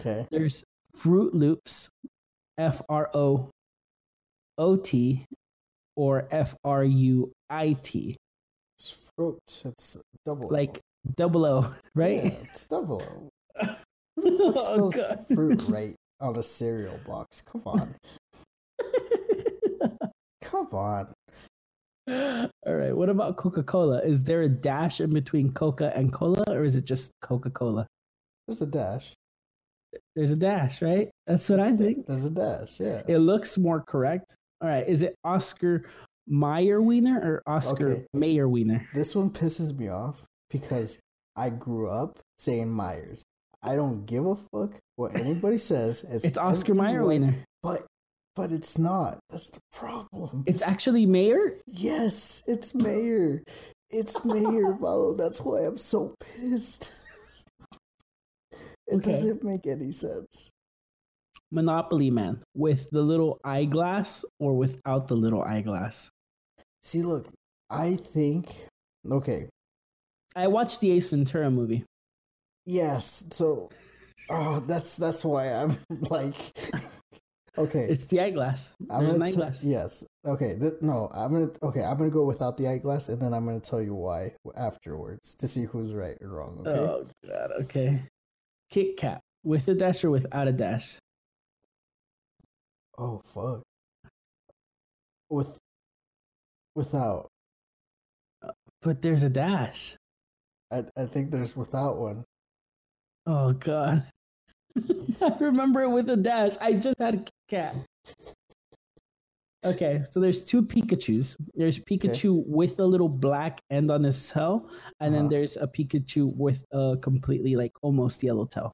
Okay. 0.00 0.26
There's 0.30 0.64
Froot 0.96 1.34
Loops, 1.34 1.90
F 2.56 2.80
R 2.88 3.10
O 3.14 3.50
O 4.58 4.76
T, 4.76 5.24
or 5.96 6.26
F 6.30 6.54
R 6.64 6.84
U 6.84 7.32
I 7.50 7.76
T, 7.82 8.16
It's 8.78 8.98
fruit. 9.16 9.38
It's 9.64 10.02
double. 10.26 10.46
O. 10.46 10.48
like 10.48 10.80
double 11.16 11.44
O, 11.44 11.70
right? 11.94 12.16
Yeah, 12.24 12.30
it's 12.44 12.64
double 12.64 13.02
O. 13.02 13.27
Who 14.22 14.30
the 14.30 14.52
fuck 14.52 14.56
Oh, 14.70 14.90
spells 14.90 15.26
fruit 15.34 15.62
right 15.68 15.94
on 16.20 16.36
a 16.36 16.42
cereal 16.42 16.98
box? 17.06 17.40
Come 17.40 17.62
on. 17.66 17.94
Come 20.42 20.66
on. 20.72 21.12
All 22.08 22.74
right. 22.74 22.96
What 22.96 23.08
about 23.10 23.36
Coca 23.36 23.62
Cola? 23.62 24.00
Is 24.00 24.24
there 24.24 24.40
a 24.42 24.48
dash 24.48 25.00
in 25.00 25.12
between 25.12 25.52
Coca 25.52 25.94
and 25.96 26.12
Cola, 26.12 26.42
or 26.48 26.64
is 26.64 26.74
it 26.76 26.84
just 26.86 27.12
Coca 27.20 27.50
Cola? 27.50 27.86
There's 28.46 28.62
a 28.62 28.66
dash. 28.66 29.14
There's 30.16 30.32
a 30.32 30.36
dash, 30.36 30.80
right? 30.82 31.10
That's 31.26 31.48
what 31.50 31.60
I 31.60 31.64
There's 31.70 31.80
a- 31.80 31.84
think. 31.84 32.06
There's 32.06 32.24
a 32.24 32.30
dash, 32.30 32.80
yeah. 32.80 33.02
It 33.08 33.18
looks 33.18 33.58
more 33.58 33.82
correct. 33.82 34.34
All 34.60 34.68
right. 34.68 34.86
Is 34.88 35.02
it 35.02 35.14
Oscar 35.24 35.84
Meyer 36.26 36.80
Wiener 36.80 37.20
or 37.20 37.42
Oscar 37.46 37.88
Okay. 37.92 38.06
Mayer 38.14 38.48
Wiener? 38.48 38.86
This 38.94 39.14
one 39.14 39.30
pisses 39.30 39.78
me 39.78 39.88
off 39.88 40.24
because 40.50 41.00
I 41.36 41.50
grew 41.50 41.88
up 41.90 42.18
saying 42.38 42.70
Myers. 42.70 43.22
I 43.62 43.74
don't 43.74 44.06
give 44.06 44.24
a 44.26 44.36
fuck 44.36 44.78
what 44.96 45.14
anybody 45.16 45.56
says. 45.56 46.04
It's, 46.10 46.24
It's 46.24 46.38
Oscar 46.38 46.74
Mayer 46.74 47.00
M-E-Y, 47.00 47.06
Wiener. 47.08 47.34
But 47.62 47.80
but 48.36 48.52
it's 48.52 48.78
not. 48.78 49.18
That's 49.30 49.50
the 49.50 49.60
problem. 49.72 50.44
It's 50.46 50.62
actually 50.62 51.06
Mayer. 51.06 51.54
yes, 51.66 52.44
it's 52.46 52.72
Mayer. 52.74 53.42
It's 53.90 54.24
Mayer, 54.24 54.74
Valo. 54.74 55.18
That's 55.18 55.40
why 55.40 55.64
I'm 55.66 55.76
so 55.76 56.14
pissed. 56.20 57.04
it 58.86 58.94
Okay. 58.96 59.10
doesn't 59.10 59.42
make 59.42 59.66
any 59.66 59.90
sense. 59.92 60.50
Monopoly 61.50 62.10
Man 62.10 62.40
with 62.54 62.88
the 62.90 63.02
little 63.02 63.40
eyeglass 63.42 64.24
or 64.38 64.54
without 64.56 65.08
the 65.08 65.14
little 65.16 65.42
eyeglass. 65.42 66.10
See, 66.82 67.02
look, 67.02 67.26
I 67.70 67.94
think 67.96 68.54
okay. 69.10 69.48
I 70.36 70.46
watched 70.46 70.80
the 70.80 70.92
Ace 70.92 71.08
Ventura 71.10 71.50
movie. 71.50 71.84
Yes, 72.70 73.24
so 73.32 73.70
oh, 74.28 74.60
that's 74.60 74.98
that's 74.98 75.24
why 75.24 75.48
I'm 75.54 75.72
like 76.10 76.34
okay. 77.56 77.86
It's 77.88 78.06
the 78.08 78.20
eyeglass. 78.20 78.76
I'm 78.90 79.04
There's 79.04 79.14
an 79.14 79.20
gonna 79.20 79.30
t- 79.30 79.36
eyeglass. 79.38 79.64
yes. 79.64 80.04
Okay. 80.26 80.52
Th- 80.60 80.74
no, 80.82 81.08
I'm 81.14 81.32
gonna. 81.32 81.48
Okay, 81.62 81.82
I'm 81.82 81.96
gonna 81.96 82.10
go 82.10 82.26
without 82.26 82.58
the 82.58 82.68
eyeglass, 82.68 83.08
and 83.08 83.22
then 83.22 83.32
I'm 83.32 83.46
gonna 83.46 83.58
tell 83.60 83.80
you 83.80 83.94
why 83.94 84.32
afterwards 84.54 85.34
to 85.36 85.48
see 85.48 85.64
who's 85.64 85.94
right 85.94 86.18
and 86.20 86.30
wrong. 86.30 86.58
Okay. 86.66 86.78
Oh 86.78 87.06
god. 87.26 87.50
Okay. 87.62 88.02
Kit 88.70 88.98
Kat 88.98 89.22
with 89.44 89.66
a 89.68 89.74
dash 89.74 90.04
or 90.04 90.10
without 90.10 90.46
a 90.46 90.52
dash. 90.52 90.98
oh 92.98 93.22
fuck. 93.24 93.62
with 95.30 95.56
without. 96.76 97.28
Uh, 98.42 98.52
but 98.82 99.00
there's 99.00 99.22
a 99.22 99.30
dash. 99.30 99.96
I 100.70 100.82
I 100.98 101.06
think 101.06 101.30
there's 101.30 101.56
without 101.56 101.96
one. 101.96 102.24
Oh 103.28 103.52
god. 103.52 104.04
I 105.22 105.32
remember 105.40 105.82
it 105.82 105.90
with 105.90 106.08
a 106.08 106.16
dash. 106.16 106.56
I 106.62 106.72
just 106.74 106.98
had 106.98 107.14
a 107.14 107.24
cat. 107.48 107.74
Okay, 109.64 110.02
so 110.10 110.20
there's 110.20 110.44
two 110.44 110.62
Pikachu's. 110.62 111.36
There's 111.54 111.78
Pikachu 111.78 112.42
with 112.46 112.78
a 112.78 112.86
little 112.86 113.08
black 113.08 113.60
end 113.70 113.90
on 113.90 114.02
his 114.04 114.30
tail, 114.32 114.70
and 115.00 115.12
then 115.12 115.22
Uh-huh. 115.22 115.28
there's 115.30 115.56
a 115.58 115.66
Pikachu 115.66 116.34
with 116.36 116.64
a 116.72 116.96
completely 117.02 117.54
like 117.56 117.72
almost 117.82 118.22
yellow 118.22 118.46
tail. 118.46 118.72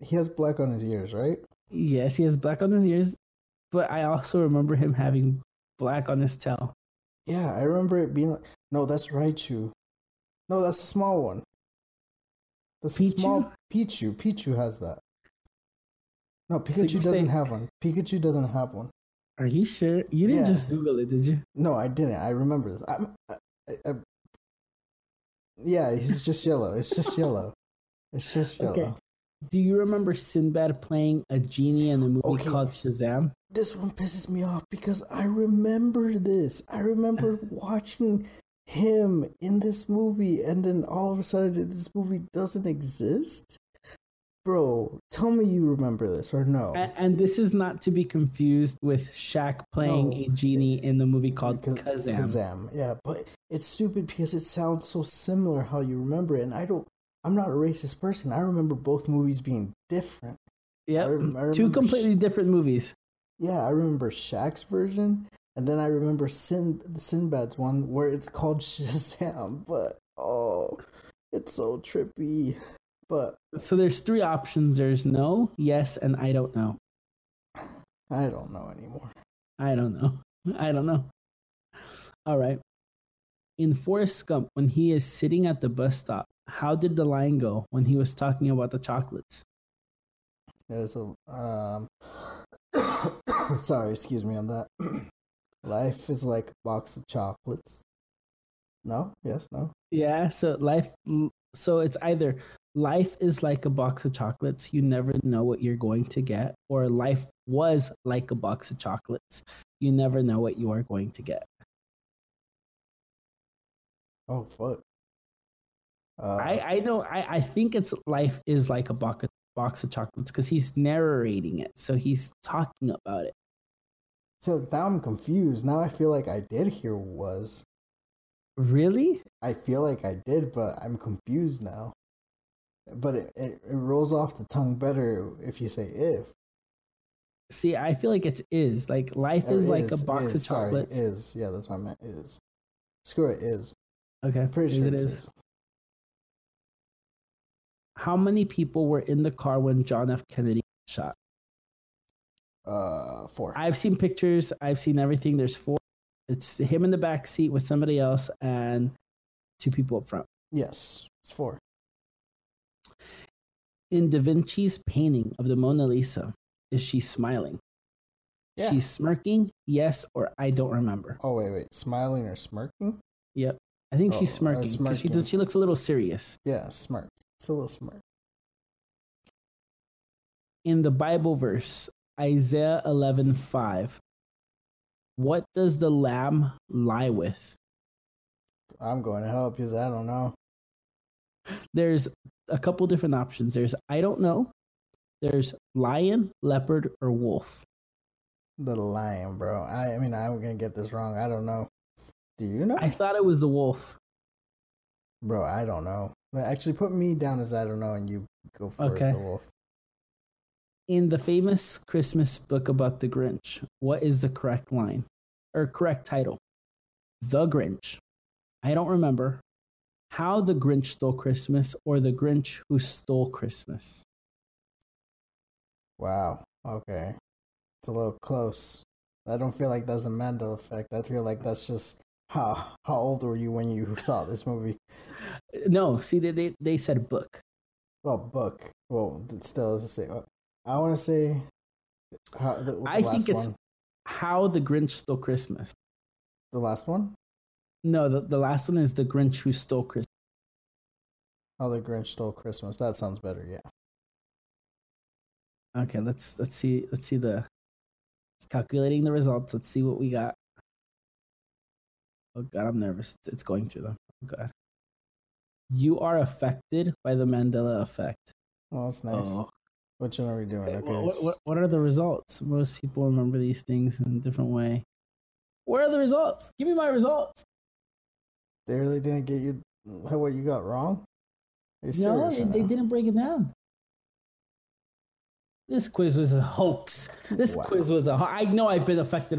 He 0.00 0.16
has 0.16 0.28
black 0.28 0.60
on 0.60 0.70
his 0.70 0.84
ears, 0.84 1.14
right? 1.14 1.38
Yes, 1.70 2.16
he 2.16 2.24
has 2.24 2.36
black 2.36 2.62
on 2.62 2.72
his 2.72 2.86
ears, 2.86 3.16
but 3.70 3.90
I 3.90 4.04
also 4.04 4.42
remember 4.42 4.74
him 4.74 4.92
having 4.94 5.40
black 5.78 6.08
on 6.08 6.20
his 6.20 6.36
tail. 6.36 6.72
Yeah, 7.26 7.54
I 7.56 7.62
remember 7.62 7.98
it 7.98 8.12
being 8.12 8.30
like, 8.32 8.42
no, 8.72 8.86
that's 8.86 9.08
Raichu. 9.12 9.70
No, 10.50 10.60
that's 10.60 10.82
a 10.82 10.86
small 10.86 11.22
one. 11.22 11.42
That's 12.82 12.98
a 13.00 13.04
small 13.04 13.52
Pichu. 13.72 14.14
Pichu 14.16 14.56
has 14.56 14.80
that. 14.80 14.98
No, 16.48 16.58
Pikachu 16.58 16.94
you 16.94 17.00
doesn't 17.00 17.26
say- 17.26 17.32
have 17.32 17.50
one. 17.52 17.68
Pikachu 17.82 18.20
doesn't 18.20 18.48
have 18.48 18.74
one. 18.74 18.90
Are 19.38 19.46
you 19.46 19.64
sure? 19.64 19.98
You 20.10 20.26
didn't 20.26 20.42
Yeah. 20.42 20.46
just 20.48 20.68
Google 20.68 20.98
it, 20.98 21.08
did 21.08 21.24
you? 21.24 21.40
No, 21.54 21.74
I 21.74 21.88
didn't. 21.88 22.16
I 22.16 22.30
remember 22.30 22.70
this. 22.70 22.82
I'm, 22.88 23.14
I, 23.30 23.34
I, 23.68 23.90
I, 23.90 23.94
yeah, 25.62 25.94
he's 25.94 26.24
just 26.24 26.44
yellow. 26.50 26.74
It's 26.74 26.94
just 26.94 27.16
yellow. 27.16 27.54
It's 28.12 28.34
just 28.34 28.60
yellow. 28.60 28.72
Okay. 28.82 28.92
Do 29.50 29.58
you 29.58 29.78
remember 29.78 30.12
Sinbad 30.12 30.82
playing 30.82 31.22
a 31.30 31.38
genie 31.38 31.90
in 31.90 32.02
a 32.02 32.08
movie 32.08 32.20
Okay. 32.24 32.50
called 32.50 32.70
Shazam? 32.72 33.32
This 33.50 33.74
one 33.76 33.90
pisses 33.92 34.28
me 34.28 34.42
off 34.42 34.64
because 34.70 35.02
I 35.10 35.24
remember 35.24 36.18
this. 36.18 36.62
I 36.70 36.80
remember 36.80 37.38
watching 37.50 38.26
him 38.70 39.24
in 39.40 39.60
this 39.60 39.88
movie, 39.88 40.42
and 40.42 40.64
then 40.64 40.84
all 40.84 41.12
of 41.12 41.18
a 41.18 41.22
sudden, 41.22 41.68
this 41.68 41.94
movie 41.94 42.22
doesn't 42.32 42.66
exist. 42.66 43.58
Bro, 44.44 44.98
tell 45.10 45.30
me 45.30 45.44
you 45.44 45.68
remember 45.70 46.06
this 46.08 46.32
or 46.32 46.44
no? 46.44 46.72
A- 46.74 46.92
And 46.98 47.18
this 47.18 47.38
is 47.38 47.52
not 47.52 47.82
to 47.82 47.90
be 47.90 48.04
confused 48.04 48.78
with 48.82 49.10
Shaq 49.12 49.60
playing 49.72 50.10
No. 50.10 50.16
a 50.16 50.28
genie 50.28 50.82
in 50.82 50.96
the 50.98 51.04
movie 51.06 51.30
called 51.30 51.62
Kaz- 51.62 51.82
Kazam. 51.84 52.14
Kazam, 52.16 52.70
yeah, 52.72 52.94
but 53.04 53.24
it's 53.50 53.66
stupid 53.66 54.06
because 54.06 54.32
it 54.32 54.40
sounds 54.40 54.86
so 54.88 55.02
similar 55.02 55.62
how 55.62 55.80
you 55.80 55.98
remember 56.00 56.36
it, 56.36 56.42
and 56.42 56.54
I 56.54 56.64
don't. 56.64 56.86
I'm 57.22 57.34
not 57.34 57.48
a 57.48 57.52
racist 57.52 58.00
person. 58.00 58.32
I 58.32 58.38
remember 58.40 58.74
both 58.74 59.08
movies 59.08 59.42
being 59.42 59.72
different. 59.90 60.38
Yep, 60.86 61.06
I 61.06 61.10
rem- 61.10 61.36
I 61.36 61.50
two 61.50 61.68
completely 61.70 62.14
different 62.14 62.48
movies. 62.48 62.94
Yeah, 63.38 63.58
I 63.66 63.70
remember 63.70 64.10
Shaq's 64.10 64.62
version, 64.62 65.26
and 65.56 65.66
then 65.66 65.78
I 65.78 65.86
remember 65.86 66.28
Sin 66.28 66.80
the 66.86 67.00
Sinbad's 67.00 67.58
one 67.58 67.88
where 67.88 68.08
it's 68.08 68.28
called 68.28 68.60
Shazam. 68.60 69.66
But 69.66 69.98
oh, 70.16 70.78
it's 71.32 71.52
so 71.52 71.78
trippy. 71.78 72.58
But 73.08 73.34
So 73.56 73.76
there's 73.76 74.00
three 74.00 74.22
options. 74.22 74.76
There's 74.76 75.04
no, 75.04 75.50
yes, 75.56 75.96
and 75.96 76.16
I 76.16 76.32
don't 76.32 76.54
know. 76.54 76.78
I 78.12 78.28
don't 78.28 78.52
know 78.52 78.72
anymore. 78.76 79.12
I 79.58 79.74
don't 79.74 80.00
know. 80.00 80.18
I 80.58 80.72
don't 80.72 80.86
know. 80.86 81.04
All 82.26 82.38
right. 82.38 82.58
In 83.58 83.74
Forrest 83.74 84.26
Gump, 84.26 84.48
when 84.54 84.68
he 84.68 84.92
is 84.92 85.04
sitting 85.04 85.46
at 85.46 85.60
the 85.60 85.68
bus 85.68 85.96
stop, 85.96 86.26
how 86.48 86.74
did 86.74 86.96
the 86.96 87.04
line 87.04 87.38
go 87.38 87.66
when 87.70 87.84
he 87.84 87.96
was 87.96 88.14
talking 88.14 88.50
about 88.50 88.70
the 88.70 88.78
chocolates? 88.78 89.44
There's 90.68 90.96
a 90.96 91.14
um. 91.30 91.88
sorry, 93.60 93.90
excuse 93.90 94.24
me 94.24 94.36
on 94.36 94.46
that. 94.46 94.68
Life 95.62 96.08
is 96.08 96.24
like 96.24 96.50
a 96.50 96.54
box 96.64 96.96
of 96.96 97.06
chocolates. 97.06 97.82
No. 98.84 99.12
Yes. 99.22 99.48
No. 99.52 99.72
Yeah, 99.90 100.28
so 100.28 100.56
life 100.58 100.90
so 101.54 101.80
it's 101.80 101.96
either 102.02 102.36
life 102.74 103.16
is 103.20 103.42
like 103.42 103.64
a 103.64 103.70
box 103.70 104.04
of 104.04 104.12
chocolates, 104.14 104.72
you 104.72 104.82
never 104.82 105.12
know 105.24 105.42
what 105.42 105.62
you're 105.62 105.76
going 105.76 106.04
to 106.04 106.22
get, 106.22 106.54
or 106.68 106.88
life 106.88 107.26
was 107.46 107.92
like 108.04 108.30
a 108.30 108.34
box 108.36 108.70
of 108.70 108.78
chocolates, 108.78 109.44
you 109.80 109.90
never 109.92 110.22
know 110.22 110.38
what 110.38 110.58
you 110.58 110.70
are 110.70 110.82
going 110.84 111.10
to 111.10 111.22
get. 111.22 111.44
Oh 114.28 114.44
fuck. 114.44 114.80
Uh, 116.22 116.36
I 116.36 116.62
I 116.64 116.78
don't 116.80 117.06
I 117.06 117.26
I 117.28 117.40
think 117.40 117.74
it's 117.74 117.92
life 118.06 118.40
is 118.46 118.70
like 118.70 118.90
a 118.90 118.94
box 118.94 119.24
of, 119.24 119.30
box 119.56 119.82
of 119.84 119.90
chocolates 119.90 120.30
cuz 120.30 120.48
he's 120.48 120.76
narrating 120.76 121.58
it. 121.58 121.72
So 121.76 121.96
he's 121.96 122.32
talking 122.44 122.90
about 122.90 123.24
it. 123.26 123.34
So 124.40 124.66
now 124.72 124.86
I'm 124.86 125.00
confused. 125.00 125.64
Now 125.64 125.80
I 125.80 125.88
feel 125.88 126.10
like 126.10 126.28
I 126.28 126.40
did 126.48 126.68
hear 126.72 126.96
was. 126.96 127.64
Really? 128.56 129.22
I 129.42 129.52
feel 129.52 129.82
like 129.82 130.04
I 130.04 130.16
did, 130.26 130.52
but 130.52 130.74
I'm 130.82 130.96
confused 130.96 131.62
now. 131.62 131.92
But 132.94 133.14
it, 133.14 133.32
it, 133.36 133.60
it 133.70 133.74
rolls 133.74 134.12
off 134.12 134.36
the 134.36 134.44
tongue 134.44 134.76
better 134.78 135.30
if 135.40 135.60
you 135.60 135.68
say 135.68 135.84
if. 135.84 136.32
See, 137.50 137.76
I 137.76 137.94
feel 137.94 138.10
like 138.10 138.26
it's 138.26 138.42
is 138.50 138.88
like 138.88 139.14
life 139.16 139.48
Or 139.48 139.54
is 139.54 139.68
like 139.68 139.84
a 139.90 140.04
box 140.06 140.24
is, 140.26 140.34
of 140.36 140.40
sorry, 140.40 140.66
chocolates. 140.70 140.98
is. 140.98 141.34
Yeah, 141.36 141.50
that's 141.50 141.68
what 141.68 141.76
I 141.76 141.82
meant. 141.82 141.98
Is. 142.00 142.38
Screw 143.04 143.30
it, 143.30 143.42
is. 143.42 143.74
Okay, 144.24 144.46
Pretty 144.52 144.72
is 144.72 144.76
sure 144.78 144.86
it 144.86 144.94
it 144.94 145.00
is. 145.00 145.04
is. 145.04 145.30
How 147.96 148.16
many 148.16 148.44
people 148.44 148.86
were 148.86 149.00
in 149.00 149.22
the 149.22 149.30
car 149.30 149.60
when 149.60 149.84
John 149.84 150.10
F. 150.10 150.22
Kennedy 150.28 150.62
shot? 150.88 151.14
Uh, 152.70 153.26
four. 153.26 153.52
I've 153.56 153.76
seen 153.76 153.96
pictures. 153.96 154.52
I've 154.60 154.78
seen 154.78 154.98
everything. 154.98 155.36
There's 155.36 155.56
four. 155.56 155.76
It's 156.28 156.58
him 156.58 156.84
in 156.84 156.90
the 156.90 156.98
back 156.98 157.26
seat 157.26 157.50
with 157.50 157.64
somebody 157.64 157.98
else 157.98 158.30
and 158.40 158.92
two 159.58 159.70
people 159.72 159.98
up 159.98 160.08
front. 160.08 160.26
yes, 160.52 161.08
it's 161.22 161.32
four. 161.32 161.58
In 163.90 164.08
Da 164.08 164.20
Vinci's 164.20 164.78
painting 164.86 165.34
of 165.40 165.46
the 165.48 165.56
Mona 165.56 165.86
Lisa, 165.88 166.32
is 166.70 166.80
she 166.80 167.00
smiling? 167.00 167.58
Yeah. 168.56 168.70
She's 168.70 168.86
smirking, 168.88 169.50
yes, 169.66 170.06
or 170.14 170.30
I 170.38 170.50
don't 170.50 170.70
remember. 170.70 171.18
Oh 171.24 171.34
wait, 171.34 171.50
wait, 171.50 171.74
smiling 171.74 172.26
or 172.28 172.36
smirking? 172.36 173.00
Yep. 173.34 173.56
I 173.92 173.96
think 173.96 174.14
she's 174.14 174.30
Oh, 174.40 174.46
uh, 174.46 174.52
smirking 174.54 174.62
she 174.62 174.68
smirking. 174.76 175.10
does. 175.12 175.28
She 175.28 175.36
looks 175.36 175.54
a 175.54 175.58
little 175.58 175.74
serious. 175.74 176.36
Yeah, 176.44 176.68
smirk. 176.68 177.08
It's 177.40 177.48
a 177.48 177.52
little 177.52 177.68
smirk. 177.68 177.98
In 180.64 180.82
the 180.82 180.90
Bible 180.92 181.34
verse, 181.34 181.90
Isaiah 182.20 182.82
eleven 182.84 183.32
five, 183.34 183.98
what 185.16 185.44
does 185.54 185.78
the 185.78 185.90
lamb 185.90 186.52
lie 186.68 187.10
with? 187.10 187.56
I'm 188.80 189.02
going 189.02 189.22
to 189.22 189.28
help 189.28 189.56
because 189.56 189.74
I 189.74 189.88
don't 189.88 190.06
know. 190.06 190.34
There's 191.74 192.08
a 192.48 192.58
couple 192.58 192.86
different 192.86 193.14
options. 193.14 193.54
There's 193.54 193.74
I 193.88 194.00
don't 194.00 194.20
know. 194.20 194.50
There's 195.22 195.54
lion, 195.74 196.30
leopard, 196.42 196.90
or 197.02 197.10
wolf. 197.12 197.62
The 198.58 198.76
lion, 198.76 199.36
bro. 199.38 199.62
I, 199.64 199.94
I 199.94 199.98
mean, 199.98 200.14
I'm 200.14 200.40
gonna 200.40 200.54
get 200.56 200.74
this 200.74 200.92
wrong. 200.92 201.16
I 201.16 201.28
don't 201.28 201.46
know. 201.46 201.66
Do 202.38 202.46
you 202.46 202.64
know, 202.64 202.76
I 202.80 202.88
thought 202.90 203.16
it 203.16 203.24
was 203.24 203.40
the 203.40 203.48
wolf. 203.48 203.96
bro? 205.22 205.42
I 205.44 205.64
don't 205.66 205.84
know. 205.84 206.12
Actually, 206.38 206.76
put 206.76 206.92
me 206.92 207.14
down 207.14 207.40
as 207.40 207.52
I 207.52 207.64
don't 207.64 207.80
know, 207.80 207.94
and 207.94 208.08
you 208.08 208.24
go 208.58 208.70
for 208.70 208.84
Okay. 208.92 209.10
the 209.12 209.18
wolf. 209.18 209.48
In 210.90 211.08
the 211.08 211.18
famous 211.18 211.78
Christmas 211.78 212.36
book 212.36 212.68
about 212.68 212.98
the 212.98 213.06
Grinch, 213.06 213.64
what 213.78 214.02
is 214.02 214.22
the 214.22 214.28
correct 214.28 214.72
line 214.72 215.04
or 215.54 215.68
correct 215.68 216.04
title? 216.04 216.36
The 217.22 217.46
Grinch. 217.46 217.98
I 218.64 218.74
don't 218.74 218.88
remember. 218.88 219.38
How 220.10 220.40
the 220.40 220.52
Grinch 220.52 220.86
Stole 220.86 221.12
Christmas 221.12 221.76
or 221.84 222.00
the 222.00 222.10
Grinch 222.10 222.62
Who 222.68 222.80
Stole 222.80 223.30
Christmas. 223.30 224.02
Wow. 225.96 226.42
Okay. 226.66 227.14
It's 227.78 227.86
a 227.86 227.92
little 227.92 228.18
close. 228.20 228.82
I 229.28 229.36
don't 229.36 229.54
feel 229.54 229.68
like 229.68 229.86
that's 229.86 230.06
a 230.06 230.10
Mandela 230.10 230.54
effect. 230.54 230.92
I 230.92 231.02
feel 231.02 231.22
like 231.22 231.44
that's 231.44 231.68
just 231.68 232.02
how 232.30 232.66
how 232.84 232.96
old 232.96 233.22
were 233.22 233.36
you 233.36 233.52
when 233.52 233.70
you 233.70 233.94
saw 233.94 234.24
this 234.24 234.44
movie? 234.44 234.76
No, 235.68 235.98
see, 235.98 236.18
they, 236.18 236.32
they, 236.32 236.54
they 236.60 236.76
said 236.76 237.08
book. 237.08 237.38
Well, 238.02 238.18
book. 238.18 238.72
Well, 238.88 239.24
it 239.30 239.44
still 239.44 239.76
is 239.76 239.82
the 239.82 239.88
say. 239.88 240.08
I 240.74 240.78
want 240.78 240.96
to 240.96 241.02
say. 241.02 241.36
How, 242.38 242.54
the, 242.54 242.72
the 242.72 242.82
I 242.86 243.02
think 243.02 243.28
it's- 243.28 243.46
one. 243.46 243.56
How 244.06 244.48
the 244.48 244.60
Grinch 244.60 244.90
Stole 244.90 245.16
Christmas. 245.18 245.72
The 246.52 246.58
last 246.58 246.88
one. 246.88 247.14
No, 247.84 248.08
the, 248.08 248.20
the 248.22 248.38
last 248.38 248.68
one 248.68 248.78
is 248.78 248.94
the 248.94 249.04
Grinch 249.04 249.42
Who 249.42 249.52
Stole 249.52 249.84
Christmas. 249.84 250.06
How 251.60 251.68
the 251.68 251.80
Grinch 251.80 252.06
stole 252.08 252.32
Christmas. 252.32 252.78
That 252.78 252.96
sounds 252.96 253.18
better. 253.18 253.44
Yeah. 253.46 253.58
Okay, 255.76 256.00
let's 256.00 256.38
let's 256.38 256.54
see 256.54 256.86
let's 256.90 257.04
see 257.04 257.16
the 257.18 257.46
it's 258.38 258.46
calculating 258.48 259.04
the 259.04 259.12
results. 259.12 259.54
Let's 259.54 259.68
see 259.68 259.82
what 259.82 260.00
we 260.00 260.10
got. 260.10 260.34
Oh 262.34 262.42
god, 262.42 262.66
I'm 262.66 262.78
nervous. 262.78 263.14
It's, 263.16 263.28
it's 263.34 263.42
going 263.42 263.68
through 263.68 263.82
them. 263.82 263.96
Oh 264.24 264.26
god. 264.26 264.50
You 265.68 266.00
are 266.00 266.18
affected 266.18 266.94
by 267.04 267.14
the 267.14 267.26
Mandela 267.26 267.82
effect. 267.82 268.32
Oh, 268.72 268.86
that's 268.86 269.04
nice. 269.04 269.30
Oh, 269.30 269.48
Which 270.00 270.18
one 270.18 270.30
are 270.30 270.38
we 270.38 270.46
doing? 270.46 270.66
Eh, 270.66 270.78
okay. 270.78 270.92
What, 270.92 271.14
what, 271.20 271.36
what 271.44 271.58
are 271.58 271.66
the 271.66 271.78
results? 271.78 272.40
Most 272.40 272.80
people 272.80 273.04
remember 273.04 273.36
these 273.36 273.62
things 273.62 274.00
in 274.00 274.16
a 274.16 274.18
different 274.18 274.48
way. 274.48 274.82
Where 275.66 275.86
are 275.86 275.90
the 275.90 275.98
results? 275.98 276.52
Give 276.58 276.68
me 276.68 276.72
my 276.72 276.88
results. 276.88 277.44
They 278.66 278.76
really 278.76 279.00
didn't 279.00 279.26
get 279.26 279.42
you 279.42 279.60
what 279.84 280.32
you 280.32 280.42
got 280.42 280.64
wrong? 280.64 281.04
No, 281.82 282.30
they, 282.30 282.44
they 282.44 282.62
didn't 282.62 282.88
break 282.88 283.06
it 283.06 283.14
down. 283.14 283.52
This 285.68 285.88
quiz 285.88 286.16
was 286.16 286.32
a 286.32 286.40
hoax. 286.40 287.28
This 287.30 287.54
Wow. 287.54 287.64
quiz 287.64 287.90
was 287.90 288.08
a. 288.08 288.16
ho- 288.16 288.24
I 288.24 288.44
know 288.44 288.68
I've 288.68 288.86
been 288.86 289.00
affected. 289.00 289.38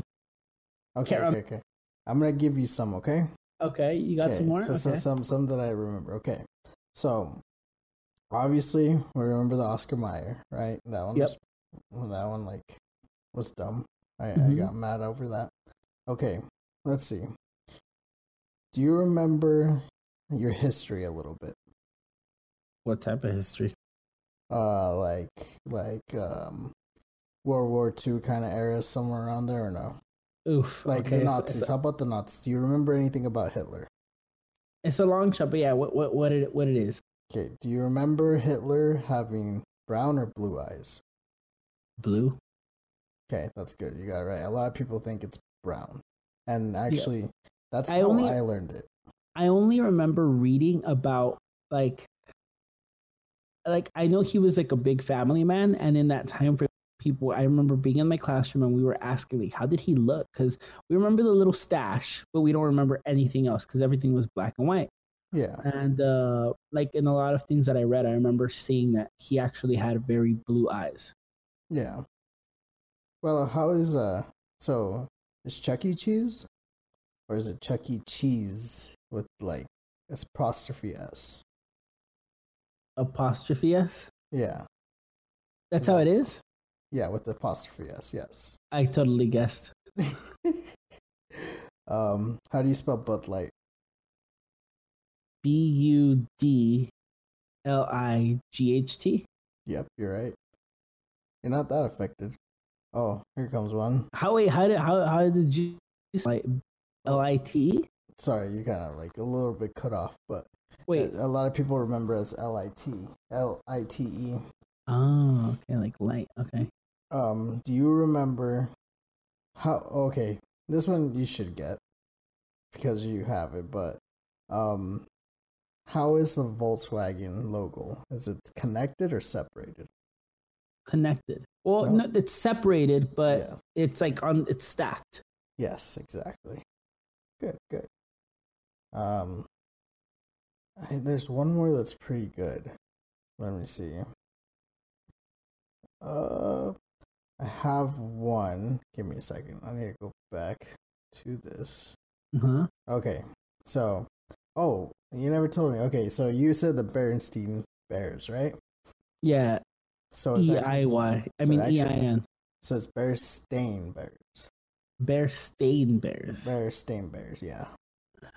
Okay, 0.95 1.17
okay, 1.17 1.37
okay. 1.39 1.61
I'm 2.05 2.19
gonna 2.19 2.33
give 2.33 2.57
you 2.59 2.67
some, 2.67 2.93
okay? 2.95 3.25
Okay, 3.59 3.95
you 3.95 4.15
got 4.15 4.27
okay, 4.27 4.35
some 4.35 4.47
more. 4.47 4.61
So, 4.61 4.73
okay. 4.73 4.79
so 4.79 4.93
some 4.93 5.23
some 5.23 5.47
that 5.47 5.59
I 5.59 5.71
remember. 5.71 6.13
Okay, 6.15 6.43
so 6.93 7.41
obviously 8.31 8.89
we 9.15 9.23
remember 9.23 9.55
the 9.55 9.63
Oscar 9.63 9.95
Mayer, 9.97 10.37
right? 10.51 10.79
That 10.85 11.05
one. 11.05 11.15
Yep. 11.15 11.29
Was, 11.91 12.09
that 12.11 12.27
one 12.27 12.45
like 12.45 12.61
was 13.33 13.51
dumb. 13.51 13.85
I, 14.19 14.31
I 14.31 14.35
Mhm. 14.35 14.57
got 14.57 14.75
mad 14.75 15.01
over 15.01 15.27
that. 15.29 15.49
Okay, 16.07 16.39
let's 16.85 17.05
see. 17.05 17.23
Do 18.73 18.81
you 18.81 18.95
remember 18.95 19.81
your 20.29 20.51
history 20.51 21.03
a 21.03 21.11
little 21.11 21.37
bit? 21.41 21.53
what 22.83 22.99
type 22.99 23.23
of 23.23 23.31
history? 23.33 23.73
Uh, 24.49 24.95
like 24.97 25.29
like 25.67 26.13
um, 26.15 26.71
World 27.45 27.69
War 27.69 27.91
Two 27.91 28.19
kind 28.21 28.43
of 28.43 28.51
era, 28.51 28.81
somewhere 28.81 29.27
around 29.27 29.45
there, 29.45 29.65
or 29.67 29.71
no? 29.71 29.95
Oof. 30.51 30.85
Like 30.85 31.01
okay, 31.01 31.19
the 31.19 31.23
Nazis. 31.25 31.67
How 31.67 31.75
about 31.75 31.99
the 31.99 32.05
Nazis? 32.05 32.43
Do 32.45 32.51
you 32.51 32.59
remember 32.59 32.93
anything 32.93 33.25
about 33.25 33.53
Hitler? 33.53 33.87
it's 34.83 34.99
a 34.99 35.05
long 35.05 35.31
shot, 35.31 35.51
but 35.51 35.59
yeah, 35.59 35.73
what 35.73 35.95
what 35.95 36.15
what 36.15 36.31
it 36.31 36.53
what 36.55 36.67
it 36.67 36.75
is? 36.75 37.00
Okay, 37.33 37.51
do 37.61 37.69
you 37.69 37.81
remember 37.81 38.39
Hitler 38.39 38.97
having 39.07 39.63
brown 39.87 40.19
or 40.19 40.25
blue 40.35 40.59
eyes? 40.59 41.01
Blue. 41.97 42.37
Okay, 43.31 43.47
that's 43.55 43.73
good. 43.73 43.95
You 43.97 44.07
got 44.07 44.21
it 44.21 44.25
right. 44.25 44.41
A 44.41 44.49
lot 44.49 44.67
of 44.67 44.73
people 44.73 44.99
think 44.99 45.23
it's 45.23 45.39
brown. 45.63 46.01
And 46.45 46.75
actually, 46.75 47.29
that's 47.71 47.89
I 47.89 47.99
how 47.99 48.09
only- 48.09 48.27
I 48.27 48.41
learned 48.41 48.71
it. 48.71 48.85
I 49.33 49.47
only 49.47 49.79
remember 49.79 50.29
reading 50.29 50.83
about 50.83 51.37
like 51.69 52.05
like 53.65 53.89
I 53.95 54.07
know 54.07 54.21
he 54.21 54.37
was 54.37 54.57
like 54.57 54.73
a 54.73 54.75
big 54.75 55.01
family 55.01 55.45
man 55.45 55.73
and 55.75 55.95
in 55.95 56.09
that 56.09 56.27
time 56.27 56.57
for 56.57 56.67
people 56.99 57.31
I 57.31 57.43
remember 57.43 57.77
being 57.77 57.99
in 57.99 58.09
my 58.09 58.17
classroom 58.17 58.63
and 58.63 58.75
we 58.75 58.83
were 58.83 59.01
asking 59.01 59.39
like 59.39 59.53
how 59.53 59.65
did 59.65 59.79
he 59.79 59.95
look 59.95 60.27
cuz 60.33 60.57
we 60.89 60.97
remember 60.97 61.23
the 61.23 61.31
little 61.31 61.53
stash 61.53 62.25
but 62.33 62.41
we 62.41 62.51
don't 62.51 62.63
remember 62.63 62.99
anything 63.05 63.47
else 63.47 63.65
cuz 63.65 63.81
everything 63.81 64.13
was 64.13 64.27
black 64.27 64.55
and 64.57 64.67
white 64.67 64.89
Yeah. 65.33 65.55
and 65.63 65.99
uh 66.01 66.53
like 66.71 66.93
in 66.93 67.07
a 67.07 67.13
lot 67.15 67.33
of 67.33 67.43
things 67.43 67.65
that 67.67 67.77
I 67.77 67.83
read 67.83 68.05
I 68.05 68.11
remember 68.11 68.49
seeing 68.49 68.91
that 68.93 69.09
he 69.17 69.39
actually 69.39 69.75
had 69.75 70.05
very 70.05 70.33
blue 70.45 70.69
eyes 70.69 71.13
Yeah. 71.69 72.01
Well, 73.23 73.45
how 73.47 73.69
is 73.69 73.95
uh 73.95 74.23
so 74.59 75.07
is 75.45 75.59
Chuck 75.59 75.85
E. 75.85 75.95
Cheese? 75.95 76.47
Or 77.29 77.37
is 77.37 77.47
it 77.47 77.61
Chuck 77.61 77.89
E. 77.89 78.01
Cheese 78.07 78.93
with 79.09 79.27
like 79.39 79.65
apostrophe 80.11 80.93
S? 80.95 81.41
apostrophe 82.97 83.73
s 83.73 84.09
Yeah. 84.31 84.65
that's 85.71 85.87
how 85.87 85.97
it 85.97 86.07
is 86.07 86.41
Yeah, 86.91 87.07
with 87.07 87.23
the 87.23 87.31
apostrophe 87.31 87.89
S, 87.89 88.13
yes. 88.13 88.57
I 88.71 88.83
totally 88.85 89.27
guessed 89.27 89.71
um, 91.87 92.37
how 92.51 92.61
do 92.61 92.67
you 92.69 92.75
spell 92.75 92.97
Bud 92.97 93.27
Light? 93.27 93.49
B 95.43 95.49
U 95.49 96.25
D 96.39 96.89
L 97.65 97.87
I 97.91 98.39
G 98.51 98.77
H 98.77 98.97
T 98.97 99.25
Yep, 99.67 99.87
you're 99.97 100.13
right. 100.13 100.33
You're 101.43 101.51
not 101.51 101.69
that 101.69 101.85
affected. 101.85 102.33
Oh, 102.93 103.21
here 103.35 103.47
comes 103.47 103.73
one. 103.73 104.07
How 104.13 104.33
wait? 104.35 104.49
How 104.49 104.67
did 104.67 104.79
how 104.79 105.03
how 105.05 105.29
did 105.29 105.55
you 105.55 105.77
like 106.25 106.43
L 107.05 107.19
I 107.19 107.37
T? 107.37 107.87
Sorry, 108.17 108.49
you 108.49 108.63
kind 108.63 108.79
of 108.79 108.97
like 108.97 109.17
a 109.17 109.23
little 109.23 109.53
bit 109.53 109.73
cut 109.75 109.93
off, 109.93 110.15
but 110.27 110.45
Wait. 110.87 111.11
a, 111.13 111.25
a 111.25 111.27
lot 111.27 111.47
of 111.47 111.53
people 111.53 111.79
remember 111.79 112.15
as 112.15 112.35
L 112.37 112.57
I 112.57 112.67
T 112.75 112.91
L 113.31 113.61
I 113.67 113.83
T 113.87 114.03
E. 114.03 114.35
Oh, 114.87 115.57
okay, 115.69 115.77
like 115.77 115.95
light. 115.99 116.27
Okay. 116.37 116.67
Um, 117.11 117.61
do 117.65 117.73
you 117.73 117.91
remember 117.91 118.69
how? 119.55 119.77
Okay, 119.91 120.39
this 120.67 120.87
one 120.87 121.15
you 121.15 121.25
should 121.25 121.55
get 121.55 121.77
because 122.73 123.05
you 123.05 123.23
have 123.23 123.53
it, 123.55 123.71
but 123.71 123.97
um, 124.49 125.05
how 125.87 126.15
is 126.15 126.35
the 126.35 126.43
Volkswagen 126.43 127.49
logo? 127.51 128.03
Is 128.11 128.27
it 128.27 128.37
connected 128.55 129.13
or 129.13 129.19
separated? 129.19 129.87
Connected. 130.85 131.43
Well, 131.63 131.85
No. 131.85 132.05
no, 132.05 132.11
it's 132.15 132.33
separated, 132.33 133.15
but 133.15 133.39
yeah. 133.39 133.55
it's 133.75 134.01
like 134.01 134.23
on. 134.23 134.45
It's 134.49 134.65
stacked. 134.65 135.21
Yes, 135.57 135.97
exactly. 135.97 136.63
Good, 137.39 137.57
good. 137.69 137.85
Um, 138.93 139.45
I, 140.89 140.95
there's 140.95 141.29
one 141.29 141.53
more 141.53 141.71
that's 141.75 141.93
pretty 141.93 142.31
good. 142.35 142.71
Let 143.37 143.53
me 143.53 143.65
see. 143.65 143.91
Uh, 146.01 146.71
I 147.39 147.45
have 147.45 147.97
one. 147.99 148.79
Give 148.95 149.05
me 149.05 149.17
a 149.17 149.21
second. 149.21 149.61
I 149.65 149.73
need 149.73 149.91
to 149.91 149.95
go 150.01 150.11
back 150.31 150.75
to 151.13 151.37
this. 151.37 151.95
Uh-huh. 152.35 152.67
Okay, 152.89 153.19
so, 153.65 154.07
oh, 154.55 154.91
you 155.11 155.29
never 155.29 155.47
told 155.47 155.73
me. 155.73 155.79
Okay, 155.79 156.09
so 156.09 156.27
you 156.27 156.53
said 156.53 156.75
the 156.75 156.83
Bernstein 156.83 157.63
Bears, 157.89 158.29
right? 158.29 158.53
Yeah. 159.21 159.59
So 160.11 160.35
it's 160.35 160.49
E 160.49 160.57
I 160.57 160.85
Y. 160.85 161.27
I 161.39 161.45
mean 161.45 161.61
E 161.69 161.81
I 161.81 161.85
N. 161.85 162.23
So 162.63 162.75
it's 162.75 162.87
Bearstain 162.87 163.93
Bears. 163.93 164.51
Bear 165.01 165.27
stain 165.27 165.97
bears. 165.97 166.45
Bearstain 166.45 167.11
Bears, 167.11 167.41
yeah. 167.41 167.65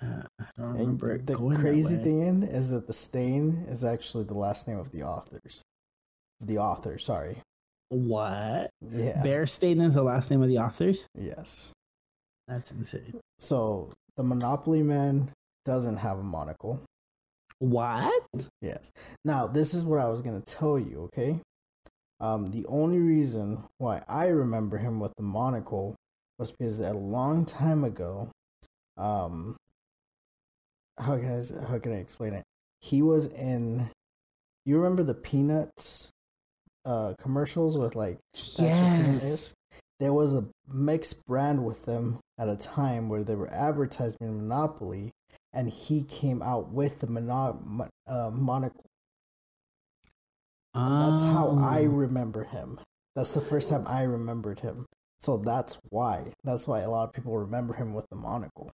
Uh, 0.01 0.23
I 0.39 0.45
don't 0.57 0.69
And 0.71 0.79
remember 0.79 1.13
it 1.13 1.27
the 1.27 1.37
crazy 1.37 1.97
thing 1.97 2.41
is 2.41 2.71
that 2.71 2.87
the 2.87 2.93
stain 2.93 3.65
is 3.67 3.85
actually 3.85 4.23
the 4.23 4.33
last 4.33 4.67
name 4.67 4.79
of 4.79 4.91
the 4.91 5.03
authors. 5.03 5.61
The 6.41 6.57
author, 6.57 6.97
sorry. 6.97 7.37
What? 7.89 8.71
Yeah. 8.81 9.21
Bear 9.21 9.45
stain 9.45 9.79
is 9.79 9.93
the 9.93 10.01
last 10.01 10.31
name 10.31 10.41
of 10.41 10.49
the 10.49 10.57
authors. 10.57 11.07
Yes. 11.13 11.71
That's 12.47 12.71
insane. 12.71 13.19
So 13.37 13.91
the 14.17 14.23
Monopoly 14.23 14.81
Man 14.81 15.31
doesn't 15.65 15.97
have 15.97 16.19
a 16.19 16.23
monocle. 16.23 16.79
What? 17.59 18.23
Yes. 18.61 18.91
Now 19.23 19.47
this 19.47 19.73
is 19.73 19.85
what 19.85 19.99
I 19.99 20.07
was 20.07 20.21
gonna 20.21 20.41
tell 20.41 20.77
you. 20.79 21.03
Okay. 21.05 21.39
Um, 22.19 22.45
the 22.47 22.65
only 22.67 22.99
reason 22.99 23.63
why 23.77 24.01
I 24.07 24.27
remember 24.27 24.77
him 24.77 24.99
with 24.99 25.13
the 25.17 25.23
monocle 25.23 25.95
was 26.39 26.51
because 26.51 26.79
a 26.79 26.93
long 26.93 27.45
time 27.45 27.83
ago, 27.83 28.31
um, 28.97 29.57
how 30.97 31.17
can 31.17 31.25
I 31.25 31.67
how 31.69 31.79
can 31.79 31.91
I 31.91 31.97
explain 31.97 32.33
it? 32.33 32.43
He 32.81 33.01
was 33.01 33.31
in. 33.33 33.89
You 34.65 34.77
remember 34.77 35.03
the 35.03 35.13
Peanuts, 35.13 36.11
uh, 36.85 37.13
commercials 37.19 37.77
with 37.77 37.95
like 37.95 38.17
Yes. 38.57 39.53
there 39.99 40.13
was 40.13 40.35
a 40.35 40.47
mixed 40.67 41.25
brand 41.27 41.63
with 41.63 41.85
them 41.85 42.19
at 42.37 42.49
a 42.49 42.55
time 42.55 43.07
where 43.09 43.23
they 43.23 43.35
were 43.35 43.51
advertising 43.53 44.17
Monopoly, 44.47 45.11
and 45.55 45.69
he 45.69 46.03
came 46.03 46.41
out 46.41 46.69
with 46.69 46.99
the 46.99 47.07
mono- 47.07 47.59
mo- 47.63 47.89
uh, 48.07 48.29
monocle. 48.31 48.85
And 50.73 51.01
that's 51.01 51.23
how 51.23 51.57
I 51.59 51.85
Oh. 51.85 51.89
remember 51.91 52.43
him. 52.43 52.79
That's 53.15 53.33
the 53.33 53.41
first 53.41 53.69
time 53.69 53.85
I 53.87 54.03
remembered 54.03 54.59
him. 54.59 54.85
So 55.21 55.37
that's 55.37 55.79
why. 55.89 56.33
That's 56.43 56.67
why 56.67 56.81
a 56.81 56.89
lot 56.89 57.07
of 57.07 57.13
people 57.13 57.37
remember 57.37 57.73
him 57.73 57.93
with 57.93 58.05
the 58.09 58.17
monocle. 58.17 58.69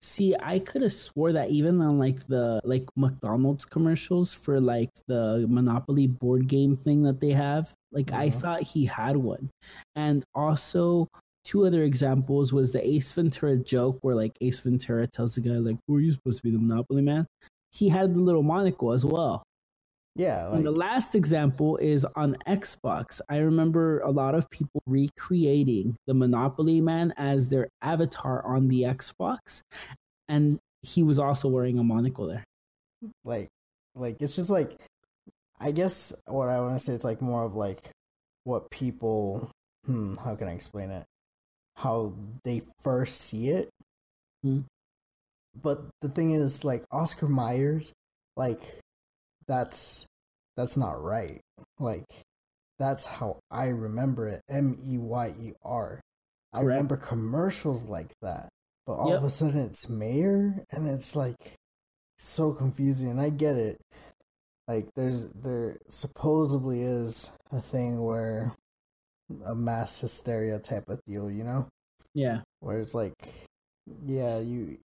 See, 0.00 0.34
I 0.40 0.58
could 0.58 0.82
have 0.82 0.92
swore 0.92 1.32
that 1.32 1.50
even 1.50 1.80
on 1.80 1.98
like 1.98 2.26
the 2.26 2.60
like 2.64 2.88
McDonald's 2.96 3.64
commercials 3.64 4.32
for 4.32 4.60
like 4.60 4.90
the 5.06 5.46
Monopoly 5.48 6.06
board 6.08 6.46
game 6.48 6.76
thing 6.76 7.04
that 7.04 7.20
they 7.20 7.30
have, 7.30 7.74
like 7.92 8.12
I 8.12 8.28
Mhm. 8.28 8.34
thought 8.34 8.62
he 8.62 8.86
had 8.86 9.16
one. 9.16 9.50
And 9.96 10.24
also 10.34 11.08
two 11.44 11.64
other 11.66 11.82
examples 11.82 12.52
was 12.52 12.72
the 12.72 12.86
Ace 12.86 13.12
Ventura 13.12 13.56
joke 13.58 13.98
where 14.02 14.14
like 14.14 14.36
Ace 14.40 14.60
Ventura 14.60 15.06
tells 15.06 15.34
the 15.34 15.40
guy 15.40 15.50
like, 15.58 15.78
"Who 15.86 15.96
are 15.96 16.00
you 16.00 16.12
supposed 16.12 16.38
to 16.38 16.42
be 16.42 16.50
the 16.50 16.58
Monopoly 16.58 17.02
man?" 17.02 17.26
He 17.72 17.88
had 17.88 18.14
the 18.14 18.20
little 18.20 18.42
monocle 18.42 18.92
as 18.92 19.04
well. 19.04 19.42
Yeah, 20.14 20.48
like 20.48 20.58
and 20.58 20.66
the 20.66 20.72
last 20.72 21.14
example 21.14 21.78
is 21.78 22.04
on 22.16 22.36
Xbox. 22.46 23.20
I 23.30 23.38
remember 23.38 24.00
a 24.00 24.10
lot 24.10 24.34
of 24.34 24.50
people 24.50 24.82
recreating 24.86 25.96
the 26.06 26.12
Monopoly 26.14 26.80
Man 26.82 27.14
as 27.16 27.48
their 27.48 27.68
avatar 27.80 28.44
on 28.44 28.68
the 28.68 28.82
Xbox, 28.82 29.62
and 30.28 30.58
he 30.82 31.02
was 31.02 31.18
also 31.18 31.48
wearing 31.48 31.78
a 31.78 31.84
monocle 31.84 32.26
there. 32.26 32.44
like 33.24 33.48
like 33.94 34.16
it's 34.20 34.36
just 34.36 34.50
like 34.50 34.76
I 35.60 35.72
guess 35.72 36.22
what 36.26 36.48
I 36.48 36.60
want 36.60 36.74
to 36.74 36.80
say 36.80 36.92
it's 36.92 37.04
like 37.04 37.22
more 37.22 37.44
of 37.44 37.54
like 37.54 37.90
what 38.44 38.70
people 38.70 39.50
hmm 39.86 40.16
how 40.16 40.34
can 40.36 40.48
I 40.48 40.52
explain 40.52 40.90
it 40.90 41.04
how 41.76 42.14
they 42.44 42.62
first 42.80 43.20
see 43.20 43.48
it 43.48 43.68
Hmm. 44.42 44.60
but 45.62 45.78
the 46.00 46.08
thing 46.08 46.32
is 46.32 46.64
like 46.64 46.82
Oscar 46.90 47.28
Myers 47.28 47.92
like 48.36 48.60
that's 49.46 50.06
that's 50.56 50.76
not 50.76 51.00
right 51.02 51.40
like 51.78 52.04
that's 52.78 53.06
how 53.06 53.38
I 53.50 53.66
remember 53.68 54.26
it. 54.26 54.40
M 54.50 54.76
E 54.84 54.98
Y 54.98 55.28
E 55.40 55.50
R. 55.62 56.00
I 56.52 56.56
Correct. 56.58 56.66
remember 56.68 56.96
commercials 56.96 57.88
like 57.88 58.10
that, 58.22 58.48
but 58.86 58.94
all 58.94 59.10
Yep. 59.10 59.18
of 59.18 59.24
a 59.24 59.30
sudden 59.30 59.60
it's 59.60 59.88
Mayer, 59.88 60.64
and 60.72 60.88
it's 60.88 61.14
like 61.14 61.54
so 62.18 62.52
confusing. 62.52 63.10
And 63.10 63.20
I 63.20 63.30
get 63.30 63.54
it. 63.54 63.76
Like 64.66 64.88
there's 64.96 65.30
there 65.32 65.76
supposedly 65.88 66.80
is 66.82 67.38
a 67.52 67.60
thing 67.60 68.02
where 68.02 68.52
a 69.46 69.54
mass 69.54 70.00
hysteria 70.00 70.58
type 70.58 70.88
of 70.88 71.00
deal, 71.04 71.30
you 71.30 71.44
know, 71.44 71.68
Yeah. 72.14 72.40
where 72.60 72.80
it's 72.80 72.94
like, 72.94 73.12
yeah, 74.04 74.40
you. 74.40 74.78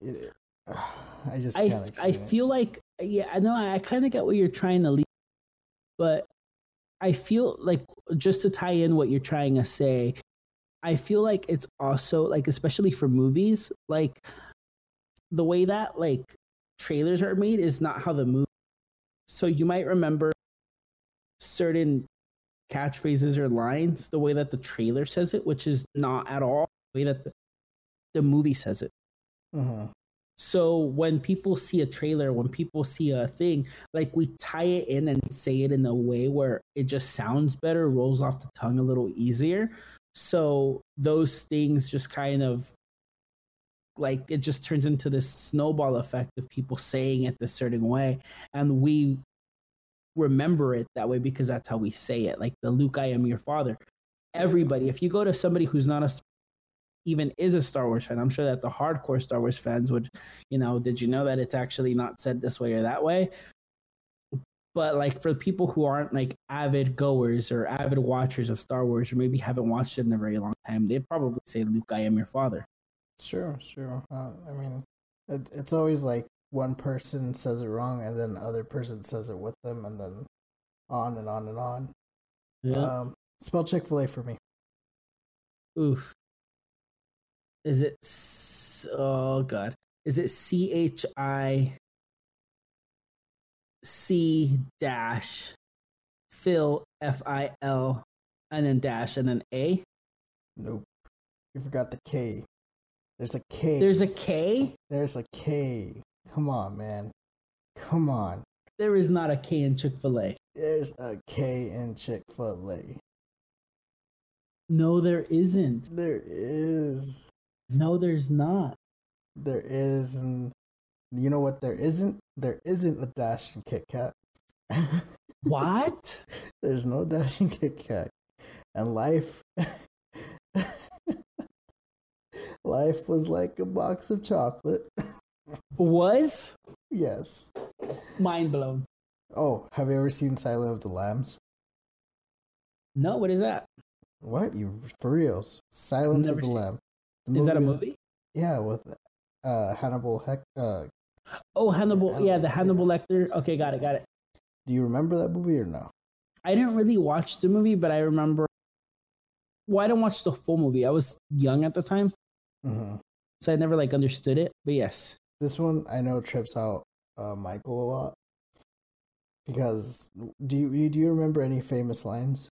It, 0.00 0.32
I 0.68 1.38
just 1.38 1.58
I, 1.58 1.70
I 2.02 2.12
feel 2.12 2.46
like 2.46 2.80
yeah 3.00 3.26
I 3.32 3.38
know 3.40 3.54
I 3.54 3.78
kind 3.78 4.04
of 4.04 4.10
get 4.10 4.24
what 4.24 4.36
you're 4.36 4.48
trying 4.48 4.82
to 4.84 4.90
lead, 4.90 5.06
but 5.98 6.26
I 7.00 7.12
feel 7.12 7.56
like 7.58 7.84
just 8.16 8.42
to 8.42 8.50
tie 8.50 8.72
in 8.72 8.96
what 8.96 9.08
you're 9.08 9.20
trying 9.20 9.56
to 9.56 9.64
say, 9.64 10.14
I 10.82 10.96
feel 10.96 11.22
like 11.22 11.46
it's 11.48 11.66
also 11.78 12.22
like 12.22 12.48
especially 12.48 12.90
for 12.90 13.08
movies 13.08 13.70
like 13.88 14.24
the 15.30 15.44
way 15.44 15.64
that 15.64 15.98
like 15.98 16.34
trailers 16.78 17.22
are 17.22 17.34
made 17.34 17.58
is 17.58 17.80
not 17.80 18.02
how 18.02 18.12
the 18.12 18.24
movie. 18.24 18.46
So 19.28 19.46
you 19.46 19.64
might 19.66 19.86
remember 19.86 20.32
certain 21.40 22.06
catchphrases 22.70 23.38
or 23.38 23.48
lines 23.48 24.10
the 24.10 24.18
way 24.18 24.32
that 24.32 24.50
the 24.50 24.56
trailer 24.56 25.06
says 25.06 25.34
it, 25.34 25.46
which 25.46 25.66
is 25.66 25.86
not 25.94 26.28
at 26.28 26.42
all 26.42 26.68
the 26.92 27.00
way 27.00 27.04
that 27.04 27.24
the, 27.24 27.32
the 28.14 28.22
movie 28.22 28.54
says 28.54 28.82
it. 28.82 28.90
Mhm. 29.54 29.90
So 30.38 30.78
when 30.78 31.18
people 31.18 31.56
see 31.56 31.80
a 31.80 31.86
trailer, 31.86 32.32
when 32.32 32.48
people 32.48 32.84
see 32.84 33.10
a 33.10 33.26
thing, 33.26 33.66
like 33.94 34.14
we 34.14 34.28
tie 34.38 34.64
it 34.64 34.88
in 34.88 35.08
and 35.08 35.34
say 35.34 35.62
it 35.62 35.72
in 35.72 35.86
a 35.86 35.94
way 35.94 36.28
where 36.28 36.60
it 36.74 36.84
just 36.84 37.12
sounds 37.12 37.56
better, 37.56 37.88
rolls 37.88 38.22
off 38.22 38.40
the 38.40 38.50
tongue 38.54 38.78
a 38.78 38.82
little 38.82 39.10
easier. 39.16 39.70
So 40.14 40.82
those 40.96 41.44
things 41.44 41.90
just 41.90 42.10
kind 42.12 42.42
of 42.42 42.70
like 43.98 44.30
it 44.30 44.38
just 44.38 44.64
turns 44.64 44.84
into 44.84 45.08
this 45.08 45.28
snowball 45.28 45.96
effect 45.96 46.30
of 46.36 46.48
people 46.50 46.76
saying 46.76 47.24
it 47.24 47.38
this 47.38 47.52
certain 47.52 47.88
way. 47.88 48.18
And 48.52 48.82
we 48.82 49.18
remember 50.16 50.74
it 50.74 50.86
that 50.94 51.08
way 51.08 51.18
because 51.18 51.48
that's 51.48 51.68
how 51.68 51.76
we 51.76 51.90
say 51.90 52.26
it. 52.26 52.40
Like 52.40 52.54
the 52.62 52.70
Luke, 52.70 52.98
I 52.98 53.06
am 53.06 53.26
your 53.26 53.38
father. 53.38 53.78
Everybody, 54.34 54.88
if 54.88 55.02
you 55.02 55.08
go 55.08 55.24
to 55.24 55.32
somebody 55.32 55.64
who's 55.64 55.86
not 55.86 56.02
a 56.02 56.10
even 57.06 57.32
is 57.38 57.54
a 57.54 57.62
Star 57.62 57.86
Wars 57.86 58.06
fan, 58.06 58.18
I'm 58.18 58.28
sure 58.28 58.44
that 58.44 58.60
the 58.60 58.68
hardcore 58.68 59.22
Star 59.22 59.40
Wars 59.40 59.58
fans 59.58 59.92
would, 59.92 60.08
you 60.50 60.58
know, 60.58 60.78
did 60.78 61.00
you 61.00 61.06
know 61.06 61.24
that 61.24 61.38
it's 61.38 61.54
actually 61.54 61.94
not 61.94 62.20
said 62.20 62.40
this 62.40 62.58
way 62.60 62.72
or 62.72 62.82
that 62.82 63.02
way? 63.02 63.30
But 64.74 64.96
like 64.96 65.22
for 65.22 65.32
people 65.32 65.68
who 65.68 65.84
aren't 65.84 66.12
like 66.12 66.34
avid 66.50 66.96
goers 66.96 67.50
or 67.50 67.66
avid 67.66 67.98
watchers 67.98 68.50
of 68.50 68.58
Star 68.58 68.84
Wars, 68.84 69.12
or 69.12 69.16
maybe 69.16 69.38
haven't 69.38 69.68
watched 69.68 69.98
it 69.98 70.04
in 70.06 70.12
a 70.12 70.18
very 70.18 70.38
long 70.38 70.52
time, 70.66 70.86
they'd 70.86 71.08
probably 71.08 71.40
say, 71.46 71.64
"Luke, 71.64 71.90
I 71.90 72.00
am 72.00 72.16
your 72.16 72.26
father." 72.26 72.66
It's 73.18 73.28
true. 73.28 73.56
Uh, 74.10 74.32
I 74.46 74.52
mean, 74.52 74.84
it, 75.28 75.48
it's 75.54 75.72
always 75.72 76.04
like 76.04 76.26
one 76.50 76.74
person 76.74 77.34
says 77.34 77.62
it 77.62 77.68
wrong, 77.68 78.02
and 78.04 78.18
then 78.18 78.36
other 78.40 78.64
person 78.64 79.02
says 79.02 79.30
it 79.30 79.38
with 79.38 79.54
them, 79.64 79.84
and 79.84 79.98
then 80.00 80.26
on 80.88 81.16
and 81.16 81.28
on 81.28 81.48
and 81.48 81.58
on. 81.58 81.88
Yeah. 82.62 82.78
Um, 82.78 83.14
spell 83.40 83.64
Chick 83.64 83.86
Fil 83.86 84.00
A 84.00 84.08
for 84.08 84.22
me. 84.22 84.36
Oof. 85.78 86.12
Is 87.64 87.82
it? 87.82 87.96
s- 88.04 88.86
Oh 88.92 89.42
God. 89.42 89.74
Is 90.04 90.18
it 90.18 90.28
C 90.28 90.72
H 90.72 91.04
I 91.16 91.72
C 93.84 94.58
dash 94.80 95.52
Phil 96.30 96.84
F 97.00 97.22
I 97.26 97.50
L 97.62 98.02
and 98.50 98.66
then 98.66 98.78
dash 98.78 99.16
and 99.16 99.28
then 99.28 99.42
A? 99.52 99.82
Nope, 100.56 100.84
you 101.54 101.60
forgot 101.60 101.90
the 101.90 101.98
K. 102.06 102.44
There's 103.18 103.34
a 103.34 103.40
K. 103.50 103.80
There's 103.80 104.00
a 104.00 104.06
K. 104.06 104.74
There's 104.90 105.16
a 105.16 105.24
K. 105.32 106.02
Come 106.36 106.48
on, 106.50 106.76
man. 106.76 107.10
Come 107.76 108.10
on. 108.10 108.44
There 108.78 108.94
is 108.94 109.10
not 109.10 109.30
a 109.30 109.38
K 109.38 109.62
in 109.62 109.74
Chick 109.74 109.96
Fil 110.02 110.20
A. 110.20 110.36
There's 110.54 110.92
a 110.98 111.14
K 111.26 111.70
in 111.74 111.94
Chick 111.94 112.24
Fil 112.30 112.70
A. 112.72 112.98
No, 114.68 115.00
there 115.00 115.24
isn't. 115.30 115.96
There 115.96 116.20
is. 116.22 117.30
No, 117.70 117.96
there's 117.96 118.30
not. 118.30 118.74
There 119.34 119.62
is, 119.64 120.16
and 120.16 120.52
you 121.10 121.30
know 121.30 121.40
what? 121.40 121.62
There 121.62 121.72
isn't. 121.72 122.18
There 122.36 122.60
isn't 122.66 123.02
a 123.02 123.06
dash 123.16 123.56
in 123.56 123.62
Kit 123.66 123.84
Kat. 123.90 124.12
What? 125.42 126.24
There's 126.60 126.84
no 126.84 127.04
dash 127.06 127.40
in 127.40 127.48
Kit 127.48 127.78
Kat, 127.78 128.10
and 128.74 128.92
life. 128.92 129.42
life 132.64 133.08
was 133.08 133.28
like 133.28 133.58
a 133.58 133.64
box 133.64 134.10
of 134.10 134.22
chocolate. 134.22 134.82
Was 135.76 136.56
yes. 136.90 137.52
mind 138.18 138.52
blown. 138.52 138.84
Oh, 139.34 139.66
have 139.72 139.88
you 139.88 139.96
ever 139.96 140.08
seen 140.08 140.36
Silent 140.36 140.72
of 140.72 140.80
the 140.80 140.88
Lambs? 140.88 141.38
No, 142.94 143.18
what 143.18 143.30
is 143.30 143.40
that? 143.40 143.66
What 144.20 144.54
you 144.54 144.80
for 145.00 145.10
reals? 145.10 145.60
Silence 145.70 146.28
of 146.28 146.38
the 146.40 146.46
Lamb. 146.46 146.78
The 147.26 147.38
Is 147.38 147.46
that 147.46 147.56
a 147.56 147.60
movie? 147.60 147.94
Yeah, 148.34 148.58
with 148.60 148.82
uh 149.44 149.74
Hannibal 149.74 150.20
Heck. 150.20 150.42
Uh, 150.56 150.86
Oh, 151.56 151.70
Hannibal. 151.70 152.10
Hannibal, 152.12 152.26
Yeah, 152.26 152.38
the 152.38 152.46
yeah. 152.48 152.54
Hannibal 152.54 152.86
Lecter. 152.86 153.30
Okay, 153.30 153.56
got 153.56 153.74
it, 153.74 153.80
got 153.80 153.96
it. 153.96 154.04
do 154.66 154.74
you 154.74 154.82
remember 154.84 155.16
that 155.18 155.30
movie 155.30 155.58
or 155.58 155.64
no? 155.64 155.90
I 156.44 156.54
didn't 156.54 156.76
really 156.76 156.96
watch 156.96 157.40
the 157.40 157.48
movie, 157.48 157.74
but 157.74 157.90
I 157.90 157.98
remember. 157.98 158.46
Well, 159.66 159.84
I 159.84 159.88
didn't 159.88 160.02
watch 160.02 160.22
the 160.22 160.30
full 160.32 160.56
movie. 160.56 160.86
I 160.86 160.90
was 160.90 161.18
young 161.30 161.64
at 161.64 161.74
the 161.74 161.82
time, 161.82 162.12
hmm 162.64 162.96
so 163.42 163.52
I 163.52 163.56
never 163.56 163.76
like 163.76 163.92
understood 163.92 164.38
it. 164.38 164.52
But 164.64 164.74
yes, 164.74 165.18
This 165.40 165.58
one 165.58 165.84
I 165.90 166.00
know 166.00 166.20
trips 166.20 166.56
out 166.56 166.82
uh, 167.18 167.34
Michael 167.34 167.82
a 167.82 167.86
lot 167.90 168.14
because 169.46 170.10
do 170.44 170.56
you 170.56 170.88
do 170.88 170.98
you 170.98 171.08
remember 171.10 171.40
any 171.42 171.60
famous 171.60 172.04
lines? 172.04 172.48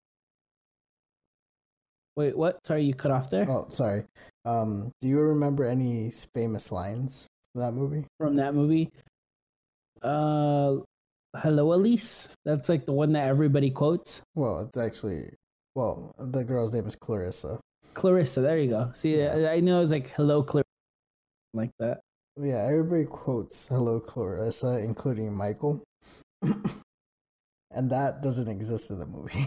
wait, 2.16 2.36
what? 2.36 2.58
Sorry, 2.66 2.82
you 2.84 2.94
cut 2.94 3.12
off 3.12 3.30
there 3.30 3.46
Oh, 3.48 3.66
sorry. 3.68 4.02
Um, 4.44 4.90
do 5.00 5.06
you 5.08 5.20
remember 5.20 5.64
any 5.64 6.10
famous 6.34 6.72
lines 6.72 7.26
from 7.52 7.62
that 7.62 7.72
movie? 7.72 8.06
from 8.18 8.36
that 8.36 8.54
movie. 8.54 8.90
Uh, 10.02 10.76
hello, 11.36 11.72
Elise. 11.74 12.28
That's 12.44 12.68
like 12.68 12.86
the 12.86 12.92
one 12.92 13.12
that 13.12 13.28
everybody 13.28 13.70
quotes. 13.70 14.22
Well, 14.34 14.60
it's 14.60 14.78
actually 14.78 15.30
well, 15.76 16.12
the 16.18 16.42
girl's 16.44 16.74
name 16.74 16.86
is 16.86 16.96
Clarissa. 16.96 17.60
Clarissa. 17.94 18.40
There 18.40 18.58
you 18.58 18.70
go. 18.70 18.90
See, 18.94 19.18
Yeah. 19.18 19.34
I, 19.50 19.52
I 19.54 19.60
know 19.60 19.80
it's 19.80 19.92
like 19.92 20.08
hello, 20.10 20.42
Clarissa, 20.42 20.66
like 21.54 21.70
that. 21.78 22.00
Yeah, 22.40 22.66
everybody 22.68 23.04
quotes 23.04 23.66
"Hello, 23.68 23.98
Clarissa," 24.00 24.80
including 24.84 25.34
Michael, 25.36 25.82
and 26.42 27.90
that 27.90 28.22
doesn't 28.22 28.48
exist 28.48 28.90
in 28.90 28.98
the 28.98 29.06
movie. 29.06 29.46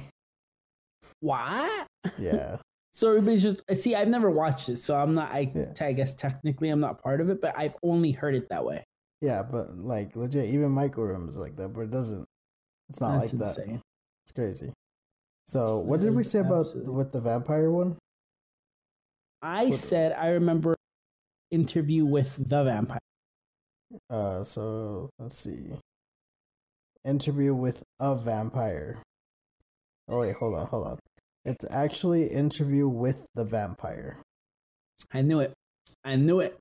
What? 1.22 1.88
yeah, 2.20 2.58
So 2.94 3.10
everybody's 3.10 3.44
just 3.44 3.62
see. 3.78 3.96
I've 3.96 4.08
never 4.10 4.30
watched 4.30 4.68
it, 4.70 4.78
so 4.78 5.00
I'm 5.00 5.14
not. 5.14 5.32
I, 5.32 5.52
Yeah. 5.54 5.72
I 5.80 5.94
guess 5.94 6.16
technically 6.16 6.70
I'm 6.70 6.80
not 6.82 7.02
part 7.02 7.22
of 7.22 7.30
it, 7.30 7.40
but 7.42 7.58
I've 7.58 7.76
only 7.84 8.12
heard 8.12 8.36
it 8.36 8.50
that 8.50 8.66
way. 8.66 8.84
yeah, 9.22 9.42
but 9.50 9.76
like 9.78 10.16
legit, 10.16 10.46
even 10.46 10.72
Michael 10.72 11.06
remembers 11.06 11.38
like 11.38 11.56
that, 11.56 11.70
but 11.70 11.82
it 11.82 11.92
doesn't. 11.92 12.26
It's 12.90 13.00
not 13.00 13.20
That's 13.20 13.34
like 13.34 13.42
that. 13.56 13.80
It's 14.26 14.32
crazy. 14.34 14.74
So, 15.48 15.80
what 15.80 16.02
That 16.02 16.08
did 16.08 16.16
we 16.16 16.24
say 16.24 16.40
about 16.40 16.62
absolutely- 16.62 16.94
with 16.94 17.12
the 17.14 17.22
vampire 17.22 17.72
one? 17.72 17.98
I 19.42 19.66
What- 19.68 19.74
said 19.76 20.12
I 20.14 20.30
remember 20.32 20.76
interview 21.52 22.06
with 22.06 22.50
the 22.50 22.64
vampire. 22.64 23.00
Uh, 24.10 24.44
so 24.44 25.10
let's 25.20 25.38
see. 25.38 25.74
Interview 27.06 27.54
with 27.54 27.84
a 28.00 28.16
vampire. 28.16 29.02
Oh 30.08 30.22
wait, 30.22 30.36
hold 30.36 30.56
on, 30.56 30.68
hold 30.68 30.88
on. 30.88 31.00
It's 31.46 31.66
actually 31.74 32.28
interview 32.28 32.88
with 32.88 33.26
the 33.36 33.46
vampire. 33.46 34.18
I 35.14 35.22
knew 35.22 35.40
it. 35.40 35.54
I 36.04 36.16
knew 36.16 36.40
it. 36.40 36.58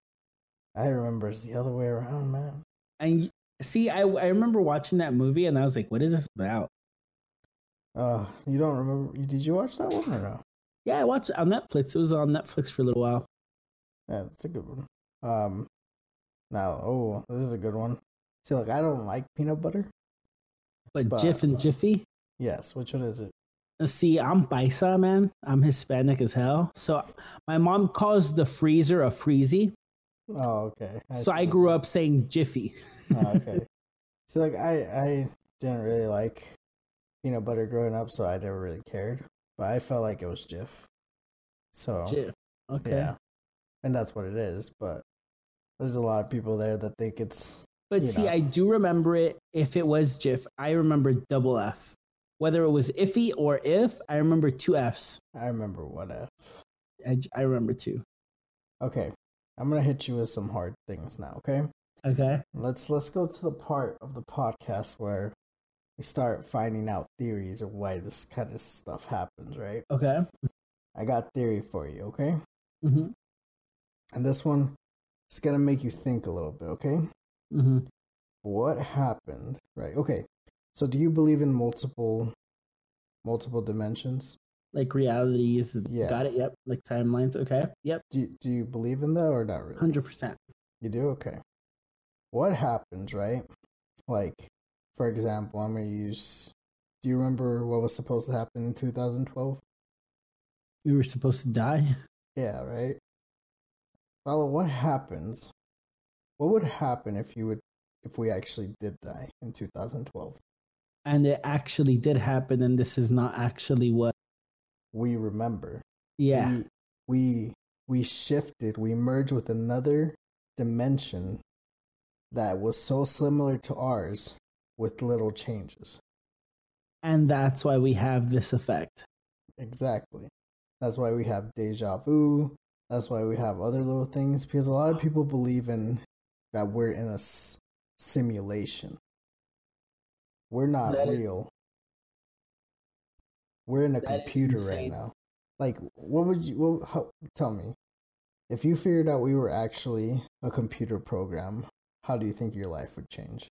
I 0.77 0.87
remember 0.87 1.29
it's 1.29 1.47
the 1.47 1.59
other 1.59 1.73
way 1.73 1.87
around, 1.87 2.33
man. 2.33 2.63
And 2.99 3.31
see, 3.61 3.91
I 3.91 4.01
I 4.01 4.27
remember 4.29 4.61
watching 4.61 4.99
that 4.99 5.15
movie, 5.15 5.47
and 5.47 5.59
I 5.59 5.65
was 5.65 5.77
like, 5.77 5.91
"What 5.91 6.03
is 6.03 6.13
this 6.13 6.29
about?" 6.37 6.69
Uh, 7.95 8.27
you 8.47 8.59
don't 8.59 8.77
remember? 8.77 9.19
Did 9.19 9.45
you 9.45 9.55
watch 9.55 9.77
that 9.79 9.91
one 9.91 10.05
or 10.05 10.21
no? 10.21 10.41
Yeah, 10.85 11.01
I 11.01 11.05
watched 11.05 11.31
it 11.31 11.39
on 11.39 11.51
Netflix. 11.51 11.95
It 11.95 11.99
was 11.99 12.13
on 12.13 12.31
Netflix 12.31 12.71
for 12.71 12.83
a 12.83 12.85
little 12.85 13.03
while. 13.03 13.27
Yeah, 14.11 14.25
it's 14.25 14.45
a 14.45 14.49
good 14.49 14.67
one. 14.67 14.87
Um, 15.23 15.67
now, 16.51 16.81
oh, 16.83 17.25
this 17.29 17.39
is 17.39 17.53
a 17.53 17.59
good 17.59 17.75
one. 17.75 17.97
See, 18.45 18.55
like 18.55 18.71
I 18.71 18.81
don't 18.81 19.07
like 19.07 19.25
peanut 19.37 19.61
butter. 19.61 19.87
But, 20.93 21.09
But- 21.09 21.23
Jif 21.23 21.43
and 21.43 21.59
Jiffy. 21.61 22.05
Yes, 22.39 22.75
which 22.75 22.95
one 22.95 23.03
is 23.03 23.21
it? 23.21 23.31
Uh, 23.81 23.87
See, 23.87 24.19
I'm 24.19 24.47
Paisa, 24.47 24.99
man. 24.99 25.31
I'm 25.45 25.63
Hispanic 25.63 26.21
as 26.21 26.33
hell. 26.35 26.73
So 26.75 27.05
my 27.47 27.59
mom 27.59 27.89
calls 27.89 28.35
the 28.35 28.47
freezer 28.47 29.03
a 29.03 29.11
freezy. 29.11 29.73
Oh, 30.35 30.73
okay. 30.73 31.01
so 31.15 31.33
I 31.33 31.45
grew 31.45 31.71
up 31.71 31.85
saying 31.87 32.29
Jiffy. 32.29 32.75
Oh, 33.15 33.37
okay. 33.37 33.59
See, 34.29 34.39
like 34.41 34.55
I, 34.57 34.83
I 34.83 35.29
didn't 35.61 35.83
really 35.83 36.07
like 36.07 36.55
peanut 37.25 37.45
butter 37.45 37.67
growing 37.67 37.95
up, 37.95 38.11
so 38.11 38.25
I 38.27 38.39
never 38.39 38.61
really 38.61 38.83
cared. 38.91 39.25
But 39.59 39.69
I 39.73 39.79
felt 39.81 40.03
like 40.03 40.23
it 40.23 40.27
was 40.27 40.47
Jiff. 40.47 40.87
So 41.73 42.05
Jif. 42.09 42.33
Okay. 42.71 42.91
yeah, 42.91 43.17
and 43.85 43.95
that's 43.95 44.15
what 44.15 44.25
it 44.27 44.35
is. 44.35 44.75
But 44.81 45.03
there's 45.79 45.97
a 45.97 46.03
lot 46.03 46.25
of 46.25 46.31
people 46.31 46.57
there 46.59 46.77
that 46.77 46.93
think 46.99 47.21
it's 47.21 47.65
But 47.91 48.07
see, 48.07 48.25
know. 48.25 48.31
I 48.31 48.41
do 48.41 48.71
remember 48.71 49.17
it. 49.17 49.39
If 49.53 49.77
it 49.77 49.87
was 49.87 50.19
Jif, 50.19 50.47
I 50.59 50.71
remember 50.73 51.15
double 51.29 51.59
F. 51.59 51.95
Whether 52.39 52.63
it 52.65 52.71
was 52.71 52.91
iffy 52.93 53.33
or 53.37 53.61
if, 53.65 53.99
I 54.09 54.17
remember 54.17 54.51
two 54.51 54.75
Fs. 54.77 55.19
I 55.39 55.47
remember 55.47 55.85
one 55.87 56.11
if. 56.11 56.29
I, 57.07 57.19
I 57.37 57.43
remember 57.43 57.75
two. 57.75 58.03
Okay, 58.83 59.13
I'm 59.59 59.69
gonna 59.69 59.83
hit 59.83 60.09
you 60.09 60.17
with 60.17 60.31
some 60.31 60.49
hard 60.49 60.75
things 60.89 61.19
now. 61.19 61.35
Okay, 61.39 61.63
Okay. 62.07 62.41
let's 62.55 62.89
let's 62.89 63.11
go 63.11 63.27
to 63.27 63.43
the 63.43 63.53
part 63.53 63.99
of 64.01 64.15
the 64.15 64.23
podcast 64.23 64.99
where 64.99 65.35
we 65.99 66.05
start 66.05 66.47
finding 66.47 66.89
out 66.89 67.07
theories 67.19 67.61
of 67.61 67.73
why 67.73 67.99
this 67.99 68.25
kind 68.25 68.51
of 68.53 68.61
stuff 68.61 69.05
happens. 69.07 69.59
Right? 69.59 69.83
Okay. 69.91 70.21
I 70.97 71.05
got 71.05 71.33
theory 71.35 71.61
for 71.61 71.87
you. 71.87 72.05
Okay, 72.05 72.35
Mm-hmm. 72.83 73.09
And 74.13 74.25
this 74.25 74.45
one 74.45 74.75
is 75.31 75.39
gonna 75.39 75.59
make 75.59 75.83
you 75.85 75.91
think 75.91 76.27
a 76.27 76.31
little 76.31 76.53
bit. 76.53 76.67
Okay, 76.67 76.97
Mm-hmm. 77.53 77.79
what 78.43 78.79
happened? 78.79 79.59
Right? 79.77 79.95
Okay, 79.97 80.25
so 80.75 80.87
do 80.87 80.99
you 80.99 81.11
believe 81.11 81.41
in 81.43 81.53
multiple 81.53 82.33
multiple 83.25 83.63
dimensions? 83.63 84.37
Like 84.73 84.95
realities. 84.95 85.77
Yeah. 85.91 86.09
Got 86.09 86.27
it. 86.27 86.35
Yep. 86.35 86.55
Like 86.67 86.79
timelines. 86.89 87.37
Okay. 87.37 87.63
Yep. 87.83 88.03
Do 88.13 88.19
you, 88.21 88.27
do 88.41 88.49
you 88.51 88.65
believe 88.65 89.03
in 89.03 89.15
that 89.15 89.27
or 89.27 89.45
not 89.45 89.65
really? 89.65 89.81
Hundred 89.81 90.05
percent. 90.05 90.37
You 90.81 90.89
do? 90.91 91.09
Okay. 91.19 91.39
What 92.31 92.53
happens, 92.55 93.13
right? 93.13 93.43
Like, 94.07 94.35
for 94.97 95.09
example, 95.09 95.59
I'm 95.59 95.73
going 95.73 95.91
to 95.91 95.91
use. 95.91 96.53
Do 97.03 97.09
you 97.09 97.17
remember 97.17 97.67
what 97.67 97.83
was 97.83 97.97
supposed 97.97 98.31
to 98.31 98.37
happen 98.37 98.65
in 98.65 98.75
2012? 98.75 99.59
We 100.85 100.93
were 100.93 101.03
supposed 101.03 101.43
to 101.43 101.49
die. 101.53 101.85
Yeah, 102.37 102.63
right? 102.63 102.95
Follow, 104.25 104.47
what 104.47 104.69
happens? 104.69 105.51
What 106.39 106.51
would 106.51 106.63
happen 106.65 107.17
if 107.17 107.37
you 107.37 107.47
would. 107.47 107.61
If 108.03 108.17
we 108.17 108.31
actually 108.31 108.75
did 108.81 108.97
die 109.03 109.29
in 109.43 109.53
2012? 109.53 110.39
And 111.05 111.27
it 111.27 111.39
actually 111.45 111.99
did 111.99 112.17
happen, 112.17 112.63
and 112.63 112.79
this 112.79 112.97
is 112.97 113.11
not 113.11 113.39
actually 113.39 113.93
what. 113.93 114.15
We 114.93 115.17
remember. 115.17 115.83
Yeah. 116.17 116.51
We, 116.51 116.63
we, 117.09 117.55
we 117.89 118.03
shifted, 118.03 118.79
we 118.79 118.95
merged 118.95 119.33
with 119.33 119.51
another 119.51 120.15
dimension 120.57 121.41
that 122.33 122.59
was 122.59 122.83
so 122.83 123.05
similar 123.05 123.59
to 123.59 123.75
ours 123.75 124.39
with 124.79 125.03
little 125.03 125.31
changes. 125.31 126.01
And 127.03 127.29
that's 127.29 127.65
why 127.65 127.79
we 127.79 127.95
have 127.95 128.31
this 128.31 128.53
effect. 128.53 129.05
Exactly. 129.59 130.29
That's 130.81 130.97
why 130.97 131.13
we 131.13 131.25
have 131.25 131.51
deja 131.55 131.99
vu. 131.99 132.57
That's 132.91 133.09
why 133.09 133.23
we 133.25 133.37
have 133.37 133.61
other 133.61 133.79
little 133.79 134.05
things 134.05 134.45
because 134.45 134.67
a 134.69 134.73
lot 134.73 134.93
of 134.95 135.01
people 135.01 135.25
believe 135.25 135.69
in 135.69 136.01
that 136.53 136.69
we're 136.69 136.91
in 136.93 137.07
a 137.07 137.15
s- 137.15 137.59
simulation. 137.99 138.99
We're 140.51 140.67
not 140.67 140.93
That 140.93 141.09
is- 141.09 141.19
real. 141.21 141.49
We're 143.67 143.85
in 143.85 143.95
a 143.95 143.99
is 143.99 144.05
computer 144.05 144.59
right 144.69 144.91
now. 144.91 145.13
Like, 145.61 145.79
what 145.95 146.27
would 146.27 146.45
you? 146.45 146.57
What, 146.57 146.89
how, 146.89 147.11
tell 147.37 147.53
me, 147.53 147.75
if 148.49 148.65
you 148.65 148.75
figured 148.75 149.09
out 149.09 149.21
we 149.21 149.37
were 149.37 149.51
actually 149.51 150.25
a 150.43 150.51
computer 150.51 150.99
program, 150.99 151.67
how 152.05 152.17
do 152.17 152.27
you 152.27 152.33
think 152.33 152.57
your 152.57 152.67
life 152.67 152.97
would 152.97 153.09
change? 153.09 153.49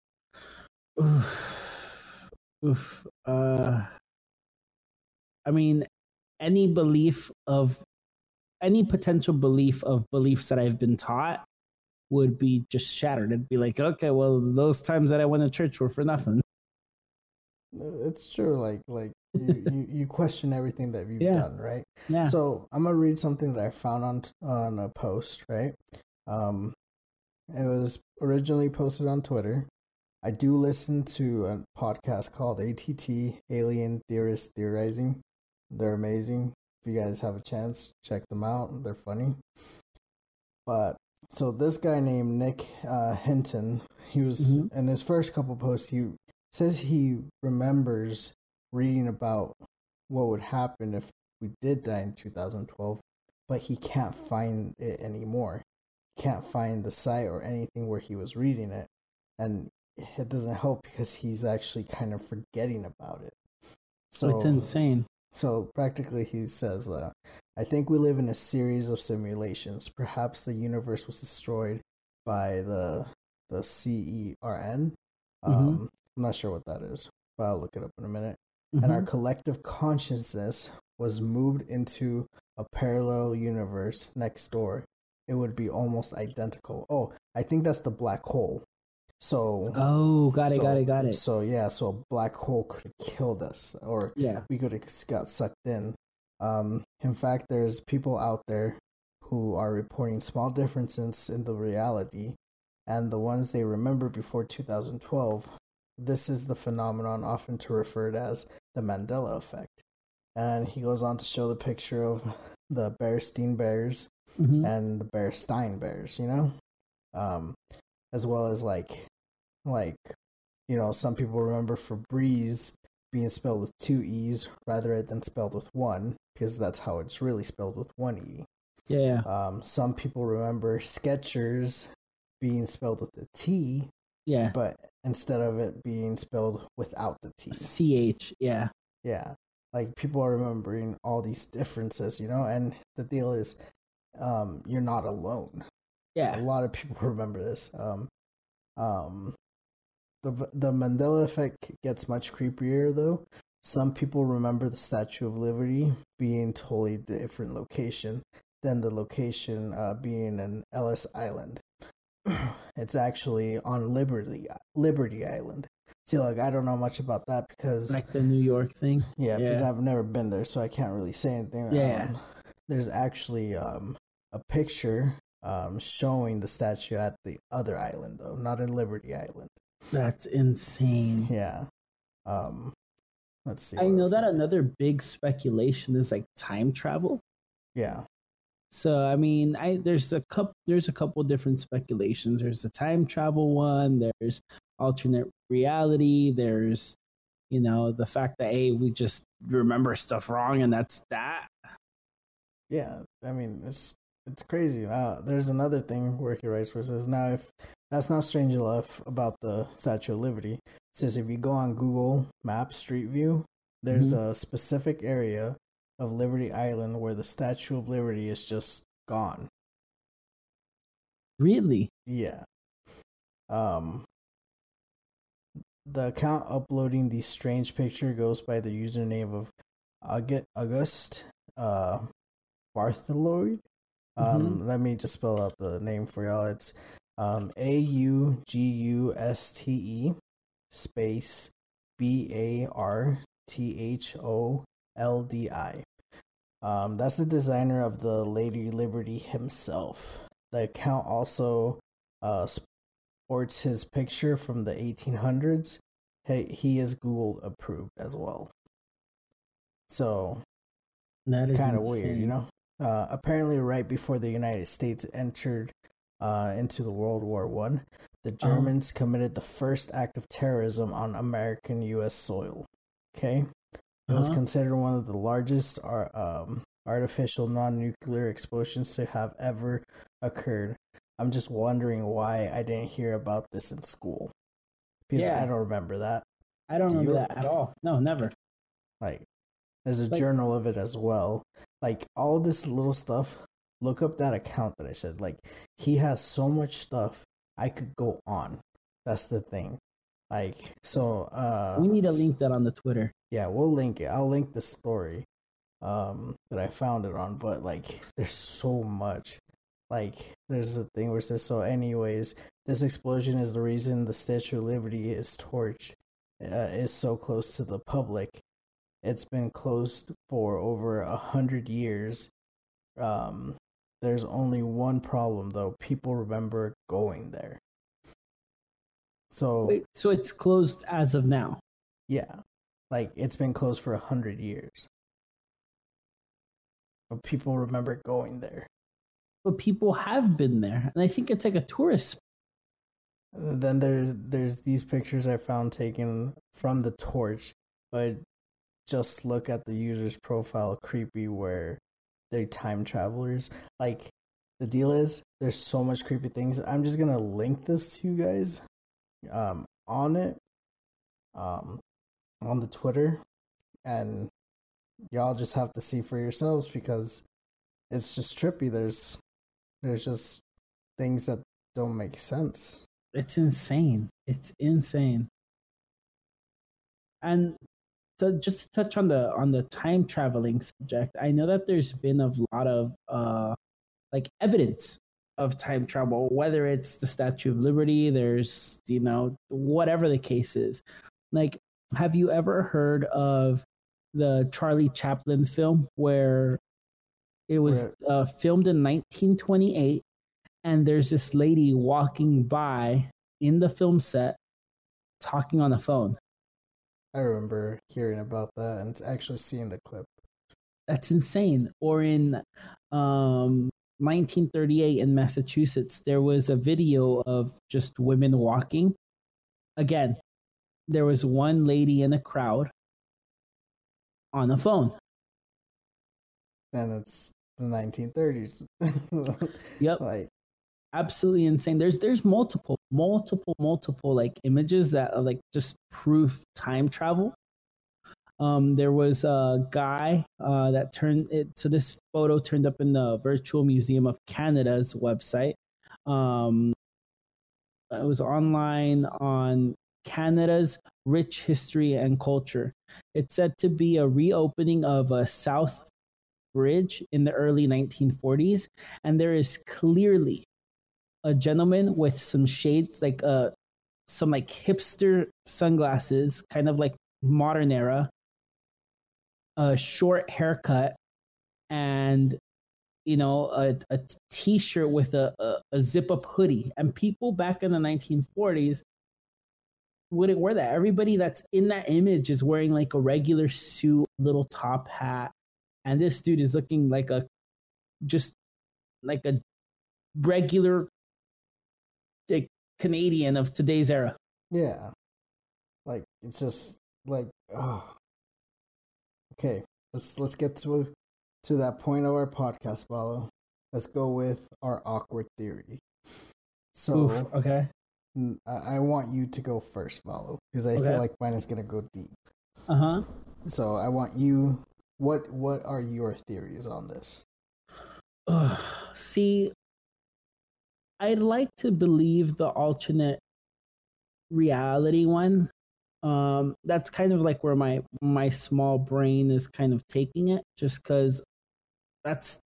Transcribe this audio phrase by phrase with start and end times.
[1.02, 2.30] Oof.
[2.66, 3.08] Oof.
[3.26, 3.86] Uh,
[5.46, 5.86] I mean,
[6.42, 7.82] any belief of
[8.62, 11.43] any potential belief of beliefs that I've been taught
[12.10, 13.32] would be just shattered.
[13.32, 16.41] It'd be like, okay, well, those times that I went to church were for nothing.
[17.74, 18.57] It's true.
[18.57, 21.34] Like, like you, you, you question everything that you've Yeah.
[21.34, 21.84] done, right?
[22.07, 22.26] Yeah.
[22.26, 25.74] So I'm gonna read something that I found on on a post, right?
[26.28, 26.74] Um,
[27.49, 29.68] it was originally posted on Twitter.
[30.24, 35.22] I do listen to a podcast called ATT Alien Theorist Theorizing.
[35.72, 36.53] They're amazing.
[36.84, 38.84] If you guys have a chance, check them out.
[38.84, 39.36] They're funny.
[40.66, 40.96] But
[41.30, 44.74] so this guy named Nick uh, Hinton, he was Mhm.
[44.78, 45.90] in his first couple posts.
[45.90, 46.14] He
[46.52, 48.34] says he remembers
[48.72, 49.54] reading about
[50.08, 51.10] what would happen if
[51.42, 53.00] we did that in 2012,
[53.48, 55.64] but he can't find it anymore.
[56.16, 58.88] He can't find the site or anything where he was reading it,
[59.38, 63.34] and it doesn't help because he's actually kind of forgetting about it.
[64.12, 65.06] So it's insane.
[65.32, 67.12] So practically, he says, uh,
[67.58, 69.90] "I think we live in a series of simulations.
[69.90, 71.82] Perhaps the universe was destroyed
[72.26, 73.08] by the
[73.50, 74.94] the CERN.
[75.42, 78.36] Um, I'm not sure what that is, but I'll look it up in a minute.
[78.74, 79.08] And our Mhm.
[79.08, 82.28] collective consciousness was moved into
[82.58, 84.86] a parallel universe next door.
[85.28, 86.86] It would be almost identical.
[86.90, 88.64] Oh, I think that's the black hole.
[89.22, 91.13] So, Oh, got it, so- got it, got it.
[91.13, 94.41] So yeah, so a black hole could have killed us, or Yeah.
[94.49, 95.95] we could have got sucked in.
[96.39, 98.78] Um, in fact, there's people out there
[99.26, 102.36] who are reporting small differences in the reality,
[102.88, 105.51] and the ones they remember before 2012.
[105.97, 109.84] This is the phenomenon often to referred as the Mandela effect.
[110.36, 112.24] And he goes on to show the picture of
[112.70, 114.07] the Bearstein Bears
[114.39, 114.65] Mhm.
[114.65, 116.51] and the Bearstein Bears, you know,
[117.13, 117.53] um,
[118.14, 119.05] as well as like,
[119.66, 119.95] like,
[120.68, 122.74] you know, some people remember Febreze
[123.12, 127.43] being spelled with two e's rather than spelled with one because that's how it's really
[127.43, 128.43] spelled with one e.
[128.88, 129.22] Yeah.
[129.26, 131.91] Um, some people remember Skechers
[132.41, 133.89] being spelled with a T,
[134.26, 134.51] Yeah.
[134.53, 137.51] but instead of it being spelled without the T.
[137.51, 138.34] CH.
[138.39, 138.70] Yeah.
[139.03, 139.34] Yeah.
[139.74, 143.60] Like people are remembering all these differences, you know, and the deal is
[144.20, 145.64] um you're not alone.
[146.38, 147.74] A lot of people remember this.
[147.78, 148.07] Um
[148.78, 149.36] um
[150.24, 153.26] the the Mandela effect gets much creepier though.
[153.63, 158.22] Some people remember the Statue of Liberty being totally different location
[158.63, 161.59] than the location uh, being in Ellis Island.
[162.76, 165.67] it's actually on Liberty Liberty Island.
[166.07, 169.03] See, like I don't know much about that because Like the New York thing.
[169.17, 171.74] yeah, because I've never been there, so I can't really say anything.
[171.74, 172.07] Yeah.
[172.09, 172.20] Um,
[172.67, 173.97] there's actually um,
[174.32, 179.50] a picture um, showing the statue at the other island, though, not in Liberty Island.
[179.92, 181.28] That's insane.
[181.30, 181.66] Yeah.
[182.26, 182.74] Um,
[183.46, 183.78] Let's see.
[183.78, 187.20] I know that is- another big speculation is like time travel.
[187.74, 188.04] Yeah.
[188.72, 192.42] So I mean, I there's a couple there's a couple different speculations.
[192.42, 194.12] There's the time travel one.
[194.20, 194.42] There's
[194.78, 196.30] alternate reality.
[196.32, 196.96] There's
[197.50, 201.48] you know the fact that hey we just remember stuff wrong and that's that.
[202.70, 203.96] Yeah, I mean it's
[204.32, 204.86] it's crazy.
[204.86, 207.50] Uh, there's another thing where he writes where it says now if
[207.92, 210.54] that's not strange enough about the Statue of Liberty.
[210.54, 213.46] It says if you go on Google Maps Street View,
[213.82, 215.56] there's a specific area
[215.98, 219.48] of Liberty Island where the Statue of Liberty is just gone.
[221.40, 221.90] Really?
[222.06, 222.44] Yeah.
[223.50, 224.06] Um
[225.86, 229.50] the account uploading the strange picture goes by the username of
[230.04, 232.00] August August uh
[232.76, 233.60] Bartholdi.
[234.20, 236.45] Um let me just spell out the name for y'all.
[236.45, 236.74] It's
[237.17, 240.13] um A U G U S T E
[240.70, 241.51] space
[241.97, 244.65] B A R T H O
[244.97, 245.84] L D I.
[246.61, 250.28] Um that's the designer of the Lady Liberty himself.
[250.51, 251.80] The account also
[252.22, 255.80] uh sports his picture from the 1800s.
[256.28, 258.51] He, he is Google approved as well.
[259.88, 260.41] So
[261.26, 262.47] That it's kind of weird, you know?
[262.80, 265.72] Uh, apparently, right before the United States entered
[266.22, 267.86] uh, into the World War One,
[268.24, 268.48] the Uh-huh.
[268.56, 272.14] Germans committed the first act of terrorism on American U.S.
[272.14, 272.66] soil.
[273.18, 273.46] Okay?
[274.08, 274.36] It was Uh-huh.
[274.36, 279.84] considered one of the largest ar- um, artificial non nuclear explosions to have ever
[280.22, 280.76] occurred.
[281.18, 284.32] I'm just wondering why I didn't hear about this in school.
[285.10, 285.42] Because Yeah.
[285.42, 286.24] I don't remember that.
[286.70, 287.74] I don't Do remember that at all.
[287.84, 288.32] No, never.
[289.02, 289.24] Like,
[289.86, 291.44] there's a Like- journal of it as well.
[291.82, 293.46] Like, all this little stuff.
[293.82, 295.22] Look up that account that I said.
[295.22, 295.40] Like,
[295.78, 297.24] he has so much stuff.
[297.58, 298.60] I could go on.
[299.06, 299.78] That's the thing.
[300.30, 303.12] Like, so, uh, we need to link that on the Twitter.
[303.32, 304.06] yeah, we'll link it.
[304.06, 305.26] I'll link the story
[305.82, 307.86] um that I found it on, but like
[308.18, 309.40] there's so much.
[309.90, 310.16] Like
[310.50, 314.58] there's a thing where it says so anyways, this explosion is the reason the Statue
[314.58, 315.94] of Liberty is torch
[316.44, 318.40] uh, is so close to the public.
[319.04, 322.30] It's been closed for over a hundred years.
[322.97, 323.56] Um
[324.02, 325.76] there's only one problem though.
[325.80, 327.58] People remember going there.
[329.32, 331.60] So Wait, so it's closed as of now.
[332.08, 332.36] yeah.
[332.91, 334.88] Like it's been closed for a hundred years.
[337.10, 338.68] But people remember going there.
[339.43, 342.20] But people have been there, and I think it's like a tourist.
[343.34, 347.54] Then there's there's these pictures I found taken from the torch,
[347.91, 348.18] but
[348.90, 351.78] just look at the user's profile creepy where
[352.32, 353.50] they're time travelers.
[353.80, 354.10] Like
[354.60, 356.60] the deal is there's so much creepy things.
[356.60, 358.62] I'm just gonna link this to you guys
[359.32, 360.38] um on it.
[361.36, 361.80] Um
[362.42, 363.22] on the Twitter
[363.86, 364.30] and
[365.12, 367.24] y'all just have to see for yourselves because
[367.92, 368.72] it's just trippy.
[368.72, 369.20] There's
[369.82, 370.42] there's just
[370.98, 371.42] things that
[371.76, 372.86] don't make sense.
[373.14, 374.10] It's insane.
[374.28, 375.30] It's insane.
[377.22, 377.56] And
[378.20, 381.93] to just to touch on the on the time traveling subject, I know that there's
[381.93, 383.55] been a lot of uh
[384.11, 384.99] like evidence
[385.38, 390.55] of time travel, whether it's the Statue of Liberty, there's you know, whatever the case
[390.55, 390.84] is.
[391.32, 391.57] Like,
[391.95, 393.63] have you ever heard of
[394.13, 396.59] the Charlie Chaplin film where
[397.47, 400.01] it was uh, filmed in 1928
[400.63, 403.09] and there's this lady walking by
[403.41, 404.36] in the film set
[405.20, 406.17] talking on the phone.
[407.20, 410.05] I remember hearing about that and actually seeing the clip.
[410.88, 411.70] That's insane.
[411.82, 412.36] Or in
[412.93, 418.95] um, 1938 in Massachusetts, there was a video of just women walking.
[419.76, 420.15] Again,
[420.88, 422.72] there was one lady in a crowd
[424.32, 424.93] on a phone.
[426.72, 428.65] And it's the 1930s.
[429.82, 429.99] Yep.
[429.99, 430.30] like,
[430.94, 431.78] absolutely insane.
[431.78, 437.34] There's there's multiple, multiple, multiple like images that are like just proof time travel.
[438.40, 441.50] Um, there was a guy uh, that turned it.
[441.58, 445.56] So this photo turned up in the Virtual Museum of Canada's website.
[446.06, 446.74] Um,
[447.92, 449.76] it was online on
[450.06, 452.74] Canada's rich history and culture.
[453.14, 455.90] It's said to be a reopening of a South
[456.54, 458.68] Bridge in the early 1940s,
[459.04, 460.44] and there is clearly
[461.24, 463.49] a gentleman with some shades, like uh,
[464.07, 468.09] some like hipster sunglasses, kind of like modern era,
[469.57, 470.95] a short haircut,
[471.70, 472.38] and
[473.05, 473.99] you know a, a
[474.32, 476.72] t-shirt with a, a, a zip up hoodie.
[476.78, 478.84] And people back in the 1940s
[480.11, 480.74] wouldn't wear that.
[480.74, 485.32] Everybody that's in that image is wearing like a regular suit, little top hat,
[485.86, 487.28] and this dude is looking like a
[488.05, 488.34] just
[489.03, 489.41] like a
[490.20, 490.88] regular
[492.80, 494.16] Canadian of today's era.
[494.52, 494.92] Yeah.
[495.86, 497.96] Like it's just like oh.
[499.34, 499.64] Okay,
[499.94, 500.92] let's let's get to
[501.44, 503.30] to that point of our podcast, Valo.
[503.72, 505.80] Let's go with our awkward theory.
[506.74, 507.68] So Oof, okay.
[508.48, 510.90] I, I want you to go first, Valo, because I Okay.
[510.90, 512.12] feel like mine is gonna go deep.
[512.68, 513.02] Uh huh.
[513.48, 514.64] So I want you.
[514.98, 517.24] What what are your theories on this?
[518.94, 519.52] See,
[521.00, 523.20] I'd like to believe the alternate
[524.32, 525.50] reality one.
[526.04, 530.41] Um, that's kind of like where my my small brain is kind of taking it,
[530.58, 531.24] just because
[532.04, 532.39] that's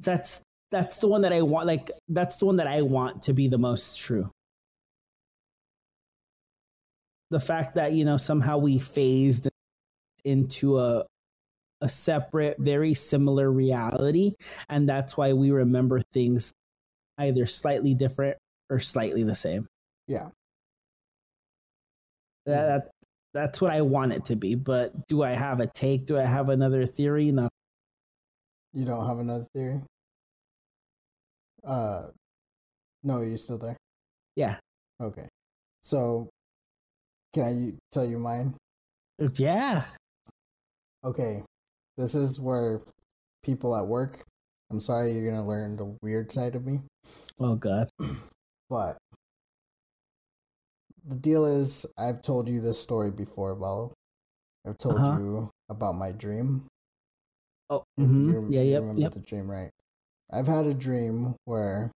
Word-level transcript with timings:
that's 0.00 0.42
that's 0.70 0.98
the 0.98 1.08
one 1.08 1.22
that 1.22 1.32
I 1.32 1.42
want. 1.42 1.66
Like 1.66 1.90
that's 2.08 2.38
the 2.38 2.46
one 2.46 2.56
that 2.56 2.66
I 2.66 2.82
want 2.82 3.22
to 3.22 3.32
be 3.32 3.48
the 3.48 3.58
most 3.58 3.98
true. 3.98 4.30
The 7.30 7.40
fact 7.40 7.76
that 7.76 7.92
you 7.92 8.04
know 8.04 8.16
somehow 8.16 8.58
we 8.58 8.78
phased 8.78 9.48
into 10.24 10.78
a 10.78 11.06
a 11.80 11.88
separate, 11.88 12.58
very 12.58 12.94
similar 12.94 13.50
reality. 13.50 14.34
And 14.68 14.88
that's 14.88 15.16
why 15.16 15.32
we 15.32 15.50
remember 15.50 16.00
things 16.12 16.52
either 17.20 17.46
slightly 17.46 17.94
different 17.94 18.36
or 18.68 18.80
slightly 18.80 19.22
the 19.22 19.34
same. 19.34 19.66
Yeah. 20.08 20.28
That, 22.46 22.66
that, 22.66 22.90
that's 23.34 23.60
what 23.60 23.70
I 23.70 23.82
want 23.82 24.12
it 24.12 24.24
to 24.26 24.36
be. 24.36 24.54
But 24.54 25.06
do 25.06 25.22
I 25.22 25.30
have 25.30 25.60
a 25.60 25.66
take? 25.66 26.06
Do 26.06 26.18
I 26.18 26.22
have 26.24 26.48
another 26.48 26.86
theory? 26.86 27.30
No. 27.30 27.48
You 28.72 28.86
don't 28.86 29.06
have 29.06 29.18
another 29.18 29.46
theory? 29.54 29.82
Uh, 31.64 32.08
no, 33.02 33.20
you're 33.20 33.36
still 33.36 33.58
there. 33.58 33.76
Yeah. 34.36 34.56
Okay. 35.00 35.28
So, 35.82 36.28
can 37.34 37.44
I 37.44 37.72
tell 37.92 38.04
you 38.04 38.18
mine? 38.18 38.54
Yeah. 39.34 39.84
Okay. 41.04 41.40
This 41.96 42.14
is 42.14 42.40
where 42.40 42.80
people 43.42 43.76
at 43.76 43.86
work. 43.86 44.24
I'm 44.70 44.80
sorry, 44.80 45.12
you're 45.12 45.30
gonna 45.30 45.46
learn 45.46 45.76
the 45.76 45.96
weird 46.02 46.30
side 46.30 46.54
of 46.54 46.64
me, 46.64 46.80
Oh, 47.40 47.56
God. 47.56 47.88
but 48.70 48.96
the 51.06 51.16
deal 51.16 51.44
is, 51.44 51.86
I've 51.98 52.22
told 52.22 52.48
you 52.48 52.60
this 52.60 52.80
story 52.80 53.10
before, 53.10 53.56
Valo. 53.56 53.92
I've 54.66 54.78
told 54.78 55.00
Uh-huh. 55.00 55.18
you 55.18 55.50
about 55.68 55.94
my 55.94 56.12
dream. 56.12 56.66
Oh, 57.70 57.84
mhm. 57.98 58.28
you 58.28 58.34
rem- 58.40 58.52
yeah, 58.52 58.60
yep, 58.62 58.80
remember 58.82 59.00
yep. 59.02 59.12
the 59.12 59.20
dream, 59.20 59.50
right? 59.50 59.70
I've 60.32 60.46
had 60.46 60.66
a 60.66 60.74
dream 60.74 61.34
where 61.44 61.90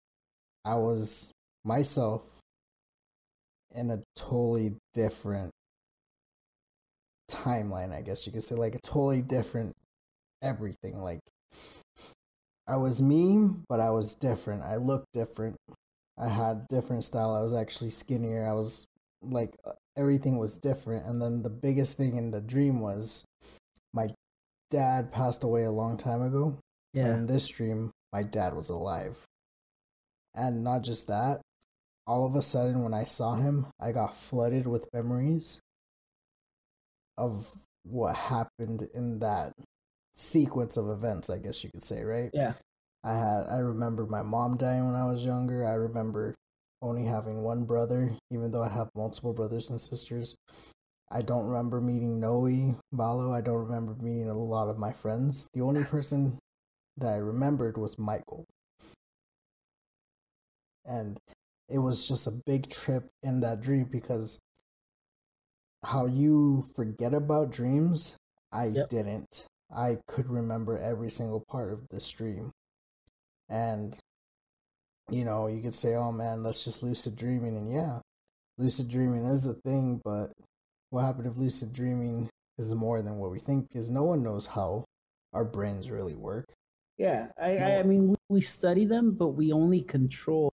I 0.65 0.77
was 0.77 1.33
myself 1.65 2.41
in 3.75 3.91
a 3.91 4.03
totally 4.17 4.77
different 4.95 5.51
timeline, 7.31 7.93
I 7.93 8.03
guess 8.03 8.27
you 8.27 8.33
could 8.33 8.43
say, 8.43 8.55
like 8.55 8.75
a 8.75 8.81
totally 8.81 9.23
different 9.23 9.73
everything. 10.43 10.99
Like 10.99 11.21
I 12.67 12.77
was 12.77 13.03
me, 13.03 13.51
but 13.69 13.81
I 13.81 13.91
was 13.91 14.15
different. 14.15 14.63
I 14.63 14.77
looked 14.77 15.13
different. 15.13 15.57
I 16.19 16.29
had 16.29 16.69
different 16.69 17.05
style. 17.05 17.35
I 17.35 17.43
was 17.43 17.55
actually 17.55 17.91
skinnier. 17.91 18.47
I 18.49 18.55
was 18.55 18.87
like 19.23 19.55
uh, 19.67 19.73
everything 19.97 20.39
was 20.39 20.59
different. 20.59 21.07
And 21.07 21.21
then 21.21 21.43
the 21.43 21.51
biggest 21.51 21.97
thing 21.97 22.17
in 22.17 22.31
the 22.31 22.41
dream 22.41 22.81
was 22.81 23.25
my 23.93 24.09
dad 24.71 25.13
passed 25.13 25.45
away 25.45 25.65
a 25.65 25.71
long 25.71 25.97
time 25.97 26.23
ago. 26.23 26.59
Yeah. 26.95 27.15
In 27.15 27.27
this 27.27 27.49
dream, 27.49 27.91
my 28.13 28.23
dad 28.23 28.55
was 28.55 28.71
alive. 28.71 29.25
And 30.35 30.65
not 30.65 30.83
just 30.83 31.07
that, 31.09 31.41
all 32.07 32.27
of 32.27 32.35
a 32.35 32.43
sudden 32.43 32.83
when 32.83 32.95
I 32.95 33.05
saw 33.05 33.37
him, 33.37 33.67
I 33.81 33.93
got 33.93 34.15
flooded 34.15 34.67
with 34.67 34.89
memories 34.93 35.61
of 37.19 37.51
what 37.85 38.17
happened 38.17 38.89
in 38.95 39.21
that 39.21 39.53
sequence 40.15 40.77
of 40.77 40.89
events, 40.89 41.31
I 41.31 41.39
guess 41.39 41.65
you 41.65 41.71
could 41.71 41.83
say, 41.83 42.05
right? 42.05 42.31
Yeah. 42.33 42.55
I 43.05 43.13
had 43.15 43.45
I 43.53 43.59
remember 43.59 44.07
my 44.07 44.23
mom 44.23 44.57
dying 44.57 44.87
when 44.87 44.95
I 44.95 45.07
was 45.07 45.25
younger. 45.27 45.67
I 45.67 45.75
remember 45.75 46.35
only 46.81 47.05
having 47.05 47.43
one 47.43 47.65
brother, 47.65 48.17
even 48.31 48.51
though 48.51 48.63
I 48.63 48.73
have 48.73 48.89
multiple 48.97 49.33
brothers 49.35 49.71
and 49.71 49.81
sisters. 49.81 50.37
I 51.11 51.23
don't 51.23 51.47
remember 51.47 51.81
meeting 51.81 52.21
Noe, 52.21 52.79
Valo. 52.95 53.37
I 53.37 53.41
don't 53.41 53.67
remember 53.67 53.95
meeting 54.03 54.29
a 54.29 54.35
lot 54.35 54.69
of 54.69 54.79
my 54.79 54.93
friends. 54.93 55.49
The 55.55 55.61
only 55.61 55.85
person 55.85 56.39
that 56.97 57.09
I 57.09 57.17
remembered 57.17 57.77
was 57.77 57.99
Michael. 57.99 58.47
And 60.85 61.19
it 61.69 61.79
was 61.79 62.09
just 62.09 62.27
a 62.27 62.41
big 62.47 62.69
trip 62.71 63.11
in 63.23 63.41
that 63.41 63.61
dream 63.61 63.89
because 63.91 64.39
how 65.85 66.07
you 66.07 66.63
forget 66.75 67.15
about 67.15 67.51
dreams, 67.53 68.17
I 68.53 68.67
Yep. 68.67 68.89
didn't. 68.89 69.47
I 69.77 69.97
could 70.07 70.31
remember 70.31 70.79
every 70.79 71.11
single 71.11 71.45
part 71.49 71.73
of 71.73 71.89
this 71.91 72.11
dream. 72.11 72.53
And, 73.49 73.99
you 75.11 75.25
know, 75.25 75.49
you 75.49 75.63
could 75.63 75.75
say, 75.75 75.95
oh 75.97 76.13
man, 76.13 76.43
that's 76.43 76.65
just 76.65 76.83
lucid 76.83 77.17
dreaming. 77.17 77.57
And 77.57 77.73
yeah, 77.73 77.99
lucid 78.59 78.89
dreaming 78.89 79.25
is 79.25 79.49
a 79.49 79.55
thing, 79.55 80.01
but 80.05 80.29
what 80.91 81.03
happened 81.03 81.27
if 81.27 81.37
lucid 81.37 81.73
dreaming 81.73 82.29
is 82.57 82.75
more 82.75 83.03
than 83.03 83.17
what 83.17 83.31
we 83.31 83.39
think? 83.39 83.69
Because 83.69 83.91
no 83.91 84.05
one 84.05 84.23
knows 84.23 84.47
how 84.47 84.85
our 85.33 85.45
brains 85.45 85.91
really 85.91 86.15
work. 86.15 86.47
Yeah. 86.97 87.29
I, 87.41 87.57
I, 87.57 87.79
I 87.81 87.83
mean, 87.83 88.11
we, 88.11 88.15
we 88.29 88.41
study 88.41 88.85
them, 88.85 89.13
but 89.13 89.29
we 89.29 89.53
only 89.53 89.83
control 89.83 90.53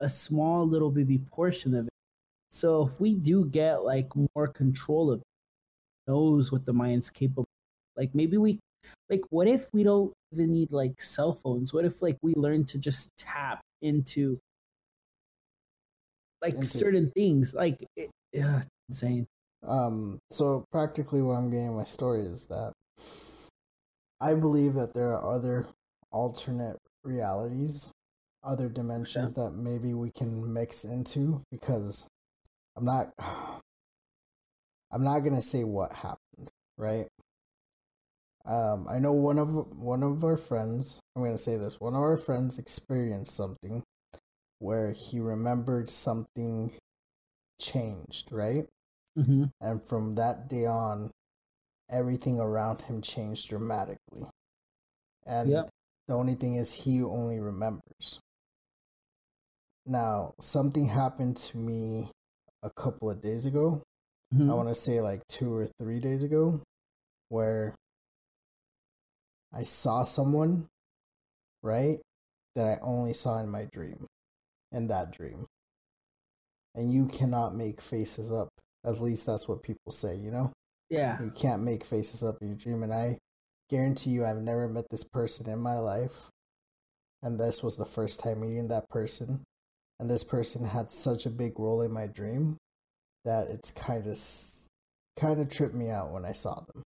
a 0.00 0.08
small 0.08 0.66
little 0.66 0.90
baby 0.90 1.20
portion 1.30 1.74
of 1.74 1.86
it. 1.86 1.92
So 2.50 2.84
if 2.84 3.00
we 3.00 3.14
do 3.14 3.46
get 3.46 3.84
like 3.84 4.10
more 4.34 4.48
control 4.48 5.12
of 5.12 5.20
it, 5.20 5.26
knows 6.08 6.50
what 6.50 6.66
the 6.66 6.72
mind's 6.72 7.10
capable 7.10 7.46
like 8.00 8.14
maybe 8.14 8.38
we 8.38 8.58
like 9.10 9.20
what 9.28 9.46
if 9.46 9.66
we 9.74 9.84
don't 9.84 10.10
even 10.32 10.46
need 10.46 10.72
like 10.72 11.00
cell 11.00 11.34
phones? 11.34 11.74
What 11.74 11.84
if 11.84 12.00
like 12.00 12.16
we 12.22 12.32
learn 12.34 12.64
to 12.64 12.78
just 12.78 13.14
tap 13.18 13.60
into 13.82 14.38
like 16.40 16.54
Into- 16.54 16.66
certain 16.66 17.10
things? 17.10 17.54
Like 17.54 17.84
it, 17.96 18.10
yeah, 18.32 18.56
it's 18.56 18.68
insane. 18.88 19.26
Um, 19.66 20.18
so 20.30 20.64
practically 20.72 21.20
what 21.20 21.34
I'm 21.34 21.50
getting 21.50 21.66
in 21.66 21.76
my 21.76 21.84
story 21.84 22.20
is 22.20 22.46
that 22.46 22.72
I 24.18 24.34
believe 24.34 24.72
that 24.74 24.94
there 24.94 25.08
are 25.08 25.36
other 25.36 25.66
alternate 26.10 26.78
realities, 27.04 27.92
other 28.42 28.70
dimensions 28.70 29.34
that 29.34 29.50
maybe 29.50 29.92
we 29.92 30.10
can 30.10 30.54
mix 30.54 30.84
into 30.84 31.42
because 31.50 32.08
I'm 32.78 32.86
not 32.86 33.12
I'm 34.90 35.04
not 35.04 35.20
gonna 35.20 35.42
say 35.42 35.64
what 35.64 35.92
happened, 35.92 36.50
right? 36.78 37.06
Um, 38.46 38.86
I 38.88 38.98
know 38.98 39.12
one 39.12 39.38
of 39.38 39.50
one 39.76 40.02
of 40.02 40.24
our 40.24 40.36
friends. 40.36 41.00
I'm 41.14 41.22
gonna 41.22 41.38
say 41.38 41.56
this. 41.56 41.80
One 41.80 41.94
of 41.94 42.00
our 42.00 42.16
friends 42.16 42.58
experienced 42.58 43.36
something 43.36 43.82
where 44.58 44.92
he 44.92 45.20
remembered 45.20 45.90
something 45.90 46.72
changed, 47.60 48.30
right? 48.30 48.66
mm-hmm. 49.18 49.44
And 49.60 49.82
from 49.84 50.14
that 50.14 50.48
day 50.48 50.66
on, 50.66 51.10
everything 51.90 52.38
around 52.38 52.82
him 52.82 53.02
changed 53.02 53.48
dramatically. 53.48 54.26
And 55.26 55.50
Yep. 55.50 55.70
the 56.08 56.14
only 56.14 56.34
thing 56.34 56.54
is, 56.54 56.84
he 56.84 57.02
only 57.02 57.40
remembers. 57.40 58.20
Now, 59.86 60.34
something 60.38 60.88
happened 60.88 61.36
to 61.48 61.58
me 61.58 62.10
a 62.62 62.70
couple 62.70 63.10
of 63.10 63.20
days 63.20 63.46
ago. 63.46 63.82
Mm-hmm. 64.32 64.50
I 64.50 64.54
want 64.54 64.68
to 64.68 64.74
say 64.74 65.00
like 65.00 65.26
two 65.28 65.52
or 65.52 65.66
three 65.66 65.98
days 65.98 66.22
ago, 66.22 66.62
where 67.28 67.74
I 69.52 69.62
saw 69.62 70.04
someone, 70.04 70.68
right, 71.62 71.98
that 72.56 72.66
I 72.66 72.76
only 72.82 73.12
saw 73.12 73.40
in 73.40 73.48
my 73.48 73.66
dream, 73.72 74.06
in 74.72 74.88
that 74.88 75.12
dream. 75.12 75.46
And 76.74 76.92
you 76.92 77.06
cannot 77.06 77.54
make 77.54 77.80
faces 77.80 78.32
up. 78.32 78.48
At 78.84 79.00
least 79.00 79.26
that's 79.26 79.48
what 79.48 79.62
people 79.62 79.92
say, 79.92 80.16
you 80.16 80.30
know? 80.30 80.52
yeah 80.88 81.20
You 81.22 81.30
can't 81.30 81.62
make 81.62 81.84
faces 81.84 82.22
up 82.22 82.36
in 82.40 82.48
your 82.48 82.56
dream. 82.56 82.82
And 82.82 82.92
I 82.92 83.18
guarantee 83.68 84.10
you, 84.10 84.24
I've 84.24 84.36
never 84.36 84.68
met 84.68 84.88
this 84.90 85.04
person 85.04 85.50
in 85.50 85.58
my 85.58 85.78
life. 85.78 86.30
And 87.22 87.38
this 87.38 87.62
was 87.62 87.76
the 87.76 87.84
first 87.84 88.20
time 88.20 88.40
meeting 88.40 88.68
that 88.68 88.88
person. 88.88 89.42
And 89.98 90.10
this 90.10 90.24
person 90.24 90.66
had 90.66 90.90
such 90.90 91.26
a 91.26 91.30
big 91.30 91.58
role 91.58 91.82
in 91.82 91.92
my 91.92 92.06
dream 92.06 92.56
that 93.24 93.48
it's 93.50 93.70
kind 93.70 94.06
of 94.06 94.16
kind 95.20 95.40
of 95.40 95.50
tripped 95.50 95.74
me 95.74 95.90
out 95.90 96.12
when 96.12 96.24
I 96.24 96.32
saw 96.32 96.54
them. 96.54 96.82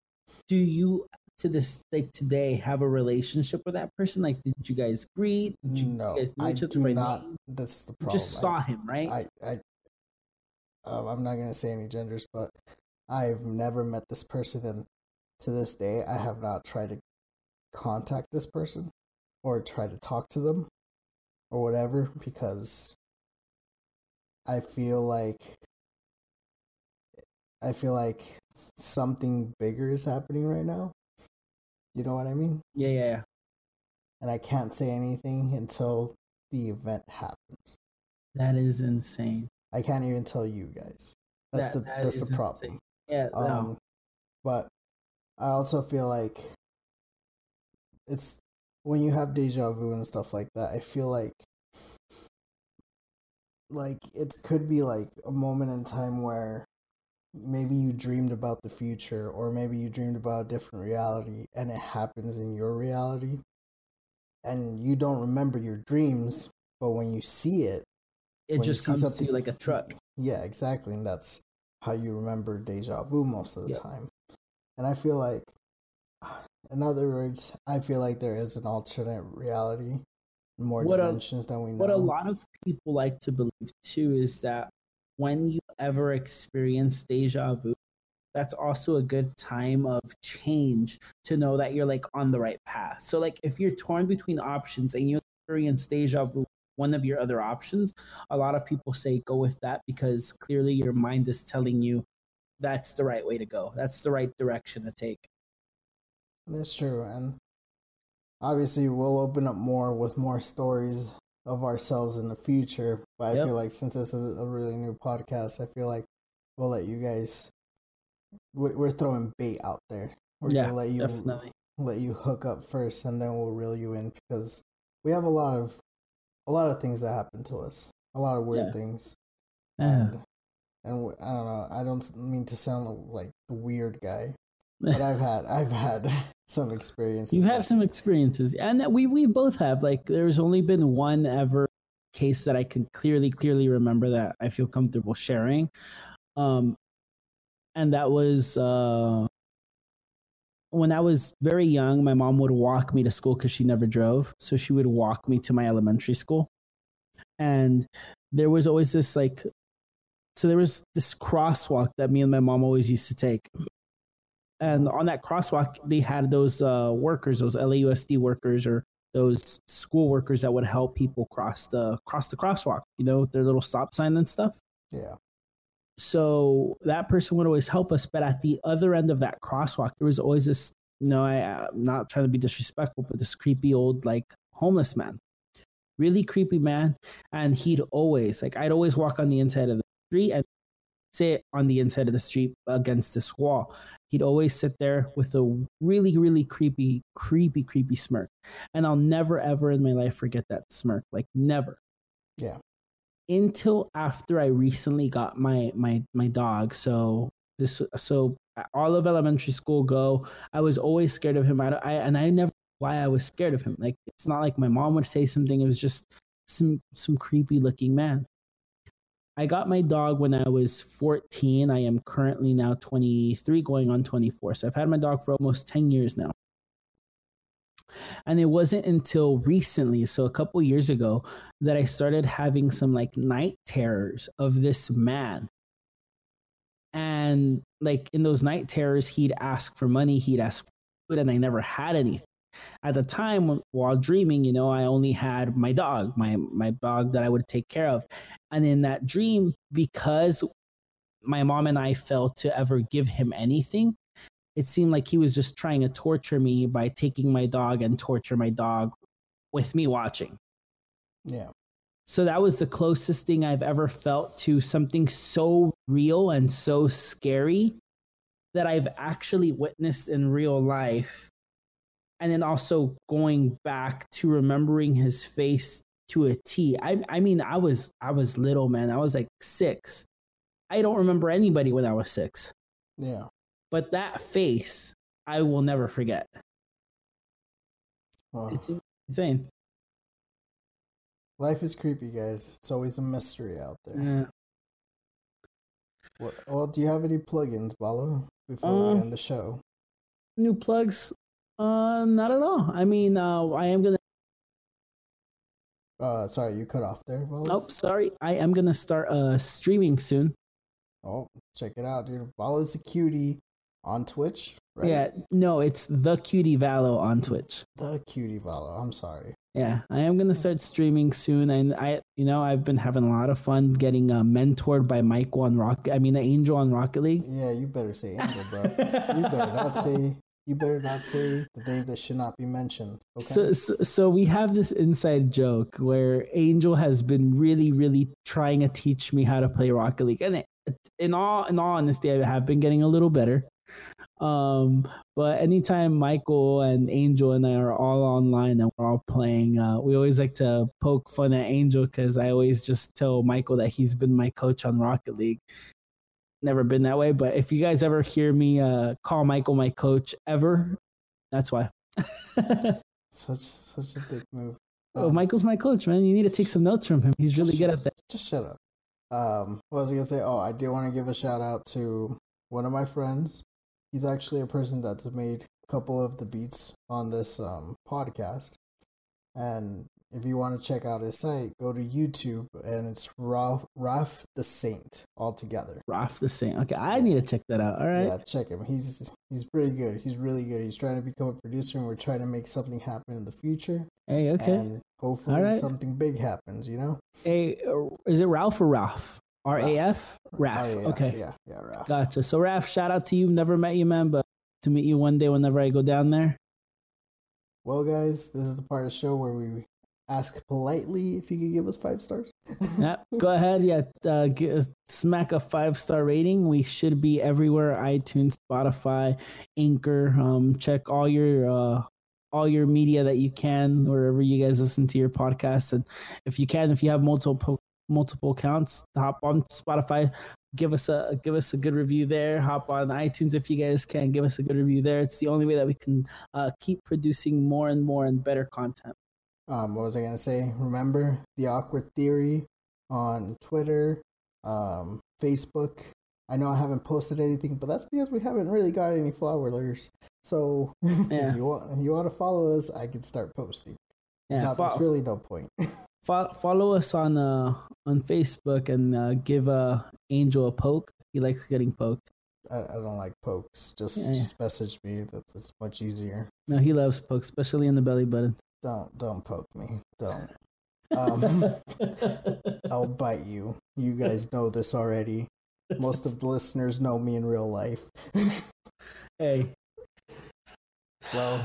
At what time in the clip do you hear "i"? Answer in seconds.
6.40-6.51, 9.09-9.27, 9.44-9.52, 16.09-16.19, 24.47-24.60, 27.62-27.73, 32.29-32.35, 34.31-34.39, 39.75-39.83, 45.39-45.47, 50.75-50.81, 74.86-74.94, 77.66-77.80, 113.33-113.35, 115.61-115.66, 131.20-131.33, 131.70-131.85, 142.57-142.65, 144.41-144.49, 150.91-151.01, 181.24-181.68, 204.40-204.47, 210.52-210.60, 211.60-211.78, 211.82-211.93, 212.16-212.30, 212.97-213.09, 219.39-219.47, 220.35-220.48, 221.70-221.78, 231.77-231.85, 241.31-241.36, 244.70-244.85, 247.24-247.28, 251.78-251.94, 276.82-277.03, 277.09-277.20, 277.40-277.57, 278.01-278.11, 278.90-278.97, 280.70-280.82, 281.85-281.93, 285.27-285.43, 302.72-302.85, 303.51-303.66, 308.20-308.35, 319.90-320.01, 321.74-322.01, 325.93-325.98, 342.11-342.25, 347.47-347.53, 352.16-352.31, 369.90-369.94, 370.39-370.52, 386.74-387.01, 405.60-405.70, 439.97-440.03, 446.31-446.37, 446.51-446.59, 452.75-452.87, 462.51-462.61, 462.61-462.75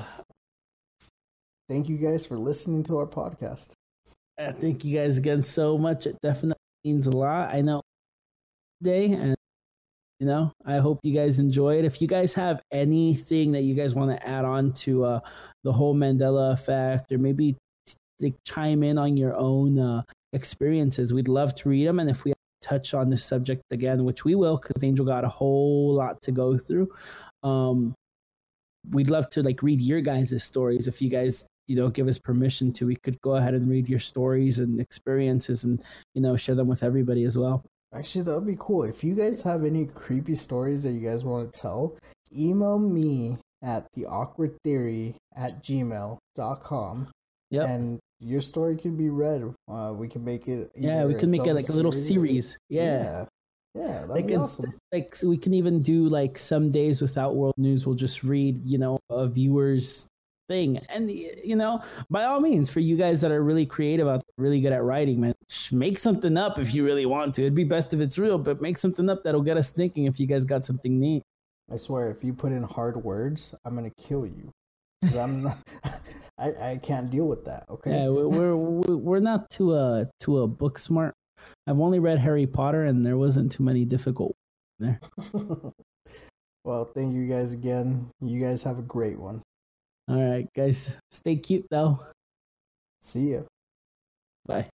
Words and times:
thank 1.69 1.89
you 1.89 1.97
guys 1.97 2.25
for 2.25 2.37
listening 2.37 2.83
to 2.83 2.97
our 2.97 3.05
podcast. 3.07 3.73
uh, 4.39 4.51
thank 4.53 4.83
you 4.85 4.97
guys 4.97 5.17
again 5.17 5.43
so 5.43 5.77
much. 5.77 6.05
It 6.07 6.17
definitely 6.21 6.59
means 6.83 7.07
a 7.07 7.11
lot. 7.11 7.53
I 7.53 7.61
know 7.61 7.81
today 8.81 9.11
and 9.13 9.35
you 10.19 10.27
know? 10.27 10.51
I 10.65 10.77
hope 10.77 10.99
you 11.03 11.13
guys 11.13 11.39
enjoy 11.39 11.79
it. 11.79 11.85
If 11.85 12.01
you 12.01 12.07
guys 12.07 12.33
have 12.35 12.61
anything 12.71 13.51
that 13.53 13.61
you 13.61 13.75
guys 13.75 13.95
want 13.95 14.11
to 14.11 14.27
add 14.27 14.45
on 14.45 14.73
to 14.73 15.05
uh 15.05 15.19
the 15.63 15.71
whole 15.71 15.95
mandela 15.95 16.53
effect 16.53 17.11
or 17.11 17.17
maybe 17.17 17.57
like 18.19 18.35
chime 18.45 18.83
in 18.83 18.97
on 18.97 19.17
your 19.17 19.35
own 19.35 19.79
uh 19.79 20.01
experiences 20.33 21.13
we'd 21.13 21.27
love 21.27 21.53
to 21.53 21.69
read 21.69 21.85
them 21.85 21.99
and 21.99 22.09
if 22.09 22.23
we 22.23 22.33
touch 22.61 22.93
on 22.93 23.09
this 23.09 23.23
subject 23.23 23.61
again 23.71 24.03
which 24.03 24.23
we 24.23 24.35
will 24.35 24.57
because 24.57 24.83
angel 24.83 25.05
got 25.05 25.25
a 25.25 25.29
whole 25.29 25.93
lot 25.93 26.21
to 26.21 26.31
go 26.31 26.57
through 26.57 26.89
um 27.43 27.93
we'd 28.91 29.09
love 29.09 29.29
to 29.29 29.41
like 29.43 29.63
read 29.63 29.81
your 29.81 30.01
guys' 30.01 30.43
stories. 30.43 30.87
If 30.87 31.01
you 31.01 31.09
guys 31.09 31.47
you 31.67 31.77
know 31.77 31.89
give 31.89 32.09
us 32.09 32.19
permission 32.19 32.73
to 32.73 32.85
we 32.85 32.97
could 32.97 33.19
go 33.21 33.37
ahead 33.37 33.53
and 33.53 33.69
read 33.69 33.87
your 33.87 33.99
stories 33.99 34.59
and 34.59 34.81
experiences 34.81 35.63
and 35.63 35.81
you 36.13 36.21
know 36.21 36.35
share 36.35 36.55
them 36.55 36.67
with 36.67 36.83
everybody 36.83 37.23
as 37.23 37.37
well 37.37 37.63
Actually, 37.95 38.23
that 38.25 38.35
would 38.35 38.47
be 38.47 38.57
cool. 38.59 38.83
If 38.83 39.03
you 39.03 39.15
guys 39.15 39.43
have 39.43 39.63
any 39.63 39.85
creepy 39.85 40.35
stories 40.35 40.83
that 40.83 40.91
you 40.91 41.07
guys 41.07 41.23
want 41.23 41.51
to 41.53 41.59
tell, 41.61 41.95
email 42.37 42.79
me 42.79 43.37
at 43.63 43.85
the 43.93 44.05
awkward 44.05 44.57
theory 44.63 45.15
at 45.35 45.63
gmail.com 45.63 47.07
Yep. 47.51 47.69
and 47.69 47.99
your 48.19 48.41
story 48.41 48.75
can 48.75 48.95
be 48.97 49.09
read. 49.09 49.53
Uh, 49.69 49.93
we 49.95 50.07
can 50.07 50.23
make 50.25 50.47
it. 50.47 50.71
yeah 50.75 51.05
we 51.05 51.13
can 51.13 51.29
make 51.29 51.45
it 51.45 51.53
like 51.53 51.69
a 51.69 51.73
little 51.73 51.91
series 51.91 52.57
yeah, 52.69 53.03
Yeah, 53.03 53.25
yeah 53.75 54.05
that'd 54.07 54.09
like 54.09 54.31
awesome. 54.39 54.73
like 54.91 55.13
we 55.23 55.37
can 55.37 55.53
even 55.53 55.81
do 55.81 56.07
like 56.09 56.37
some 56.37 56.71
days 56.71 57.01
without 57.01 57.35
world 57.35 57.53
news 57.57 57.85
we'll 57.85 57.95
just 57.95 58.23
read 58.23 58.59
you 58.65 58.77
know 58.79 58.97
a 59.09 59.27
viewer's 59.27 60.07
thing 60.53 60.77
and 60.89 61.09
you 61.09 61.55
know 61.55 61.81
by 62.09 62.23
all 62.25 62.39
means 62.39 62.69
for 62.71 62.79
you 62.79 62.95
guys 62.95 63.21
that 63.21 63.31
are 63.31 63.43
really 63.43 63.65
creative 63.65 64.07
out 64.07 64.21
there, 64.25 64.43
really 64.45 64.61
good 64.61 64.71
at 64.71 64.83
writing 64.83 65.19
man 65.19 65.33
make 65.71 65.97
something 65.97 66.37
up 66.37 66.59
if 66.59 66.73
you 66.75 66.85
really 66.85 67.07
want 67.07 67.33
to 67.33 67.41
it'd 67.41 67.55
be 67.55 67.63
best 67.63 67.93
if 67.95 67.99
it's 68.01 68.17
real 68.19 68.37
but 68.37 68.61
make 68.61 68.77
something 68.77 69.09
up 69.09 69.23
that'll 69.23 69.41
get 69.51 69.57
us 69.57 69.71
thinking 69.73 70.05
if 70.05 70.19
you 70.19 70.27
guys 70.27 70.45
got 70.45 70.63
something 70.63 70.99
neat 70.99 71.23
I 71.71 71.77
swear, 71.77 72.11
if 72.11 72.23
you 72.25 72.33
put 72.33 72.51
in 72.51 72.61
hard 72.63 72.97
words, 72.97 73.55
I'm 73.65 73.73
gonna 73.73 73.89
kill 73.97 74.27
you. 74.27 74.51
I'm 75.17 75.43
not. 75.43 75.57
I, 76.37 76.47
I 76.71 76.77
can't 76.83 77.09
deal 77.09 77.27
with 77.27 77.45
that. 77.45 77.63
Okay. 77.69 77.91
yeah 77.91 78.07
we're 78.09 78.27
we're, 78.27 78.55
we're- 78.55 79.01
we're 79.07 79.19
not 79.31 79.49
too 79.49 79.71
uh 79.71 80.05
too 80.19 80.39
a 80.39 80.47
book 80.47 80.77
smart 80.77 81.13
i've 81.65 81.79
only 81.79 81.99
read 81.99 82.19
harry 82.19 82.45
potter 82.45 82.83
and 82.83 83.05
there 83.05 83.17
wasn't 83.17 83.49
too 83.51 83.63
many 83.63 83.85
difficult 83.85 84.35
there 84.79 84.99
well, 86.65 86.91
thank 86.95 87.13
you 87.13 87.27
guys 87.27 87.53
again. 87.53 88.09
You 88.21 88.41
guys 88.41 88.63
have 88.63 88.77
a 88.77 88.81
great 88.95 89.19
one. 89.19 89.41
All 90.07 90.21
right 90.21 90.47
guys. 90.53 90.97
Stay 91.11 91.35
cute 91.37 91.65
though. 91.69 91.99
See 93.01 93.33
ya. 93.33 93.41
bye 94.45 94.69